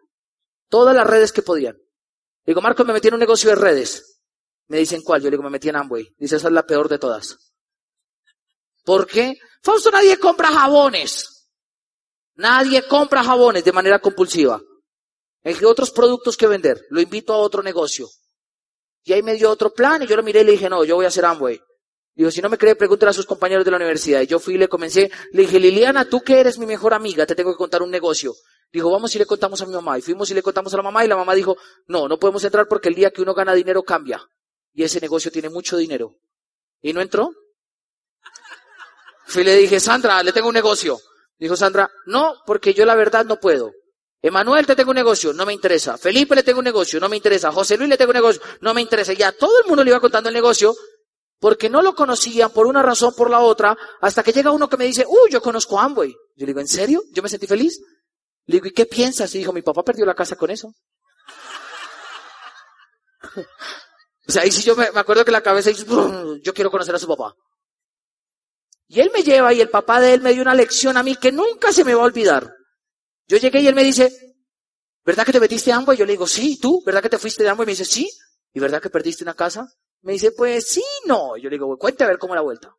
Todas 0.70 0.96
las 0.96 1.06
redes 1.06 1.32
que 1.32 1.42
podían. 1.42 1.76
Digo, 2.46 2.62
Marco, 2.62 2.82
me 2.86 2.94
metí 2.94 3.08
en 3.08 3.14
un 3.14 3.20
negocio 3.20 3.50
de 3.50 3.56
redes. 3.56 4.11
Me 4.72 4.78
dicen, 4.78 5.02
¿cuál? 5.02 5.20
Yo 5.20 5.26
le 5.26 5.32
digo, 5.32 5.42
me 5.42 5.50
metí 5.50 5.68
en 5.68 5.76
Amway. 5.76 6.14
Dice, 6.16 6.36
esa 6.36 6.48
es 6.48 6.54
la 6.54 6.64
peor 6.64 6.88
de 6.88 6.98
todas. 6.98 7.36
¿Por 8.86 9.06
qué? 9.06 9.34
Fausto, 9.62 9.90
nadie 9.90 10.16
compra 10.16 10.48
jabones. 10.48 11.50
Nadie 12.36 12.88
compra 12.88 13.22
jabones 13.22 13.62
de 13.64 13.72
manera 13.72 13.98
compulsiva. 13.98 14.62
Que 15.42 15.66
otros 15.66 15.90
productos 15.90 16.38
que 16.38 16.46
vender. 16.46 16.86
Lo 16.88 17.02
invito 17.02 17.34
a 17.34 17.36
otro 17.36 17.62
negocio. 17.62 18.08
Y 19.04 19.12
ahí 19.12 19.22
me 19.22 19.34
dio 19.34 19.50
otro 19.50 19.74
plan 19.74 20.04
y 20.04 20.06
yo 20.06 20.16
lo 20.16 20.22
miré 20.22 20.40
y 20.40 20.44
le 20.44 20.52
dije, 20.52 20.70
no, 20.70 20.84
yo 20.84 20.94
voy 20.94 21.04
a 21.04 21.08
hacer 21.08 21.26
Amway. 21.26 21.60
Digo, 22.14 22.30
si 22.30 22.40
no 22.40 22.48
me 22.48 22.56
cree, 22.56 22.74
pregúntale 22.74 23.10
a 23.10 23.12
sus 23.12 23.26
compañeros 23.26 23.66
de 23.66 23.72
la 23.72 23.76
universidad. 23.76 24.22
Y 24.22 24.26
yo 24.26 24.38
fui 24.38 24.54
y 24.54 24.58
le 24.58 24.68
comencé, 24.68 25.10
le 25.32 25.42
dije, 25.42 25.60
Liliana, 25.60 26.08
tú 26.08 26.22
que 26.22 26.40
eres 26.40 26.56
mi 26.56 26.64
mejor 26.64 26.94
amiga, 26.94 27.26
te 27.26 27.34
tengo 27.34 27.52
que 27.52 27.58
contar 27.58 27.82
un 27.82 27.90
negocio. 27.90 28.32
Dijo, 28.72 28.90
vamos 28.90 29.14
y 29.14 29.18
le 29.18 29.26
contamos 29.26 29.60
a 29.60 29.66
mi 29.66 29.74
mamá. 29.74 29.98
Y 29.98 30.00
fuimos 30.00 30.30
y 30.30 30.34
le 30.34 30.42
contamos 30.42 30.72
a 30.72 30.78
la 30.78 30.82
mamá 30.82 31.04
y 31.04 31.08
la 31.08 31.16
mamá 31.16 31.34
dijo, 31.34 31.58
no, 31.88 32.08
no 32.08 32.18
podemos 32.18 32.42
entrar 32.42 32.66
porque 32.66 32.88
el 32.88 32.94
día 32.94 33.10
que 33.10 33.20
uno 33.20 33.34
gana 33.34 33.52
dinero 33.52 33.82
cambia. 33.82 34.26
Y 34.72 34.84
ese 34.84 35.00
negocio 35.00 35.30
tiene 35.30 35.48
mucho 35.48 35.76
dinero. 35.76 36.14
¿Y 36.80 36.92
no 36.92 37.00
entró? 37.00 37.32
Y 39.34 39.44
le 39.44 39.56
dije, 39.56 39.80
Sandra, 39.80 40.22
le 40.22 40.32
tengo 40.32 40.48
un 40.48 40.54
negocio. 40.54 40.98
Dijo 41.38 41.56
Sandra, 41.56 41.90
no, 42.06 42.36
porque 42.46 42.74
yo 42.74 42.84
la 42.84 42.94
verdad 42.94 43.24
no 43.24 43.40
puedo. 43.40 43.72
Emanuel, 44.20 44.66
te 44.66 44.76
tengo 44.76 44.90
un 44.90 44.96
negocio, 44.96 45.32
no 45.32 45.44
me 45.44 45.52
interesa. 45.52 45.98
Felipe, 45.98 46.36
le 46.36 46.44
tengo 46.44 46.60
un 46.60 46.64
negocio, 46.64 47.00
no 47.00 47.08
me 47.08 47.16
interesa. 47.16 47.50
José 47.50 47.76
Luis, 47.76 47.88
le 47.88 47.96
tengo 47.96 48.10
un 48.10 48.16
negocio, 48.16 48.40
no 48.60 48.72
me 48.72 48.80
interesa. 48.80 49.12
Ya 49.12 49.32
todo 49.32 49.60
el 49.60 49.66
mundo 49.66 49.82
le 49.82 49.90
iba 49.90 50.00
contando 50.00 50.28
el 50.28 50.34
negocio 50.34 50.74
porque 51.40 51.68
no 51.68 51.82
lo 51.82 51.96
conocían 51.96 52.52
por 52.52 52.66
una 52.66 52.82
razón, 52.82 53.14
por 53.16 53.28
la 53.28 53.40
otra, 53.40 53.76
hasta 54.00 54.22
que 54.22 54.32
llega 54.32 54.52
uno 54.52 54.68
que 54.68 54.76
me 54.76 54.84
dice, 54.84 55.04
uy, 55.08 55.28
yo 55.28 55.42
conozco 55.42 55.80
a 55.80 55.84
Amway. 55.84 56.10
Yo 56.10 56.46
le 56.46 56.46
digo, 56.46 56.60
¿en 56.60 56.68
serio? 56.68 57.02
Yo 57.10 57.20
me 57.20 57.28
sentí 57.28 57.48
feliz. 57.48 57.80
Le 58.46 58.56
digo, 58.56 58.66
¿y 58.66 58.72
qué 58.72 58.86
piensas? 58.86 59.34
Y 59.34 59.38
dijo, 59.38 59.52
mi 59.52 59.62
papá 59.62 59.82
perdió 59.82 60.06
la 60.06 60.14
casa 60.14 60.36
con 60.36 60.50
eso. 60.50 60.72
O 64.32 64.34
sea, 64.34 64.44
ahí 64.44 64.50
sí 64.50 64.62
yo 64.62 64.74
me, 64.74 64.84
acuerdo 64.94 65.26
que 65.26 65.30
la 65.30 65.42
cabeza 65.42 65.68
dice, 65.68 65.84
yo 65.84 66.54
quiero 66.54 66.70
conocer 66.70 66.94
a 66.94 66.98
su 66.98 67.06
papá. 67.06 67.36
Y 68.88 68.98
él 68.98 69.10
me 69.12 69.22
lleva 69.22 69.52
y 69.52 69.60
el 69.60 69.68
papá 69.68 70.00
de 70.00 70.14
él 70.14 70.22
me 70.22 70.32
dio 70.32 70.40
una 70.40 70.54
lección 70.54 70.96
a 70.96 71.02
mí 71.02 71.16
que 71.16 71.30
nunca 71.30 71.70
se 71.70 71.84
me 71.84 71.92
va 71.92 72.00
a 72.00 72.06
olvidar. 72.06 72.50
Yo 73.26 73.36
llegué 73.36 73.60
y 73.60 73.66
él 73.66 73.74
me 73.74 73.84
dice, 73.84 74.10
¿verdad 75.04 75.26
que 75.26 75.32
te 75.32 75.40
metiste 75.40 75.70
a 75.70 75.76
Amway? 75.76 75.98
Yo 75.98 76.06
le 76.06 76.12
digo, 76.12 76.26
sí, 76.26 76.58
¿tú? 76.58 76.82
¿Verdad 76.82 77.02
que 77.02 77.10
te 77.10 77.18
fuiste 77.18 77.42
de 77.42 77.50
Amway? 77.50 77.66
Y 77.66 77.66
me 77.66 77.72
dice, 77.72 77.84
sí. 77.84 78.08
¿Y 78.54 78.58
verdad 78.58 78.80
que 78.80 78.88
perdiste 78.88 79.22
una 79.22 79.34
casa? 79.34 79.70
Me 80.00 80.14
dice, 80.14 80.32
pues 80.32 80.66
sí, 80.66 80.84
no. 81.04 81.36
yo 81.36 81.50
le 81.50 81.56
digo, 81.56 81.76
cuente 81.76 82.02
a 82.02 82.06
ver 82.06 82.16
cómo 82.16 82.34
la 82.34 82.40
vuelta. 82.40 82.74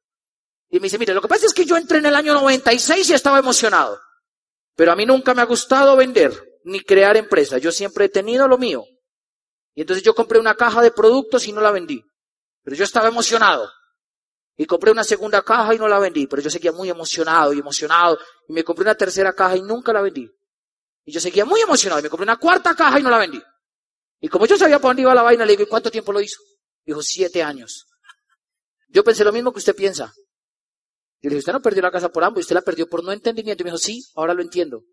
Y 0.72 0.80
me 0.80 0.86
dice, 0.86 0.98
mire, 0.98 1.14
lo 1.14 1.22
que 1.22 1.28
pasa 1.28 1.46
es 1.46 1.54
que 1.54 1.66
yo 1.66 1.78
entré 1.78 2.00
en 2.00 2.08
el 2.08 2.16
año 2.16 2.34
96 2.34 3.12
y 3.12 3.14
estaba 3.14 3.38
emocionado. 3.38 4.00
Pero 4.76 4.92
a 4.92 4.96
mí 4.96 5.06
nunca 5.06 5.36
me 5.36 5.44
ha 5.44 5.46
gustado 5.46 5.96
vender 5.96 6.34
ni 6.64 6.80
crear 6.80 7.16
empresas. 7.16 7.62
Yo 7.62 7.72
siempre 7.72 8.06
he 8.06 8.10
tenido 8.10 8.48
lo 8.48 8.58
mío. 8.58 8.84
Y 9.76 9.82
entonces 9.82 10.04
yo 10.04 10.14
compré 10.14 10.40
una 10.40 10.56
caja 10.56 10.82
de 10.82 10.92
productos 10.92 11.48
y 11.48 11.54
no 11.54 11.62
la 11.62 11.72
vendí. 11.72 12.04
Pero 12.64 12.76
yo 12.76 12.84
estaba 12.84 13.08
emocionado. 13.08 13.70
Y 14.56 14.66
compré 14.66 14.92
una 14.92 15.04
segunda 15.04 15.42
caja 15.42 15.74
y 15.74 15.80
no 15.80 15.88
la 15.88 16.00
vendí. 16.00 16.28
Pero 16.28 16.42
yo 16.42 16.50
seguía 16.50 16.72
muy 16.72 16.90
emocionado 16.90 17.54
y 17.54 17.60
emocionado. 17.60 18.20
Y 18.48 18.54
me 18.54 18.64
compré 18.64 18.84
una 18.84 18.96
tercera 18.96 19.34
caja 19.34 19.58
y 19.58 19.62
nunca 19.62 19.92
la 19.92 20.02
vendí. 20.02 20.30
Y 21.06 21.12
yo 21.12 21.20
seguía 21.20 21.46
muy 21.46 21.62
emocionado. 21.62 22.00
Y 22.00 22.04
me 22.04 22.10
compré 22.10 22.24
una 22.24 22.38
cuarta 22.38 22.76
caja 22.76 23.00
y 23.00 23.04
no 23.04 23.10
la 23.10 23.18
vendí. 23.18 23.42
Y 24.20 24.30
como 24.30 24.46
yo 24.46 24.56
sabía 24.56 24.80
por 24.80 24.90
dónde 24.90 25.02
iba 25.02 25.14
la 25.14 25.24
vaina, 25.24 25.46
le 25.46 25.54
digo, 25.54 25.64
¿y 25.64 25.68
cuánto 25.68 25.92
tiempo 25.92 26.14
lo 26.14 26.22
hizo? 26.22 26.40
Dijo, 26.86 27.02
siete 27.02 27.42
años. 27.44 27.88
Yo 28.88 29.04
pensé 29.04 29.24
lo 29.24 29.34
mismo 29.34 29.52
que 29.52 29.60
usted 29.60 29.76
piensa. 29.76 30.14
Y 31.20 31.28
le 31.28 31.36
dije, 31.36 31.40
usted 31.40 31.54
no 31.54 31.62
perdió 31.62 31.82
la 31.82 31.92
casa 31.92 32.10
por 32.10 32.24
Amway, 32.24 32.42
usted 32.42 32.56
la 32.56 32.62
perdió 32.62 32.88
por 32.88 33.04
no 33.04 33.12
entendimiento. 33.12 33.64
Y 33.64 33.66
me 33.66 33.72
dijo, 33.72 33.80
sí, 33.80 34.04
ahora 34.16 34.34
lo 34.34 34.42
entiendo. 34.42 34.84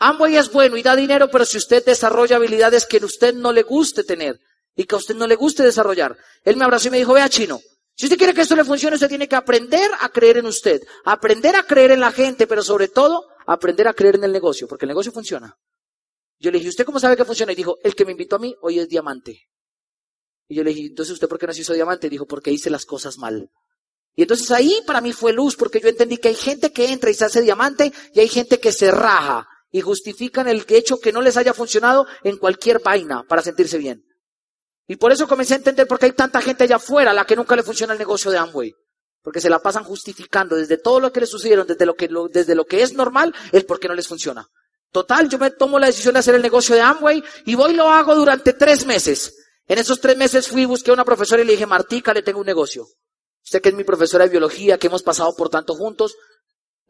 Amway 0.00 0.36
es 0.36 0.50
bueno 0.50 0.78
y 0.78 0.82
da 0.82 0.96
dinero, 0.96 1.30
pero 1.30 1.44
si 1.44 1.58
usted 1.58 1.84
desarrolla 1.84 2.36
habilidades 2.36 2.86
que 2.86 2.96
a 2.96 3.04
usted 3.04 3.34
no 3.34 3.52
le 3.52 3.62
guste 3.62 4.02
tener 4.02 4.40
y 4.74 4.84
que 4.84 4.94
a 4.94 4.98
usted 4.98 5.14
no 5.14 5.26
le 5.26 5.36
guste 5.36 5.62
desarrollar. 5.62 6.16
Él 6.42 6.56
me 6.56 6.64
abrazó 6.64 6.88
y 6.88 6.90
me 6.90 6.96
dijo, 6.96 7.12
vea 7.12 7.28
chino, 7.28 7.60
si 7.94 8.06
usted 8.06 8.16
quiere 8.16 8.32
que 8.32 8.40
esto 8.40 8.56
le 8.56 8.64
funcione, 8.64 8.94
usted 8.94 9.10
tiene 9.10 9.28
que 9.28 9.36
aprender 9.36 9.90
a 10.00 10.08
creer 10.08 10.38
en 10.38 10.46
usted, 10.46 10.80
aprender 11.04 11.54
a 11.54 11.64
creer 11.64 11.90
en 11.90 12.00
la 12.00 12.12
gente, 12.12 12.46
pero 12.46 12.62
sobre 12.62 12.88
todo 12.88 13.26
aprender 13.46 13.88
a 13.88 13.92
creer 13.92 14.14
en 14.14 14.24
el 14.24 14.32
negocio, 14.32 14.66
porque 14.66 14.86
el 14.86 14.88
negocio 14.88 15.12
funciona. 15.12 15.54
Yo 16.38 16.50
le 16.50 16.56
dije, 16.56 16.70
¿usted 16.70 16.86
cómo 16.86 16.98
sabe 16.98 17.14
que 17.14 17.26
funciona? 17.26 17.52
Y 17.52 17.56
dijo, 17.56 17.76
el 17.84 17.94
que 17.94 18.06
me 18.06 18.12
invitó 18.12 18.36
a 18.36 18.38
mí 18.38 18.56
hoy 18.62 18.78
es 18.78 18.88
diamante. 18.88 19.50
Y 20.48 20.54
yo 20.54 20.64
le 20.64 20.70
dije, 20.70 20.86
entonces 20.86 21.12
¿usted 21.12 21.28
por 21.28 21.38
qué 21.38 21.46
no 21.46 21.52
se 21.52 21.60
hizo 21.60 21.74
diamante? 21.74 22.06
Y 22.06 22.10
dijo, 22.10 22.24
porque 22.24 22.50
hice 22.50 22.70
las 22.70 22.86
cosas 22.86 23.18
mal. 23.18 23.50
Y 24.16 24.22
entonces 24.22 24.50
ahí 24.50 24.80
para 24.86 25.02
mí 25.02 25.12
fue 25.12 25.34
luz, 25.34 25.56
porque 25.56 25.78
yo 25.78 25.90
entendí 25.90 26.16
que 26.16 26.28
hay 26.28 26.34
gente 26.34 26.72
que 26.72 26.90
entra 26.90 27.10
y 27.10 27.14
se 27.14 27.26
hace 27.26 27.42
diamante 27.42 27.92
y 28.14 28.20
hay 28.20 28.28
gente 28.28 28.58
que 28.58 28.72
se 28.72 28.90
raja 28.90 29.46
y 29.70 29.80
justifican 29.80 30.48
el 30.48 30.64
hecho 30.68 30.98
que 30.98 31.12
no 31.12 31.20
les 31.20 31.36
haya 31.36 31.54
funcionado 31.54 32.06
en 32.24 32.36
cualquier 32.36 32.80
vaina 32.80 33.24
para 33.28 33.42
sentirse 33.42 33.78
bien. 33.78 34.04
Y 34.86 34.96
por 34.96 35.12
eso 35.12 35.28
comencé 35.28 35.54
a 35.54 35.58
entender 35.58 35.86
por 35.86 35.98
qué 35.98 36.06
hay 36.06 36.12
tanta 36.12 36.40
gente 36.40 36.64
allá 36.64 36.76
afuera 36.76 37.12
a 37.12 37.14
la 37.14 37.24
que 37.24 37.36
nunca 37.36 37.54
le 37.54 37.62
funciona 37.62 37.92
el 37.92 37.98
negocio 37.98 38.30
de 38.30 38.38
Amway. 38.38 38.74
Porque 39.22 39.40
se 39.40 39.50
la 39.50 39.60
pasan 39.60 39.84
justificando 39.84 40.56
desde 40.56 40.78
todo 40.78 40.98
lo 40.98 41.12
que 41.12 41.20
les 41.20 41.30
sucedieron, 41.30 41.66
desde 41.66 41.86
lo 41.86 41.94
que, 41.94 42.08
desde 42.32 42.54
lo 42.54 42.64
que 42.64 42.82
es 42.82 42.94
normal, 42.94 43.34
el 43.52 43.66
por 43.66 43.78
qué 43.78 43.86
no 43.86 43.94
les 43.94 44.08
funciona. 44.08 44.48
Total, 44.90 45.28
yo 45.28 45.38
me 45.38 45.50
tomo 45.50 45.78
la 45.78 45.86
decisión 45.86 46.14
de 46.14 46.20
hacer 46.20 46.34
el 46.34 46.42
negocio 46.42 46.74
de 46.74 46.80
Amway 46.80 47.22
y 47.44 47.54
voy 47.54 47.72
y 47.72 47.76
lo 47.76 47.88
hago 47.88 48.16
durante 48.16 48.54
tres 48.54 48.84
meses. 48.86 49.32
En 49.68 49.78
esos 49.78 50.00
tres 50.00 50.16
meses 50.16 50.48
fui, 50.48 50.64
busqué 50.64 50.90
a 50.90 50.94
una 50.94 51.04
profesora 51.04 51.42
y 51.42 51.44
le 51.44 51.52
dije, 51.52 51.66
Martica, 51.66 52.12
le 52.12 52.22
tengo 52.22 52.40
un 52.40 52.46
negocio. 52.46 52.88
Usted 53.44 53.62
que 53.62 53.68
es 53.68 53.74
mi 53.76 53.84
profesora 53.84 54.24
de 54.24 54.30
biología, 54.30 54.78
que 54.78 54.88
hemos 54.88 55.04
pasado 55.04 55.34
por 55.36 55.48
tanto 55.48 55.76
juntos, 55.76 56.16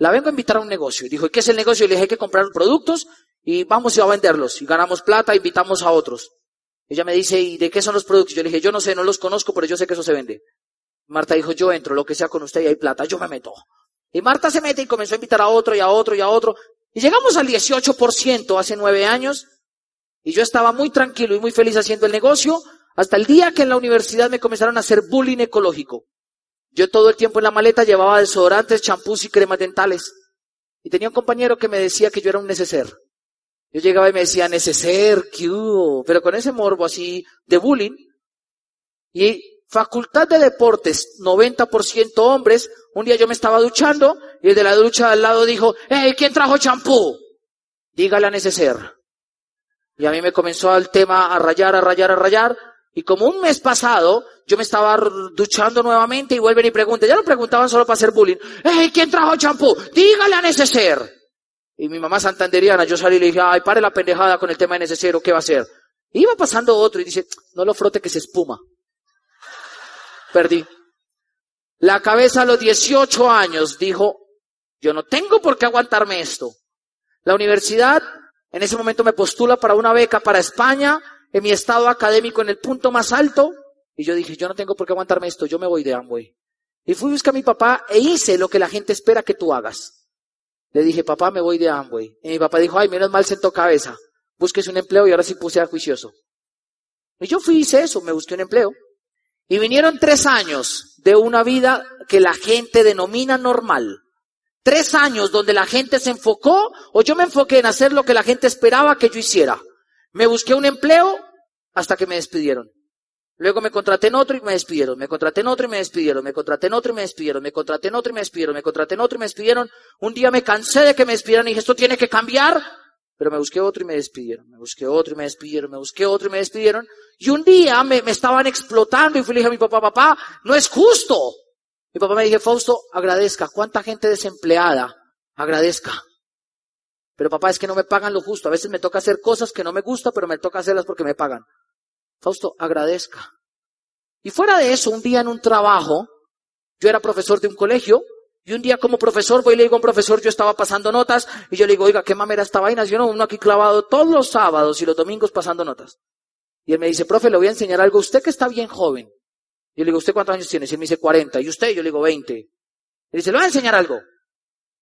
la 0.01 0.11
vengo 0.11 0.29
a 0.29 0.31
invitar 0.31 0.57
a 0.57 0.61
un 0.61 0.69
negocio. 0.69 1.07
Y 1.07 1.11
dijo, 1.11 1.27
¿y 1.27 1.31
qué 1.31 1.41
es 1.41 1.49
el 1.49 1.57
negocio? 1.57 1.85
Y 1.85 1.89
le 1.89 1.95
dije, 1.95 2.09
que 2.09 2.17
comprar 2.17 2.47
productos 2.55 3.07
y 3.43 3.65
vamos 3.65 3.99
a 3.99 4.07
venderlos. 4.07 4.63
Y 4.63 4.65
ganamos 4.65 5.03
plata, 5.03 5.37
invitamos 5.37 5.83
a 5.83 5.91
otros. 5.91 6.31
Ella 6.89 7.05
me 7.05 7.13
dice, 7.13 7.39
¿y 7.39 7.59
de 7.59 7.71
qué 7.71 7.83
son 7.83 7.93
los 7.93 8.05
productos? 8.05 8.35
Yo 8.35 8.43
le 8.43 8.49
dije, 8.49 8.63
yo 8.63 8.73
no 8.73 8.81
sé, 8.81 8.95
no 8.95 9.05
los 9.05 9.19
conozco, 9.19 9.53
pero 9.53 9.67
yo 9.67 9.77
sé 9.77 9.87
que 9.87 9.93
eso 9.93 10.03
se 10.03 10.15
vende. 10.15 10.41
Marta 11.09 11.35
dijo, 11.35 11.53
yo 11.53 11.71
entro, 11.71 11.95
lo 11.95 12.07
que 12.07 12.15
sea 12.15 12.29
con 12.29 12.43
usted 12.43 12.63
y 12.63 12.69
hay 12.69 12.77
plata, 12.77 13.05
yo 13.05 13.19
me 13.19 13.29
meto. 13.29 13.53
Y 14.11 14.23
Marta 14.23 14.51
se 14.51 14.63
mete 14.63 14.81
y 14.81 14.87
comenzó 14.87 15.15
a 15.15 15.19
invitar 15.19 15.43
a 15.43 15.49
otro 15.49 15.77
y 15.77 15.81
a 15.81 15.89
otro 15.89 16.15
y 16.15 16.21
a 16.23 16.29
otro. 16.31 16.57
Y 16.95 17.01
llegamos 17.01 17.37
al 17.37 17.47
18% 17.47 18.59
hace 18.59 18.77
nueve 18.77 19.05
años. 19.05 19.47
Y 20.23 20.33
yo 20.33 20.43
estaba 20.43 20.73
muy 20.73 20.89
tranquilo 20.89 21.35
y 21.35 21.41
muy 21.41 21.51
feliz 21.51 21.77
haciendo 21.77 22.07
el 22.07 22.13
negocio 22.13 22.63
hasta 22.97 23.19
el 23.19 23.27
día 23.27 23.53
que 23.53 23.63
en 23.63 23.69
la 23.69 23.77
universidad 23.77 24.31
me 24.31 24.41
comenzaron 24.41 24.79
a 24.79 24.81
hacer 24.81 25.03
bullying 25.11 25.41
ecológico. 25.41 26.07
Yo 26.71 26.89
todo 26.89 27.11
el 27.11 27.17
tiempo 27.17 27.39
en 27.39 27.45
la 27.45 27.51
maleta 27.51 27.85
llevaba 27.85 28.21
desodorantes, 28.21 28.83
champús 28.83 29.25
y 29.25 29.29
cremas 29.29 29.59
dentales. 29.59 30.13
Y 30.83 30.91
tenía 30.91 31.09
un 31.09 31.15
compañero 31.15 31.59
que 31.59 31.69
me 31.69 31.79
decía 31.79 32.11
que 32.11 32.21
yo 32.21 32.31
era 32.31 32.39
un 32.39 32.47
neceser. 32.47 32.87
Yo 33.73 33.81
llegaba 33.81 34.09
y 34.09 34.13
me 34.13 34.21
decía, 34.21 34.49
neceser, 34.49 35.29
¿qué 35.31 35.49
Pero 36.07 36.23
con 36.23 36.35
ese 36.35 36.53
morbo 36.53 36.85
así 36.85 37.25
de 37.47 37.57
bullying. 37.59 37.97
Y 39.13 39.63
facultad 39.69 40.29
de 40.29 40.39
deportes, 40.39 41.19
90% 41.21 42.13
hombres. 42.19 42.71
Un 42.95 43.05
día 43.05 43.17
yo 43.17 43.29
me 43.29 43.35
estaba 43.35 43.61
duchando 43.61 44.17
y 44.43 44.51
el 44.51 44.55
de 44.55 44.65
la 44.65 44.75
ducha 44.75 45.13
al 45.13 45.23
lado 45.23 45.45
dijo, 45.45 45.75
hey, 45.89 46.15
¿quién 46.17 46.33
trajo 46.33 46.59
champú? 46.59 47.17
Dígale 47.93 48.27
a 48.27 48.31
neceser. 48.31 48.77
Y 49.97 50.07
a 50.07 50.11
mí 50.11 50.23
me 50.23 50.33
comenzó 50.33 50.75
el 50.77 50.89
tema 50.89 51.35
a 51.35 51.39
rayar, 51.39 51.77
a 51.77 51.81
rayar, 51.81 52.11
a 52.11 52.17
rayar. 52.17 52.57
Y 52.93 53.03
como 53.03 53.27
un 53.27 53.41
mes 53.41 53.61
pasado, 53.61 54.25
yo 54.51 54.57
me 54.57 54.65
estaba 54.65 54.97
duchando 55.33 55.81
nuevamente 55.81 56.35
y 56.35 56.41
vuelven 56.41 56.67
y 56.67 56.71
preguntan, 56.73 57.09
ya 57.09 57.15
lo 57.15 57.23
preguntaban 57.23 57.69
solo 57.69 57.87
para 57.87 57.95
hacer 57.95 58.11
bullying. 58.11 58.37
hey, 58.65 58.91
¿quién 58.93 59.09
trajo 59.09 59.37
champú? 59.37 59.77
Dígale 59.95 60.35
a 60.35 60.43
neceser. 60.43 61.09
Y 61.77 61.89
mi 61.89 62.01
mamá 62.01 62.19
santanderiana, 62.19 62.83
yo 62.83 62.97
salí 62.97 63.15
y 63.15 63.21
le 63.21 63.27
dije, 63.27 63.39
ay, 63.41 63.61
pare 63.61 63.81
la 63.81 63.93
pendejada 63.93 64.39
con 64.39 64.51
el 64.51 64.59
tema 64.59 64.75
de 64.75 64.81
necesario, 64.81 65.21
¿qué 65.21 65.31
va 65.31 65.37
a 65.37 65.39
hacer? 65.39 65.65
iba 66.13 66.35
pasando 66.35 66.77
otro 66.77 67.01
y 67.01 67.05
dice, 67.05 67.29
no 67.55 67.65
lo 67.65 67.73
frote 67.75 68.01
que 68.01 68.09
se 68.09 68.19
espuma. 68.19 68.59
Perdí. 70.33 70.67
La 71.79 72.01
cabeza 72.01 72.43
a 72.43 72.45
los 72.45 72.59
18 72.59 73.31
años 73.31 73.79
dijo, 73.79 74.19
yo 74.81 74.93
no 74.93 75.05
tengo 75.05 75.41
por 75.41 75.59
qué 75.59 75.67
aguantarme 75.67 76.21
esto. 76.21 76.51
La 77.23 77.37
universidad 77.37 78.03
en 78.51 78.65
ese 78.65 78.77
momento 78.77 79.05
me 79.05 79.13
postula 79.13 79.59
para 79.59 79.75
una 79.77 79.93
beca 79.93 80.19
para 80.19 80.41
España, 80.41 81.01
en 81.33 81.41
mi 81.41 81.53
estado 81.53 81.89
académico 81.89 82.43
en 82.43 82.49
el 82.49 82.59
punto 82.59 82.91
más 82.91 83.13
alto, 83.13 83.53
y 84.01 84.05
yo 84.05 84.15
dije, 84.15 84.35
yo 84.35 84.49
no 84.49 84.55
tengo 84.55 84.75
por 84.75 84.87
qué 84.87 84.95
aguantarme 84.95 85.27
esto, 85.27 85.45
yo 85.45 85.59
me 85.59 85.67
voy 85.67 85.85
de 85.85 85.93
Amway. 85.93 86.35
Y 86.87 86.95
fui 86.95 87.11
a 87.11 87.13
buscar 87.13 87.35
a 87.35 87.37
mi 87.37 87.43
papá 87.43 87.85
e 87.87 87.99
hice 87.99 88.39
lo 88.39 88.49
que 88.49 88.59
la 88.59 88.67
gente 88.67 88.95
espera 88.95 89.23
que 89.23 89.35
tú 89.35 89.53
hagas. 89.53 90.09
Le 90.73 90.83
dije, 90.83 91.05
papá, 91.05 91.31
me 91.31 91.43
voy 91.43 91.59
de 91.59 91.69
Amway. 91.69 92.17
Y 92.23 92.31
mi 92.31 92.39
papá 92.39 92.61
dijo, 92.61 92.79
ay, 92.79 92.89
menos 92.89 93.11
mal 93.11 93.27
sentó 93.27 93.53
cabeza. 93.53 93.95
Búsquese 94.39 94.71
un 94.71 94.79
empleo 94.79 95.07
y 95.07 95.11
ahora 95.11 95.23
sí 95.23 95.35
puse 95.35 95.61
a 95.61 95.67
juicioso. 95.67 96.15
Y 97.19 97.27
yo 97.27 97.41
fui 97.41 97.57
y 97.57 97.59
hice 97.59 97.83
eso, 97.83 98.01
me 98.01 98.13
busqué 98.13 98.33
un 98.33 98.41
empleo. 98.41 98.73
Y 99.49 99.59
vinieron 99.59 99.99
tres 99.99 100.25
años 100.25 100.95
de 100.97 101.15
una 101.15 101.43
vida 101.43 101.87
que 102.09 102.21
la 102.21 102.33
gente 102.33 102.83
denomina 102.83 103.37
normal. 103.37 103.99
Tres 104.63 104.95
años 104.95 105.31
donde 105.31 105.53
la 105.53 105.67
gente 105.67 106.01
se 106.01 106.09
enfocó 106.09 106.73
o 106.95 107.03
yo 107.03 107.15
me 107.17 107.25
enfoqué 107.25 107.59
en 107.59 107.67
hacer 107.67 107.93
lo 107.93 108.05
que 108.05 108.15
la 108.15 108.23
gente 108.23 108.47
esperaba 108.47 108.97
que 108.97 109.11
yo 109.11 109.19
hiciera. 109.19 109.61
Me 110.13 110.27
busqué 110.27 110.55
un 110.55 110.65
empleo 110.65 111.19
hasta 111.75 111.99
que 111.99 112.07
me 112.07 112.15
despidieron. 112.15 112.71
Luego 113.41 113.63
me 113.63 113.71
contraté 113.71 114.09
en 114.09 114.17
otro 114.17 114.37
y 114.37 114.43
me 114.43 114.53
despidieron, 114.53 114.99
me 114.99 115.09
contraté 115.09 115.41
en 115.41 115.47
otro 115.47 115.67
y 115.67 115.71
me 115.71 115.79
despidieron, 115.79 116.23
me 116.23 116.35
contraté 116.35 116.67
en 116.67 116.75
otro 116.75 116.93
y 116.93 116.97
me 116.97 117.01
despidieron, 117.01 117.43
me 117.43 117.53
contraté 117.53 117.89
en 117.89 117.95
otro 117.95 118.11
y 118.11 118.13
me 118.13 118.21
despidieron, 118.21 118.55
me 118.55 118.63
contraté 118.63 118.95
en 118.95 119.01
otro 119.01 119.17
y 119.17 119.19
me 119.19 119.25
despidieron. 119.25 119.71
Un 119.99 120.13
día 120.13 120.31
me 120.31 120.43
cansé 120.43 120.81
de 120.81 120.95
que 120.95 121.07
me 121.07 121.13
despidieran 121.13 121.47
y 121.47 121.53
dije, 121.53 121.61
esto 121.61 121.75
tiene 121.75 121.97
que 121.97 122.07
cambiar, 122.07 122.63
pero 123.17 123.31
me 123.31 123.39
busqué 123.39 123.59
otro 123.63 123.83
y 123.83 123.87
me 123.87 123.95
despidieron, 123.95 124.47
me 124.51 124.59
busqué 124.59 124.87
otro 124.87 125.15
y 125.15 125.17
me 125.17 125.23
despidieron, 125.23 125.71
me 125.71 125.79
busqué 125.79 126.05
otro 126.05 126.29
y 126.29 126.33
me 126.33 126.37
despidieron. 126.37 126.87
Y 127.17 127.31
un 127.31 127.43
día 127.43 127.83
me, 127.83 128.03
estaban 128.09 128.47
explotando 128.47 129.19
y 129.19 129.23
fui 129.23 129.33
y 129.33 129.37
dije 129.37 129.49
a 129.49 129.51
mi 129.51 129.57
papá, 129.57 129.81
papá, 129.81 130.19
no 130.45 130.55
es 130.55 130.69
justo. 130.69 131.33
Mi 131.95 131.99
papá 131.99 132.15
me 132.17 132.25
dije, 132.25 132.41
Fausto, 132.41 132.79
agradezca, 132.93 133.49
cuánta 133.49 133.83
gente 133.83 134.11
desempleada, 134.11 134.95
agradezca. 135.35 135.93
Pero 137.17 137.31
papá, 137.31 137.49
es 137.49 137.59
que 137.59 137.67
no 137.67 137.75
me 137.75 137.85
pagan 137.85 138.13
lo 138.13 138.21
justo. 138.21 138.49
A 138.49 138.51
veces 138.51 138.71
me 138.71 138.79
toca 138.79 138.99
hacer 138.99 139.19
cosas 139.19 139.51
que 139.51 139.65
no 139.65 139.73
me 139.73 139.81
gusta, 139.81 140.13
pero 140.13 140.29
me 140.29 140.37
toca 140.37 140.59
hacerlas 140.59 140.85
porque 140.85 141.05
me 141.05 141.15
pagan. 141.15 141.41
Fausto, 142.21 142.55
agradezca. 142.59 143.33
Y 144.23 144.31
fuera 144.31 144.59
de 144.59 144.73
eso, 144.73 144.91
un 144.91 145.03
día 145.03 145.21
en 145.21 145.29
un 145.29 145.41
trabajo, 145.41 146.09
yo 146.79 146.89
era 146.89 147.01
profesor 147.01 147.41
de 147.41 147.49
un 147.49 147.55
colegio, 147.55 148.03
y 148.45 148.53
un 148.53 148.63
día 148.63 148.79
como 148.79 148.99
profesor 148.99 149.43
voy 149.43 149.55
y 149.55 149.57
le 149.57 149.63
digo 149.65 149.77
a 149.77 149.79
un 149.79 149.83
profesor, 149.83 150.21
yo 150.21 150.29
estaba 150.29 150.55
pasando 150.55 150.93
notas, 150.93 151.29
y 151.51 151.57
yo 151.57 151.67
le 151.67 151.75
digo, 151.75 151.85
oiga, 151.85 152.03
qué 152.03 152.15
mamera 152.15 152.43
esta 152.43 152.61
vaina, 152.61 152.85
yo 152.85 152.99
no, 152.99 153.07
uno 153.07 153.25
aquí 153.25 153.39
clavado 153.39 153.87
todos 153.87 154.13
los 154.13 154.29
sábados 154.29 154.81
y 154.83 154.87
los 154.87 154.97
domingos 154.97 155.31
pasando 155.31 155.65
notas. 155.65 155.99
Y 156.65 156.73
él 156.73 156.79
me 156.79 156.87
dice, 156.87 157.05
profe, 157.05 157.31
le 157.31 157.37
voy 157.37 157.47
a 157.47 157.51
enseñar 157.51 157.81
algo, 157.81 157.99
usted 157.99 158.23
que 158.23 158.31
está 158.31 158.49
bien 158.49 158.69
joven. 158.69 159.11
Yo 159.75 159.85
le 159.85 159.87
digo, 159.87 159.99
¿usted 159.99 160.13
cuántos 160.13 160.35
años 160.35 160.49
tiene? 160.49 160.67
Y 160.67 160.71
él 160.71 160.79
me 160.79 160.85
dice 160.85 160.99
40. 160.99 161.41
¿Y 161.41 161.49
usted? 161.49 161.71
Yo 161.71 161.83
le 161.83 161.89
digo 161.89 162.01
20. 162.01 162.35
Él 162.35 162.49
dice, 163.13 163.31
le 163.31 163.39
voy 163.39 163.45
a 163.45 163.49
enseñar 163.49 163.75
algo. 163.75 164.01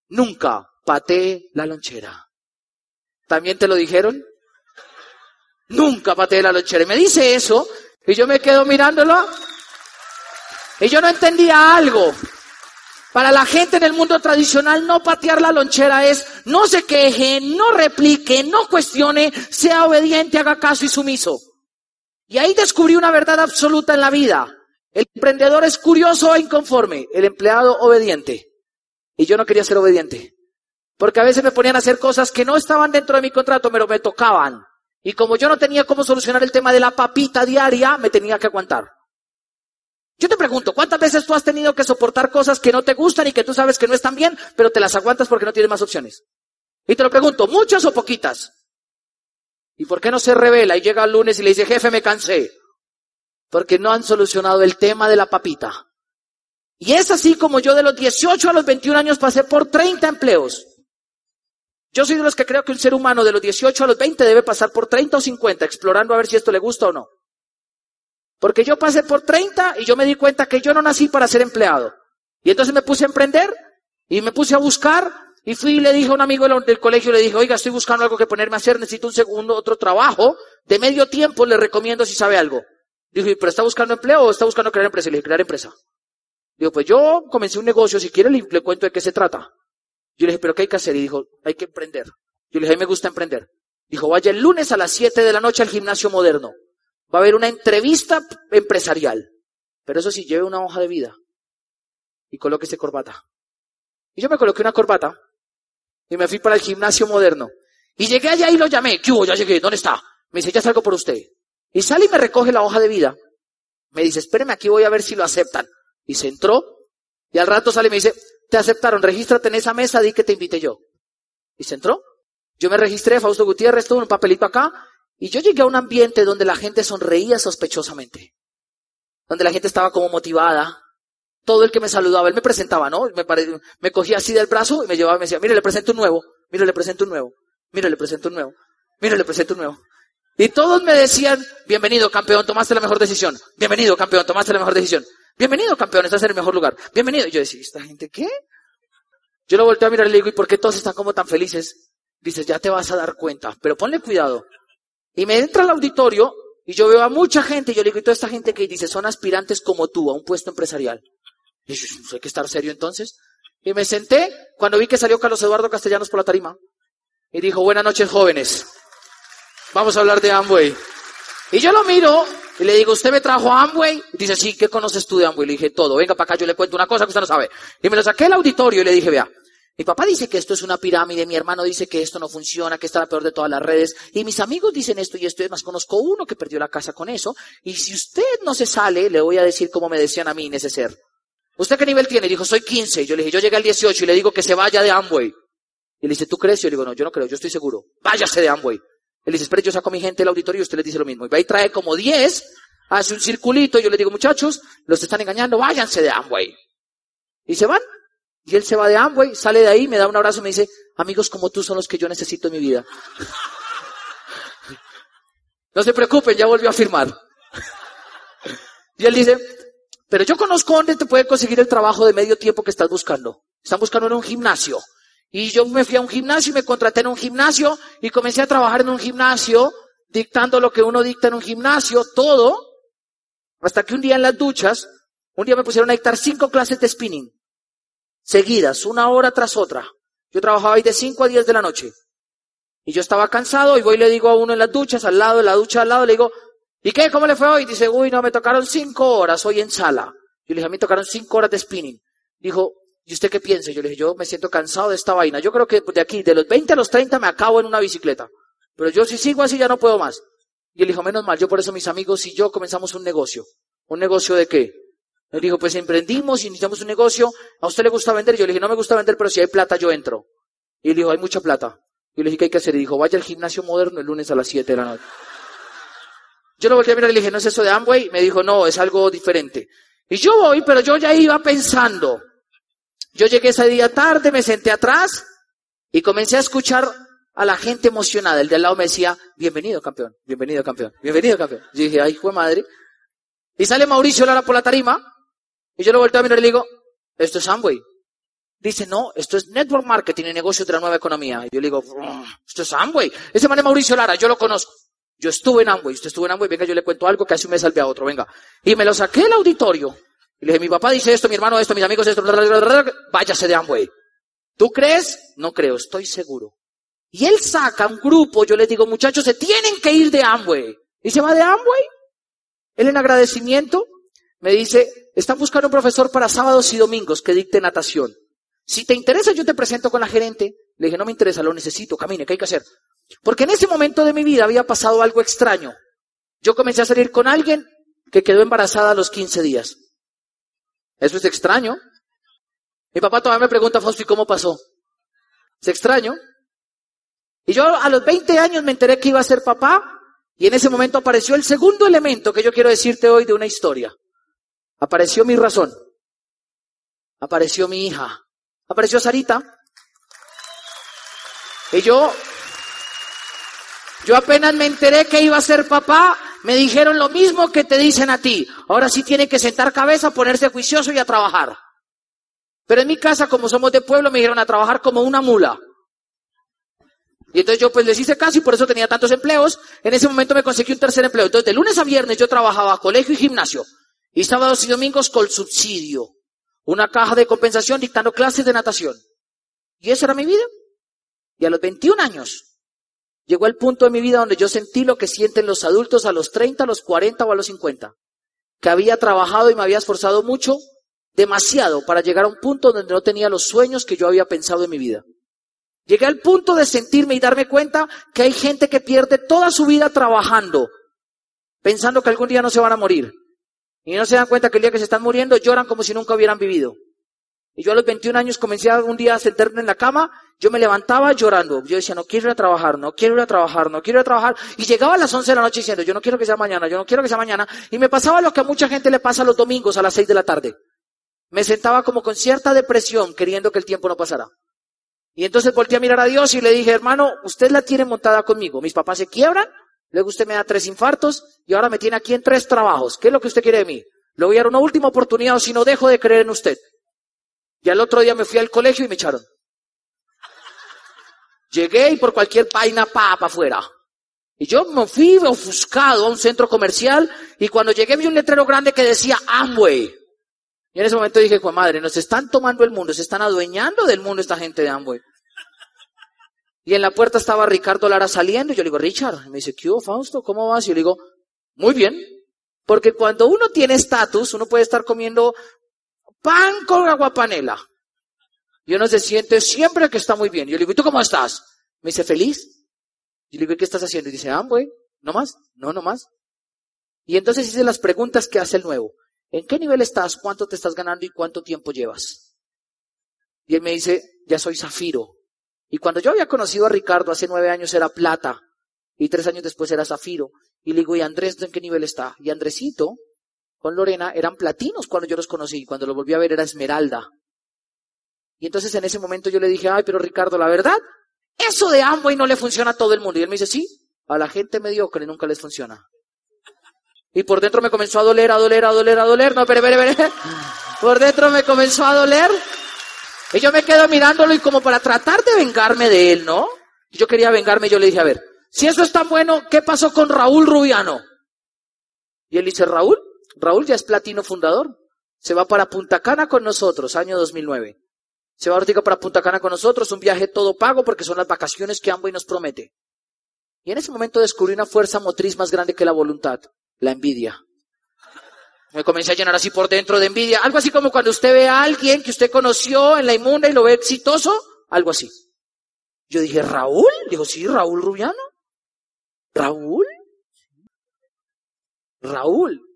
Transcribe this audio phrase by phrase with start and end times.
[0.09, 2.27] Nunca patee la lonchera.
[3.27, 4.25] ¿También te lo dijeron?
[5.69, 6.85] Nunca pateé la lonchera.
[6.85, 7.69] Y me dice eso,
[8.07, 9.29] y yo me quedo mirándolo,
[10.81, 12.15] y yo no entendía algo.
[13.13, 17.41] Para la gente en el mundo tradicional, no patear la lonchera es no se queje,
[17.41, 21.41] no replique, no cuestione, sea obediente, haga caso y sumiso.
[22.27, 24.55] Y ahí descubrí una verdad absoluta en la vida.
[24.93, 28.47] El emprendedor es curioso e inconforme, el empleado obediente.
[29.17, 30.35] Y yo no quería ser obediente.
[30.99, 33.71] Porque a veces me ponían a hacer cosas que no estaban dentro de mi contrato,
[33.71, 34.63] pero me tocaban.
[35.03, 38.39] Y como yo no tenía cómo solucionar el tema de la papita diaria, me tenía
[38.39, 38.91] que aguantar.
[40.19, 43.29] Yo te pregunto, ¿cuántas veces tú has tenido que soportar cosas que no te gustan
[43.29, 45.71] y que tú sabes que no están bien, pero te las aguantas porque no tienes
[45.71, 46.25] más opciones?
[46.87, 48.53] Y te lo pregunto, ¿muchas o poquitas?
[49.77, 52.03] ¿Y por qué no se revela y llega el lunes y le dice, jefe, me
[52.03, 52.51] cansé?
[53.49, 55.87] Porque no han solucionado el tema de la papita.
[56.79, 60.09] Y es así como yo de los 18 a los 21 años pasé por 30
[60.09, 60.67] empleos.
[61.99, 63.99] Yo soy de los que creo que un ser humano de los 18 a los
[63.99, 66.93] 20 debe pasar por 30 o 50 explorando a ver si esto le gusta o
[66.93, 67.09] no.
[68.39, 71.27] Porque yo pasé por 30 y yo me di cuenta que yo no nací para
[71.27, 71.93] ser empleado.
[72.45, 73.53] Y entonces me puse a emprender
[74.07, 77.11] y me puse a buscar y fui y le dije a un amigo del colegio,
[77.11, 80.37] le dije, oiga, estoy buscando algo que ponerme a hacer, necesito un segundo, otro trabajo
[80.67, 82.63] de medio tiempo, le recomiendo si sabe algo.
[83.11, 85.11] Dijo, ¿pero está buscando empleo o está buscando crear empresa?
[85.11, 85.75] le dije, crear empresa.
[86.57, 89.53] Digo, pues yo comencé un negocio, si quiere le, le cuento de qué se trata.
[90.19, 90.97] Yo le dije, pero ¿qué hay que hacer?
[90.97, 92.07] Y dijo, hay que emprender.
[92.51, 93.49] Yo le dije, a mí me gusta emprender.
[93.89, 96.53] Dijo, vaya el lunes a las 7 de la noche al gimnasio moderno.
[97.15, 99.31] Va a haber una entrevista empresarial.
[99.85, 101.15] Pero eso sí, lleve una hoja de vida.
[102.31, 103.25] Y colóquese corbata.
[104.15, 105.19] Y yo me coloqué una corbata.
[106.11, 107.49] Y me fui para el gimnasio moderno.
[107.97, 109.01] Y llegué allá y lo llamé.
[109.01, 109.25] ¿Qué hubo?
[109.25, 109.61] Ya llegué.
[109.61, 110.03] ¿Dónde está?
[110.33, 111.17] Me dice, ya salgo por usted.
[111.73, 113.17] Y sale y me recoge la hoja de vida.
[113.91, 115.67] Me dice, espéreme aquí, voy a ver si lo aceptan.
[116.05, 116.63] Y se entró.
[117.31, 118.15] Y al rato sale y me dice,
[118.49, 120.79] te aceptaron, regístrate en esa mesa, di que te invité yo.
[121.57, 122.03] Y se entró.
[122.59, 124.73] Yo me registré, Fausto Gutiérrez, tuvo un papelito acá.
[125.19, 128.35] Y yo llegué a un ambiente donde la gente sonreía sospechosamente.
[129.29, 130.83] Donde la gente estaba como motivada.
[131.45, 133.09] Todo el que me saludaba, él me presentaba, ¿no?
[133.15, 133.25] Me,
[133.81, 135.99] me cogía así del brazo y me llevaba y me decía, mire, le presento un
[135.99, 136.23] nuevo.
[136.51, 137.33] Mire, le presento un nuevo.
[137.73, 138.55] Mire, le presento un nuevo.
[139.01, 139.79] Mire, le presento un nuevo.
[140.37, 143.37] Y todos me decían, bienvenido campeón, tomaste la mejor decisión.
[143.57, 145.05] Bienvenido campeón, tomaste la mejor decisión.
[145.39, 146.77] Bienvenido campeón, estás en el mejor lugar.
[146.93, 147.29] Bienvenido.
[147.29, 148.29] Y yo decía, ¿esta gente qué?
[149.47, 151.29] Yo lo volteé a mirar y le digo, ¿y por qué todos están como tan
[151.29, 151.93] felices?
[152.21, 154.45] Dices, ya te vas a dar cuenta, pero ponle cuidado.
[155.15, 156.35] Y me entra al auditorio
[156.67, 158.67] y yo veo a mucha gente y yo le digo, ¿y toda esta gente que
[158.67, 161.01] dice, son aspirantes como tú a un puesto empresarial?
[161.67, 163.17] Y yo, hay que estar serio entonces.
[163.63, 166.57] Y me senté cuando vi que salió Carlos Eduardo Castellanos por la tarima.
[167.31, 168.67] Y dijo, buenas noches jóvenes.
[169.73, 170.75] Vamos a hablar de Amway.
[171.53, 172.27] Y yo lo miro
[172.59, 174.03] y le digo, ¿usted me trajo a Amway?
[174.13, 175.47] Y dice, sí, ¿qué conoces tú de Amway?
[175.47, 175.97] Le dije, todo.
[175.97, 177.49] Venga para acá, yo le cuento una cosa que usted no sabe.
[177.83, 179.29] Y me lo saqué al auditorio y le dije, vea,
[179.77, 182.79] mi papá dice que esto es una pirámide, mi hermano dice que esto no funciona,
[182.79, 185.45] que está la peor de todas las redes, y mis amigos dicen esto y esto,
[185.45, 188.67] y más conozco uno que perdió la casa con eso, y si usted no se
[188.67, 190.99] sale, le voy a decir como me decían a mí en ese ser.
[191.59, 192.29] ¿Usted qué nivel tiene?
[192.29, 193.07] dijo, soy 15.
[193.07, 195.33] Yo le dije, yo llegué al 18 y le digo que se vaya de Amway.
[196.01, 196.63] Y le dice, ¿tú crees?
[196.63, 197.85] yo le digo, no, yo no creo, yo estoy seguro.
[198.01, 198.81] Váyase de Amway.
[199.29, 201.05] Él dice, espere, yo saco a mi gente del auditorio y usted le dice lo
[201.05, 201.27] mismo.
[201.27, 202.45] Y va y trae como 10,
[202.89, 206.57] hace un circulito y yo le digo, muchachos, los están engañando, váyanse de Amway.
[207.45, 207.83] Y se van.
[208.47, 210.49] Y él se va de Amway, sale de ahí, me da un abrazo y me
[210.49, 210.67] dice,
[210.97, 212.87] amigos como tú son los que yo necesito en mi vida.
[215.75, 217.15] No se preocupen, ya volvió a firmar.
[218.97, 219.39] Y él dice,
[220.09, 223.45] pero yo conozco dónde te puede conseguir el trabajo de medio tiempo que estás buscando.
[223.63, 224.81] Están buscando en un gimnasio.
[225.31, 228.43] Y yo me fui a un gimnasio y me contraté en un gimnasio y comencé
[228.43, 229.73] a trabajar en un gimnasio,
[230.09, 232.57] dictando lo que uno dicta en un gimnasio, todo,
[233.61, 234.89] hasta que un día en las duchas,
[235.35, 237.31] un día me pusieron a dictar cinco clases de spinning,
[238.23, 239.87] seguidas, una hora tras otra.
[240.31, 241.93] Yo trabajaba ahí de cinco a diez de la noche.
[242.85, 245.19] Y yo estaba cansado y voy y le digo a uno en las duchas, al
[245.19, 246.33] lado, de la ducha al lado, le digo,
[246.83, 247.11] ¿y qué?
[247.11, 247.65] ¿Cómo le fue hoy?
[247.67, 250.13] Dice, uy, no, me tocaron cinco horas hoy en sala.
[250.47, 252.01] Yo le dije, a mí tocaron cinco horas de spinning.
[252.39, 252.73] Dijo,
[253.09, 253.71] ¿Y usted qué piensa?
[253.71, 255.39] Yo le dije, yo me siento cansado de esta vaina.
[255.39, 257.81] Yo creo que de aquí, de los 20 a los 30 me acabo en una
[257.81, 258.29] bicicleta.
[258.77, 260.21] Pero yo si sigo así ya no puedo más.
[260.75, 263.47] Y él dijo, menos mal, yo por eso mis amigos y yo comenzamos un negocio.
[263.87, 264.75] ¿Un negocio de qué?
[265.31, 267.33] Él dijo, pues emprendimos, iniciamos un negocio.
[267.63, 268.37] ¿A usted le gusta vender?
[268.37, 270.27] Yo le dije, no me gusta vender, pero si hay plata yo entro.
[270.83, 271.81] Y él dijo, hay mucha plata.
[272.15, 272.75] Y yo le dije, ¿qué hay que hacer?
[272.75, 275.05] Y dijo, vaya al gimnasio moderno el lunes a las 7 de la noche.
[276.59, 278.11] Yo lo volteé a mirar y le dije, ¿no es eso de Amway?
[278.11, 279.67] Me dijo, no, es algo diferente.
[280.11, 282.21] Y yo voy, pero yo ya iba pensando,
[283.13, 285.25] yo llegué ese día tarde, me senté atrás
[285.91, 286.89] y comencé a escuchar
[287.35, 288.41] a la gente emocionada.
[288.41, 291.63] El de al lado me decía, bienvenido campeón, bienvenido campeón, bienvenido campeón.
[291.73, 292.65] Yo dije, ay, fue madre.
[293.57, 295.01] Y sale Mauricio Lara por la tarima
[295.77, 296.65] y yo lo volteo a mirar y le digo,
[297.17, 297.81] esto es Amway.
[298.61, 301.45] Dice, no, esto es network marketing y negocio de la nueva economía.
[301.47, 301.83] Y yo le digo,
[302.47, 303.13] esto es Amway.
[303.33, 304.73] Ese man es Mauricio Lara, yo lo conozco.
[305.17, 307.47] Yo estuve en Amway, usted estuvo en Amway, venga, yo le cuento algo que hace
[307.47, 308.27] un mes salvé a otro, venga.
[308.63, 309.97] Y me lo saqué del auditorio
[310.41, 312.23] y le dije, mi papá dice esto, mi hermano esto, mis amigos esto,
[313.13, 313.89] váyase de Amway.
[314.57, 315.35] ¿Tú crees?
[315.37, 316.55] No creo, estoy seguro.
[317.11, 320.77] Y él saca un grupo, yo le digo, muchachos, se tienen que ir de Amway.
[321.03, 321.83] Y se va de Amway.
[322.77, 323.87] Él en agradecimiento
[324.41, 328.15] me dice, están buscando un profesor para sábados y domingos que dicte natación.
[328.65, 330.55] Si te interesa, yo te presento con la gerente.
[330.77, 332.63] Le dije, no me interesa, lo necesito, camine, ¿qué hay que hacer?
[333.23, 335.75] Porque en ese momento de mi vida había pasado algo extraño.
[336.41, 337.67] Yo comencé a salir con alguien
[338.13, 339.77] que quedó embarazada a los 15 días.
[340.99, 341.77] Eso es extraño.
[342.93, 344.59] Mi papá todavía me pregunta, Fausto, ¿y cómo pasó?
[345.61, 346.15] Es extraño.
[347.47, 350.01] Y yo a los 20 años me enteré que iba a ser papá
[350.37, 353.47] y en ese momento apareció el segundo elemento que yo quiero decirte hoy de una
[353.47, 353.93] historia.
[354.81, 355.73] Apareció mi razón.
[357.21, 358.25] Apareció mi hija.
[358.69, 359.59] Apareció Sarita.
[361.73, 362.15] Y yo,
[364.05, 367.79] yo apenas me enteré que iba a ser papá, me dijeron lo mismo que te
[367.79, 368.47] dicen a ti.
[368.69, 371.57] Ahora sí tiene que sentar cabeza, ponerse juicioso y a trabajar.
[372.67, 375.59] Pero en mi casa, como somos de pueblo, me dijeron a trabajar como una mula.
[377.33, 379.59] Y entonces yo pues les hice caso y por eso tenía tantos empleos.
[379.83, 381.27] En ese momento me conseguí un tercer empleo.
[381.27, 383.65] Entonces de lunes a viernes yo trabajaba colegio y gimnasio.
[384.13, 386.11] Y sábados y domingos con subsidio.
[386.65, 388.95] Una caja de compensación dictando clases de natación.
[389.81, 390.43] Y esa era mi vida.
[391.39, 392.48] Y a los 21 años
[393.29, 396.13] llegó el punto de mi vida donde yo sentí lo que sienten los adultos a
[396.13, 397.93] los 30, a los 40 o a los 50.
[398.61, 400.57] Que había trabajado y me había esforzado mucho,
[401.13, 404.65] demasiado, para llegar a un punto donde no tenía los sueños que yo había pensado
[404.65, 405.05] en mi vida.
[405.85, 409.67] Llegué al punto de sentirme y darme cuenta que hay gente que pierde toda su
[409.67, 410.69] vida trabajando,
[411.63, 413.13] pensando que algún día no se van a morir.
[413.85, 415.95] Y no se dan cuenta que el día que se están muriendo lloran como si
[415.95, 416.75] nunca hubieran vivido.
[417.59, 420.49] Y yo a los 21 años comencé un día a sentarme en la cama, yo
[420.49, 421.65] me levantaba llorando.
[421.65, 424.03] Yo decía, no quiero ir a trabajar, no quiero ir a trabajar, no quiero ir
[424.03, 424.37] a trabajar.
[424.57, 426.69] Y llegaba a las 11 de la noche diciendo, yo no quiero que sea mañana,
[426.69, 427.49] yo no quiero que sea mañana.
[427.73, 430.07] Y me pasaba lo que a mucha gente le pasa los domingos a las 6
[430.07, 430.55] de la tarde.
[431.31, 434.29] Me sentaba como con cierta depresión, queriendo que el tiempo no pasara.
[435.17, 438.23] Y entonces volteé a mirar a Dios y le dije, hermano, usted la tiene montada
[438.23, 438.61] conmigo.
[438.61, 439.49] Mis papás se quiebran,
[439.91, 442.97] luego usted me da tres infartos y ahora me tiene aquí en tres trabajos.
[442.99, 443.85] ¿Qué es lo que usted quiere de mí?
[444.15, 446.57] Le voy a dar una última oportunidad o si no dejo de creer en usted.
[447.61, 449.23] Y al otro día me fui al colegio y me echaron.
[451.51, 453.71] Llegué y por cualquier vaina pa para afuera.
[454.37, 458.45] Y yo me fui ofuscado a un centro comercial y cuando llegué vi un letrero
[458.47, 459.95] grande que decía Amway.
[460.73, 463.85] Y en ese momento dije, pues madre, nos están tomando el mundo, se están adueñando
[463.85, 465.01] del mundo esta gente de Amway.
[466.65, 469.55] Y en la puerta estaba Ricardo Lara saliendo y yo le digo, Richard, me dice,
[469.55, 470.23] ¿qué hubo, Fausto?
[470.23, 470.67] ¿Cómo vas?
[470.67, 470.99] Y yo le digo,
[471.57, 471.99] muy bien.
[472.67, 475.35] Porque cuando uno tiene estatus, uno puede estar comiendo
[476.21, 477.59] pan con aguapanela.
[478.65, 480.47] Y uno se siente siempre que está muy bien.
[480.47, 481.43] Yo le digo, ¿y tú cómo estás?
[481.81, 482.67] Me dice, ¿feliz?
[483.31, 484.09] Y le digo, ¿qué estás haciendo?
[484.09, 484.69] Y dice, ah, güey,
[485.01, 485.35] ¿no más?
[485.55, 486.07] No, no más.
[487.05, 488.93] Y entonces hice las preguntas que hace el nuevo.
[489.31, 490.17] ¿En qué nivel estás?
[490.17, 492.37] ¿Cuánto te estás ganando y cuánto tiempo llevas?
[493.47, 495.17] Y él me dice, ya soy zafiro.
[495.71, 498.41] Y cuando yo había conocido a Ricardo hace nueve años era plata.
[498.97, 500.31] Y tres años después era zafiro.
[500.63, 502.15] Y le digo, ¿y Andrés en qué nivel está?
[502.19, 502.97] Y Andresito
[503.59, 507.09] con Lorena eran platinos cuando yo los conocí, cuando los volví a ver era esmeralda.
[508.39, 510.79] Y entonces en ese momento yo le dije, ay, pero Ricardo, la verdad,
[511.37, 513.19] eso de Amway no le funciona a todo el mundo.
[513.19, 513.67] Y él me dice, sí,
[514.07, 515.85] a la gente mediocre nunca les funciona.
[517.13, 519.35] Y por dentro me comenzó a doler, a doler, a doler, a doler.
[519.35, 520.13] No, pero, pero, pero.
[520.81, 522.31] Por dentro me comenzó a doler.
[523.33, 526.49] Y yo me quedo mirándolo y como para tratar de vengarme de él, ¿no?
[526.91, 529.93] Yo quería vengarme, yo le dije, a ver, si eso es tan bueno, ¿qué pasó
[529.93, 531.01] con Raúl Rubiano?
[532.31, 532.99] Y él dice, Raúl,
[533.41, 534.79] Raúl ya es platino fundador.
[535.19, 537.79] Se va para Punta Cana con nosotros, año 2009.
[538.37, 541.27] Se va ahorita para Punta Cana con nosotros, un viaje todo pago porque son las
[541.27, 542.73] vacaciones que Amway nos promete.
[543.65, 546.41] Y en ese momento descubrí una fuerza motriz más grande que la voluntad,
[546.79, 547.45] la envidia.
[548.73, 551.49] Me comencé a llenar así por dentro de envidia, algo así como cuando usted ve
[551.49, 554.33] a alguien que usted conoció en la inmunda y lo ve exitoso,
[554.69, 555.11] algo así.
[556.09, 556.93] Yo dije, ¿Raúl?
[557.11, 558.23] Dijo, sí, Raúl Rubiano.
[559.35, 559.87] ¿Raúl?
[562.01, 562.68] Raúl.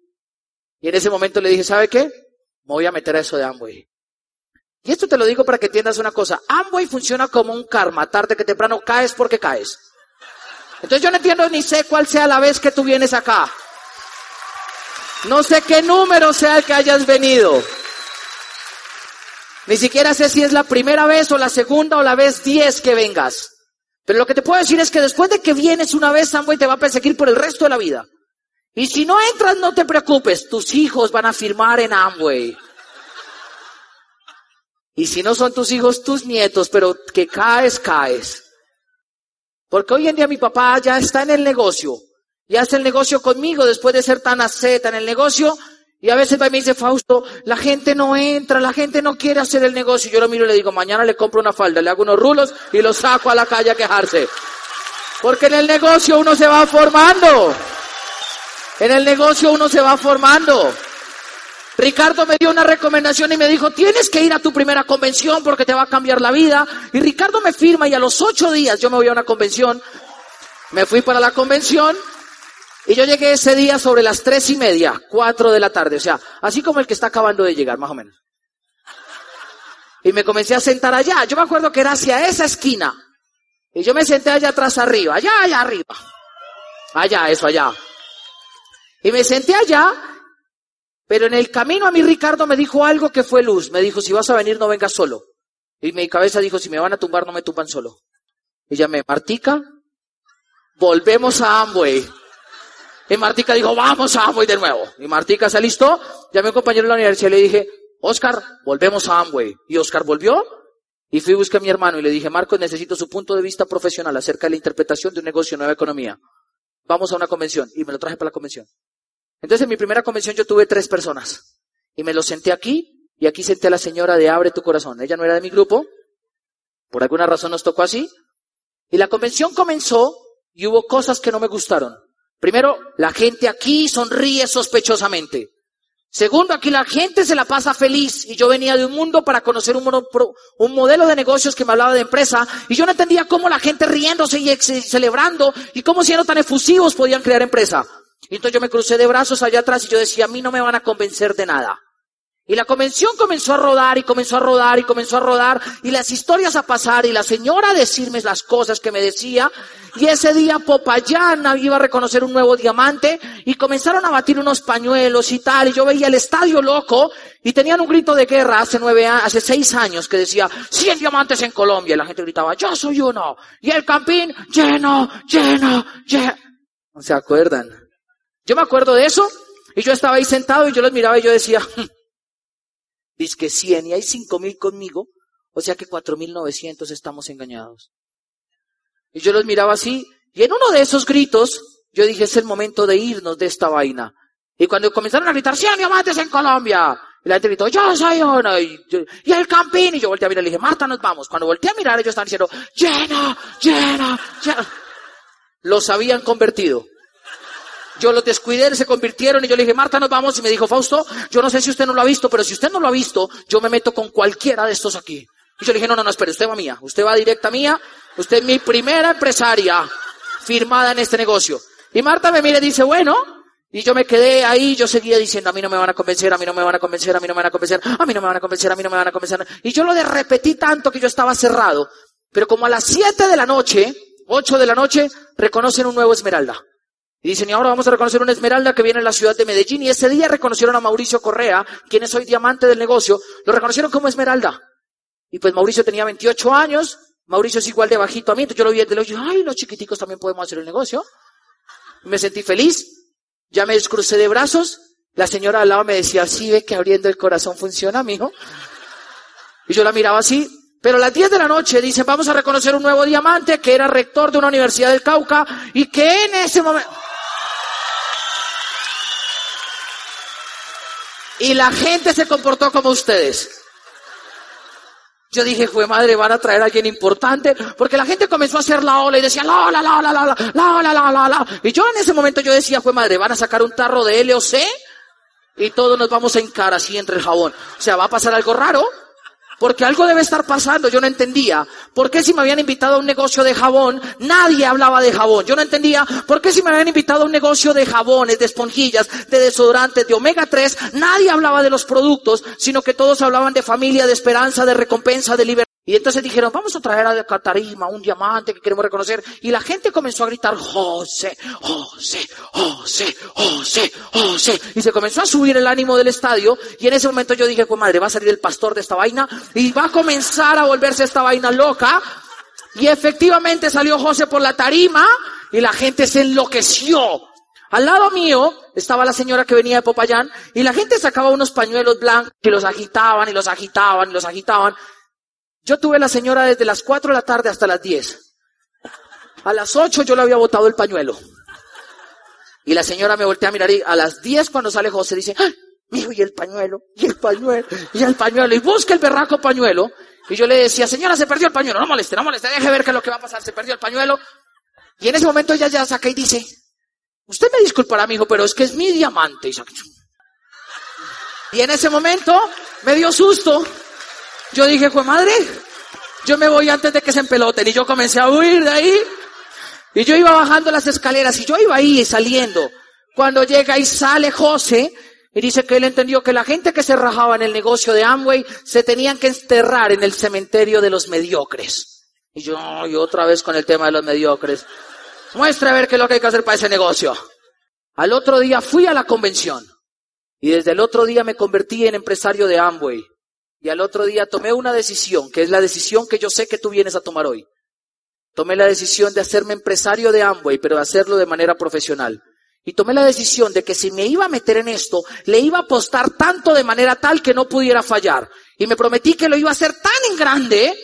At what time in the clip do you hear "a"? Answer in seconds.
2.84-2.92, 3.14-3.20, 26.72-26.78, 31.26-31.32, 46.10-46.16, 53.30-53.34, 53.70-53.74, 64.32-64.40, 65.82-65.86, 67.94-68.00, 69.06-69.12, 80.56-80.60, 91.86-91.90, 94.30-94.36, 96.92-96.96, 101.40-101.62, 104.16-104.26, 106.48-106.50, 109.08-109.20, 111.34-111.36, 111.60-111.62, 117.12-117.16, 123.66-123.70, 150.24-150.28, 150.74-150.80, 153.54-153.56, 154.36-154.40, 155.16-155.20, 156.56-156.64, 157.70-157.74, 161.76-161.78, 164.04-164.10, 195.28-195.32, 200.26-200.28, 201.70-201.74, 225.50-225.52, 225.90-225.94, 226.34-226.38, 226.74-226.80, 227.14-227.20, 227.46-227.50, 227.84-228.04, 228.36-228.40, 228.72-228.76, 229.06-229.12, 232.66-232.68, 237.86-237.92, 240.74-240.80, 248.32-248.34, 260.96-261.00, 262.28-262.32, 276.32-276.38, 276.60-276.66, 278.58-278.60, 283.32-283.36, 286.36-286.40, 288.04-288.08, 292.96-292.98, 297.22-297.26, 306.76-306.80, 307.06-307.24, 310.22-310.28, 315.22-315.26, 318.06-318.10, 319.86-319.88, 320.56-320.66, 339.44-339.52, 343.48-343.52, 343.84-343.96, 353.16-353.20, 368.20-368.30, 385.70-385.74, 388.86-388.92, 396.96-397.00, 404.24-404.28, 405.58-405.62, 409.50-409.52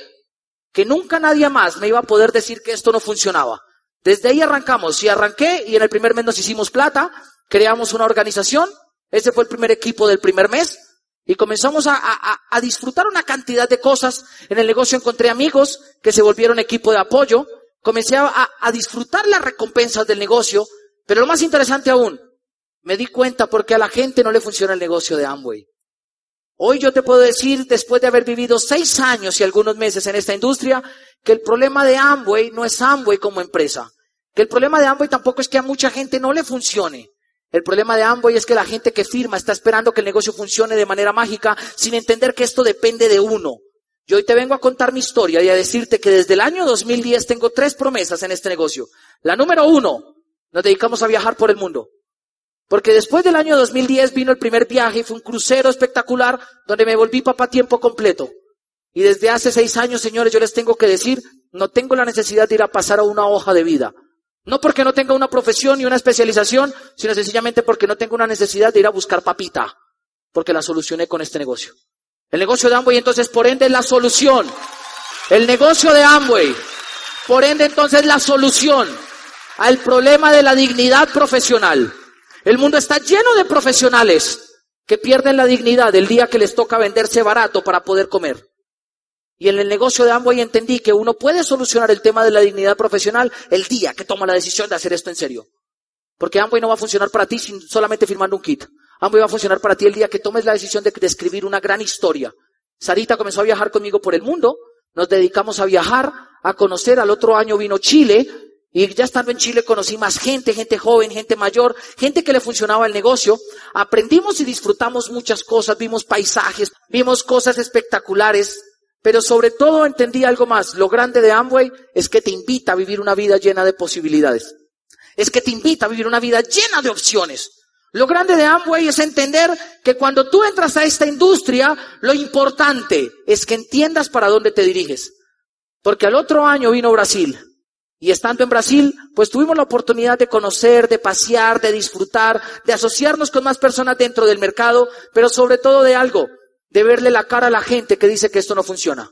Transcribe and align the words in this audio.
que 0.72 0.84
nunca 0.84 1.18
nadie 1.18 1.48
más 1.48 1.78
me 1.78 1.88
iba 1.88 1.98
a 1.98 2.02
poder 2.02 2.30
decir 2.30 2.60
que 2.62 2.72
esto 2.72 2.92
no 2.92 3.00
funcionaba. 3.00 3.60
Desde 4.04 4.28
ahí 4.28 4.40
arrancamos. 4.40 5.02
Y 5.02 5.08
arranqué 5.08 5.64
y 5.66 5.74
en 5.74 5.82
el 5.82 5.88
primer 5.88 6.14
mes 6.14 6.24
nos 6.24 6.38
hicimos 6.38 6.70
plata, 6.70 7.10
creamos 7.48 7.92
una 7.92 8.04
organización. 8.04 8.70
Ese 9.10 9.32
fue 9.32 9.44
el 9.44 9.48
primer 9.48 9.72
equipo 9.72 10.06
del 10.06 10.20
primer 10.20 10.48
mes. 10.48 10.78
Y 11.30 11.34
comenzamos 11.34 11.86
a, 11.86 12.00
disfrutar 12.62 13.06
una 13.06 13.22
cantidad 13.22 13.68
de 13.68 13.78
cosas. 13.78 14.24
En 14.48 14.58
el 14.58 14.66
negocio 14.66 14.96
encontré 14.96 15.28
amigos 15.28 15.78
que 16.02 16.10
se 16.10 16.22
volvieron 16.22 16.58
equipo 16.58 16.90
de 16.90 16.96
apoyo. 16.96 17.46
Comencé 17.82 18.16
a, 18.16 18.48
a 18.58 18.72
disfrutar 18.72 19.28
las 19.28 19.42
recompensas 19.42 20.06
del 20.06 20.18
negocio. 20.18 20.66
Pero 21.04 21.20
lo 21.20 21.26
más 21.26 21.42
interesante 21.42 21.90
aún, 21.90 22.18
me 22.80 22.96
di 22.96 23.08
cuenta 23.08 23.46
porque 23.46 23.74
a 23.74 23.78
la 23.78 23.90
gente 23.90 24.24
no 24.24 24.32
le 24.32 24.40
funciona 24.40 24.72
el 24.72 24.78
negocio 24.78 25.18
de 25.18 25.26
Amway. 25.26 25.68
Hoy 26.56 26.78
yo 26.78 26.94
te 26.94 27.02
puedo 27.02 27.20
decir, 27.20 27.66
después 27.66 28.00
de 28.00 28.08
haber 28.08 28.24
vivido 28.24 28.58
seis 28.58 28.98
años 28.98 29.38
y 29.38 29.44
algunos 29.44 29.76
meses 29.76 30.06
en 30.06 30.16
esta 30.16 30.32
industria, 30.32 30.82
que 31.22 31.32
el 31.32 31.42
problema 31.42 31.84
de 31.84 31.98
Amway 31.98 32.52
no 32.52 32.64
es 32.64 32.80
Amway 32.80 33.18
como 33.18 33.42
empresa. 33.42 33.92
Que 34.34 34.42
el 34.42 34.48
problema 34.48 34.80
de 34.80 34.86
Amway 34.86 35.10
tampoco 35.10 35.42
es 35.42 35.48
que 35.48 35.58
a 35.58 35.62
mucha 35.62 35.90
gente 35.90 36.20
no 36.20 36.32
le 36.32 36.42
funcione. 36.42 37.10
El 37.50 37.62
problema 37.62 37.96
de 37.96 38.02
Amway 38.02 38.36
es 38.36 38.44
que 38.44 38.54
la 38.54 38.64
gente 38.64 38.92
que 38.92 39.04
firma 39.04 39.36
está 39.36 39.52
esperando 39.52 39.92
que 39.92 40.02
el 40.02 40.04
negocio 40.04 40.32
funcione 40.32 40.76
de 40.76 40.84
manera 40.84 41.12
mágica 41.12 41.56
sin 41.76 41.94
entender 41.94 42.34
que 42.34 42.44
esto 42.44 42.62
depende 42.62 43.08
de 43.08 43.20
uno. 43.20 43.56
Yo 44.06 44.16
hoy 44.16 44.24
te 44.24 44.34
vengo 44.34 44.54
a 44.54 44.60
contar 44.60 44.92
mi 44.92 45.00
historia 45.00 45.42
y 45.42 45.48
a 45.48 45.54
decirte 45.54 46.00
que 46.00 46.10
desde 46.10 46.34
el 46.34 46.40
año 46.40 46.66
2010 46.66 47.26
tengo 47.26 47.50
tres 47.50 47.74
promesas 47.74 48.22
en 48.22 48.32
este 48.32 48.48
negocio. 48.48 48.86
La 49.22 49.36
número 49.36 49.66
uno, 49.66 50.16
nos 50.50 50.62
dedicamos 50.62 51.02
a 51.02 51.06
viajar 51.06 51.36
por 51.36 51.50
el 51.50 51.56
mundo. 51.56 51.88
Porque 52.68 52.92
después 52.92 53.24
del 53.24 53.36
año 53.36 53.56
2010 53.56 54.12
vino 54.12 54.32
el 54.32 54.38
primer 54.38 54.66
viaje 54.66 55.00
y 55.00 55.02
fue 55.02 55.16
un 55.16 55.22
crucero 55.22 55.70
espectacular 55.70 56.38
donde 56.66 56.84
me 56.84 56.96
volví 56.96 57.22
papá 57.22 57.48
tiempo 57.48 57.80
completo. 57.80 58.30
Y 58.92 59.02
desde 59.02 59.30
hace 59.30 59.52
seis 59.52 59.76
años, 59.76 60.00
señores, 60.00 60.32
yo 60.32 60.40
les 60.40 60.52
tengo 60.52 60.74
que 60.74 60.86
decir, 60.86 61.22
no 61.52 61.68
tengo 61.68 61.94
la 61.96 62.04
necesidad 62.04 62.48
de 62.48 62.56
ir 62.56 62.62
a 62.62 62.68
pasar 62.68 62.98
a 62.98 63.04
una 63.04 63.26
hoja 63.26 63.54
de 63.54 63.64
vida. 63.64 63.94
No 64.44 64.60
porque 64.60 64.84
no 64.84 64.92
tenga 64.92 65.14
una 65.14 65.28
profesión 65.28 65.78
ni 65.78 65.84
una 65.84 65.96
especialización, 65.96 66.72
sino 66.96 67.14
sencillamente 67.14 67.62
porque 67.62 67.86
no 67.86 67.96
tengo 67.96 68.14
una 68.14 68.26
necesidad 68.26 68.72
de 68.72 68.80
ir 68.80 68.86
a 68.86 68.90
buscar 68.90 69.22
papita, 69.22 69.76
porque 70.32 70.52
la 70.52 70.62
solucioné 70.62 71.06
con 71.06 71.20
este 71.20 71.38
negocio. 71.38 71.74
El 72.30 72.40
negocio 72.40 72.68
de 72.68 72.76
Amway 72.76 72.98
entonces 72.98 73.28
por 73.28 73.46
ende 73.46 73.66
es 73.66 73.72
la 73.72 73.82
solución. 73.82 74.46
El 75.30 75.46
negocio 75.46 75.92
de 75.92 76.02
Amway, 76.02 76.54
por 77.26 77.44
ende 77.44 77.66
entonces 77.66 78.04
la 78.06 78.18
solución 78.18 78.88
al 79.58 79.78
problema 79.78 80.32
de 80.32 80.42
la 80.42 80.54
dignidad 80.54 81.08
profesional. 81.10 81.92
El 82.44 82.58
mundo 82.58 82.78
está 82.78 82.98
lleno 82.98 83.34
de 83.34 83.44
profesionales 83.44 84.48
que 84.86 84.98
pierden 84.98 85.36
la 85.36 85.44
dignidad 85.44 85.94
el 85.94 86.08
día 86.08 86.28
que 86.28 86.38
les 86.38 86.54
toca 86.54 86.78
venderse 86.78 87.22
barato 87.22 87.62
para 87.62 87.82
poder 87.82 88.08
comer. 88.08 88.47
Y 89.38 89.48
en 89.48 89.58
el 89.58 89.68
negocio 89.68 90.04
de 90.04 90.10
Amway 90.10 90.40
entendí 90.40 90.80
que 90.80 90.92
uno 90.92 91.14
puede 91.14 91.44
solucionar 91.44 91.90
el 91.90 92.02
tema 92.02 92.24
de 92.24 92.32
la 92.32 92.40
dignidad 92.40 92.76
profesional 92.76 93.32
el 93.50 93.64
día 93.64 93.94
que 93.94 94.04
toma 94.04 94.26
la 94.26 94.34
decisión 94.34 94.68
de 94.68 94.74
hacer 94.74 94.92
esto 94.92 95.10
en 95.10 95.16
serio. 95.16 95.46
Porque 96.18 96.40
Amway 96.40 96.60
no 96.60 96.68
va 96.68 96.74
a 96.74 96.78
funcionar 96.78 97.10
para 97.10 97.26
ti 97.26 97.38
sin 97.38 97.60
solamente 97.60 98.06
firmando 98.06 98.34
un 98.34 98.42
kit. 98.42 98.64
Amway 99.00 99.20
va 99.20 99.26
a 99.26 99.30
funcionar 99.30 99.60
para 99.60 99.76
ti 99.76 99.86
el 99.86 99.94
día 99.94 100.08
que 100.08 100.18
tomes 100.18 100.44
la 100.44 100.52
decisión 100.52 100.82
de, 100.82 100.90
de 100.90 101.06
escribir 101.06 101.46
una 101.46 101.60
gran 101.60 101.80
historia. 101.80 102.34
Sarita 102.80 103.16
comenzó 103.16 103.40
a 103.40 103.44
viajar 103.44 103.70
conmigo 103.70 104.00
por 104.00 104.14
el 104.16 104.22
mundo. 104.22 104.56
Nos 104.94 105.08
dedicamos 105.08 105.60
a 105.60 105.66
viajar, 105.66 106.12
a 106.42 106.54
conocer. 106.54 106.98
Al 106.98 107.10
otro 107.10 107.36
año 107.36 107.56
vino 107.56 107.78
Chile. 107.78 108.26
Y 108.72 108.92
ya 108.94 109.04
estando 109.04 109.30
en 109.30 109.38
Chile 109.38 109.64
conocí 109.64 109.96
más 109.96 110.18
gente, 110.18 110.52
gente 110.52 110.76
joven, 110.78 111.10
gente 111.10 111.36
mayor, 111.36 111.74
gente 111.96 112.22
que 112.22 112.32
le 112.32 112.40
funcionaba 112.40 112.86
el 112.86 112.92
negocio. 112.92 113.38
Aprendimos 113.72 114.40
y 114.40 114.44
disfrutamos 114.44 115.10
muchas 115.10 115.42
cosas, 115.42 115.78
vimos 115.78 116.04
paisajes, 116.04 116.72
vimos 116.88 117.22
cosas 117.22 117.56
espectaculares, 117.56 118.60
pero 119.02 119.22
sobre 119.22 119.50
todo 119.50 119.86
entendí 119.86 120.24
algo 120.24 120.46
más. 120.46 120.74
Lo 120.74 120.88
grande 120.88 121.20
de 121.20 121.32
Amway 121.32 121.70
es 121.94 122.08
que 122.08 122.20
te 122.20 122.30
invita 122.30 122.72
a 122.72 122.76
vivir 122.76 123.00
una 123.00 123.14
vida 123.14 123.36
llena 123.36 123.64
de 123.64 123.72
posibilidades. 123.72 124.54
Es 125.16 125.30
que 125.30 125.40
te 125.40 125.50
invita 125.50 125.86
a 125.86 125.88
vivir 125.88 126.06
una 126.06 126.20
vida 126.20 126.40
llena 126.40 126.82
de 126.82 126.90
opciones. 126.90 127.50
Lo 127.92 128.06
grande 128.06 128.36
de 128.36 128.44
Amway 128.44 128.88
es 128.88 128.98
entender 128.98 129.50
que 129.82 129.96
cuando 129.96 130.28
tú 130.28 130.44
entras 130.44 130.76
a 130.76 130.84
esta 130.84 131.06
industria, 131.06 131.76
lo 132.00 132.12
importante 132.12 133.10
es 133.26 133.46
que 133.46 133.54
entiendas 133.54 134.08
para 134.08 134.28
dónde 134.28 134.52
te 134.52 134.62
diriges. 134.62 135.12
Porque 135.82 136.06
al 136.06 136.14
otro 136.14 136.46
año 136.46 136.70
vino 136.70 136.92
Brasil. 136.92 137.38
Y 138.00 138.10
estando 138.10 138.44
en 138.44 138.50
Brasil, 138.50 138.94
pues 139.14 139.30
tuvimos 139.30 139.56
la 139.56 139.64
oportunidad 139.64 140.18
de 140.18 140.28
conocer, 140.28 140.88
de 140.88 140.98
pasear, 140.98 141.60
de 141.60 141.72
disfrutar, 141.72 142.40
de 142.64 142.72
asociarnos 142.72 143.30
con 143.30 143.42
más 143.42 143.58
personas 143.58 143.98
dentro 143.98 144.26
del 144.26 144.38
mercado, 144.38 144.88
pero 145.12 145.28
sobre 145.28 145.58
todo 145.58 145.82
de 145.82 145.96
algo, 145.96 146.28
de 146.70 146.82
verle 146.82 147.10
la 147.10 147.24
cara 147.24 147.48
a 147.48 147.50
la 147.50 147.60
gente 147.60 147.98
que 147.98 148.08
dice 148.08 148.30
que 148.30 148.38
esto 148.38 148.54
no 148.54 148.62
funciona. 148.62 149.10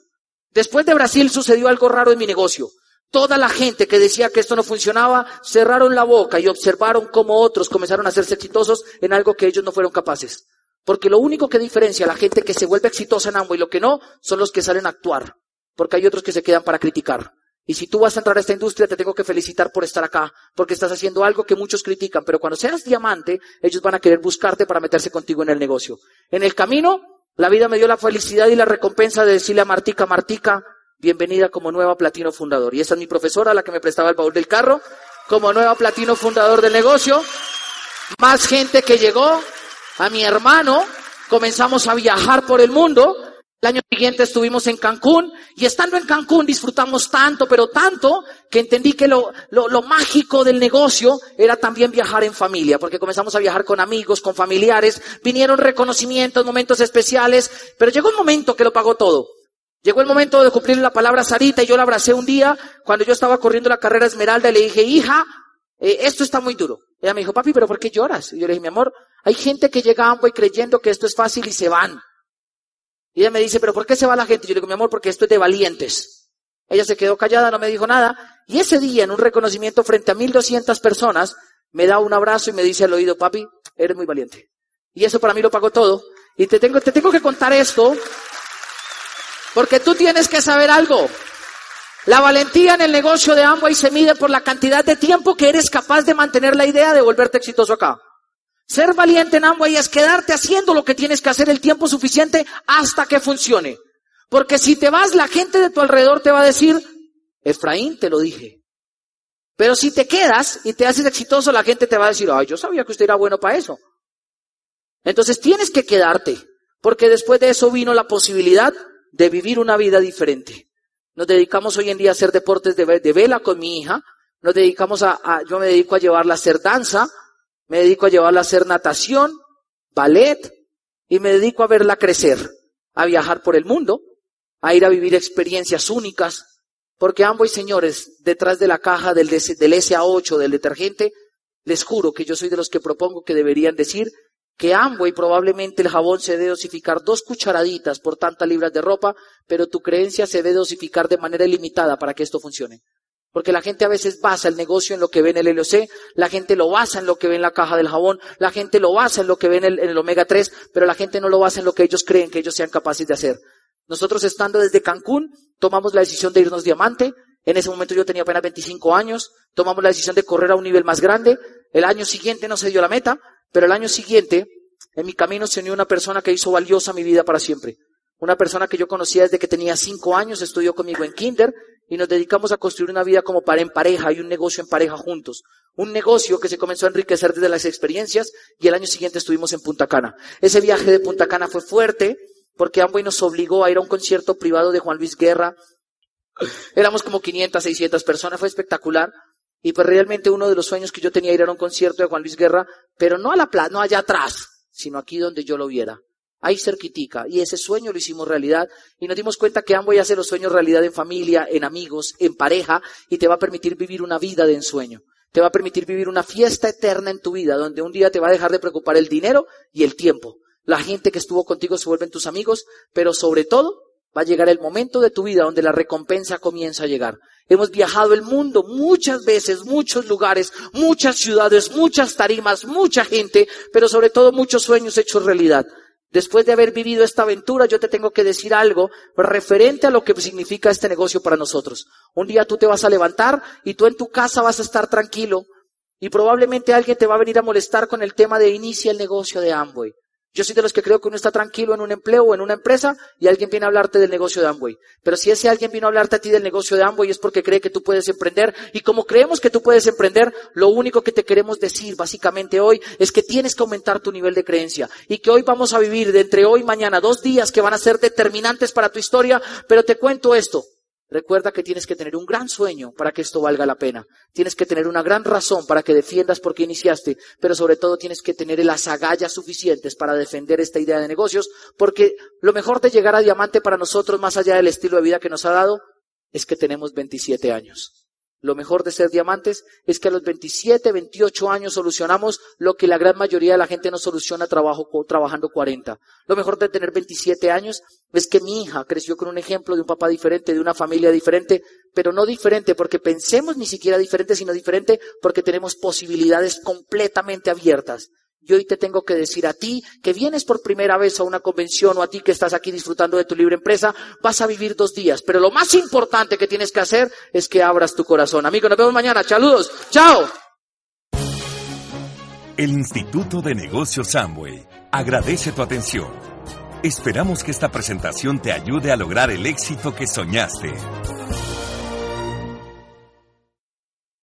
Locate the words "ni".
303.56-303.66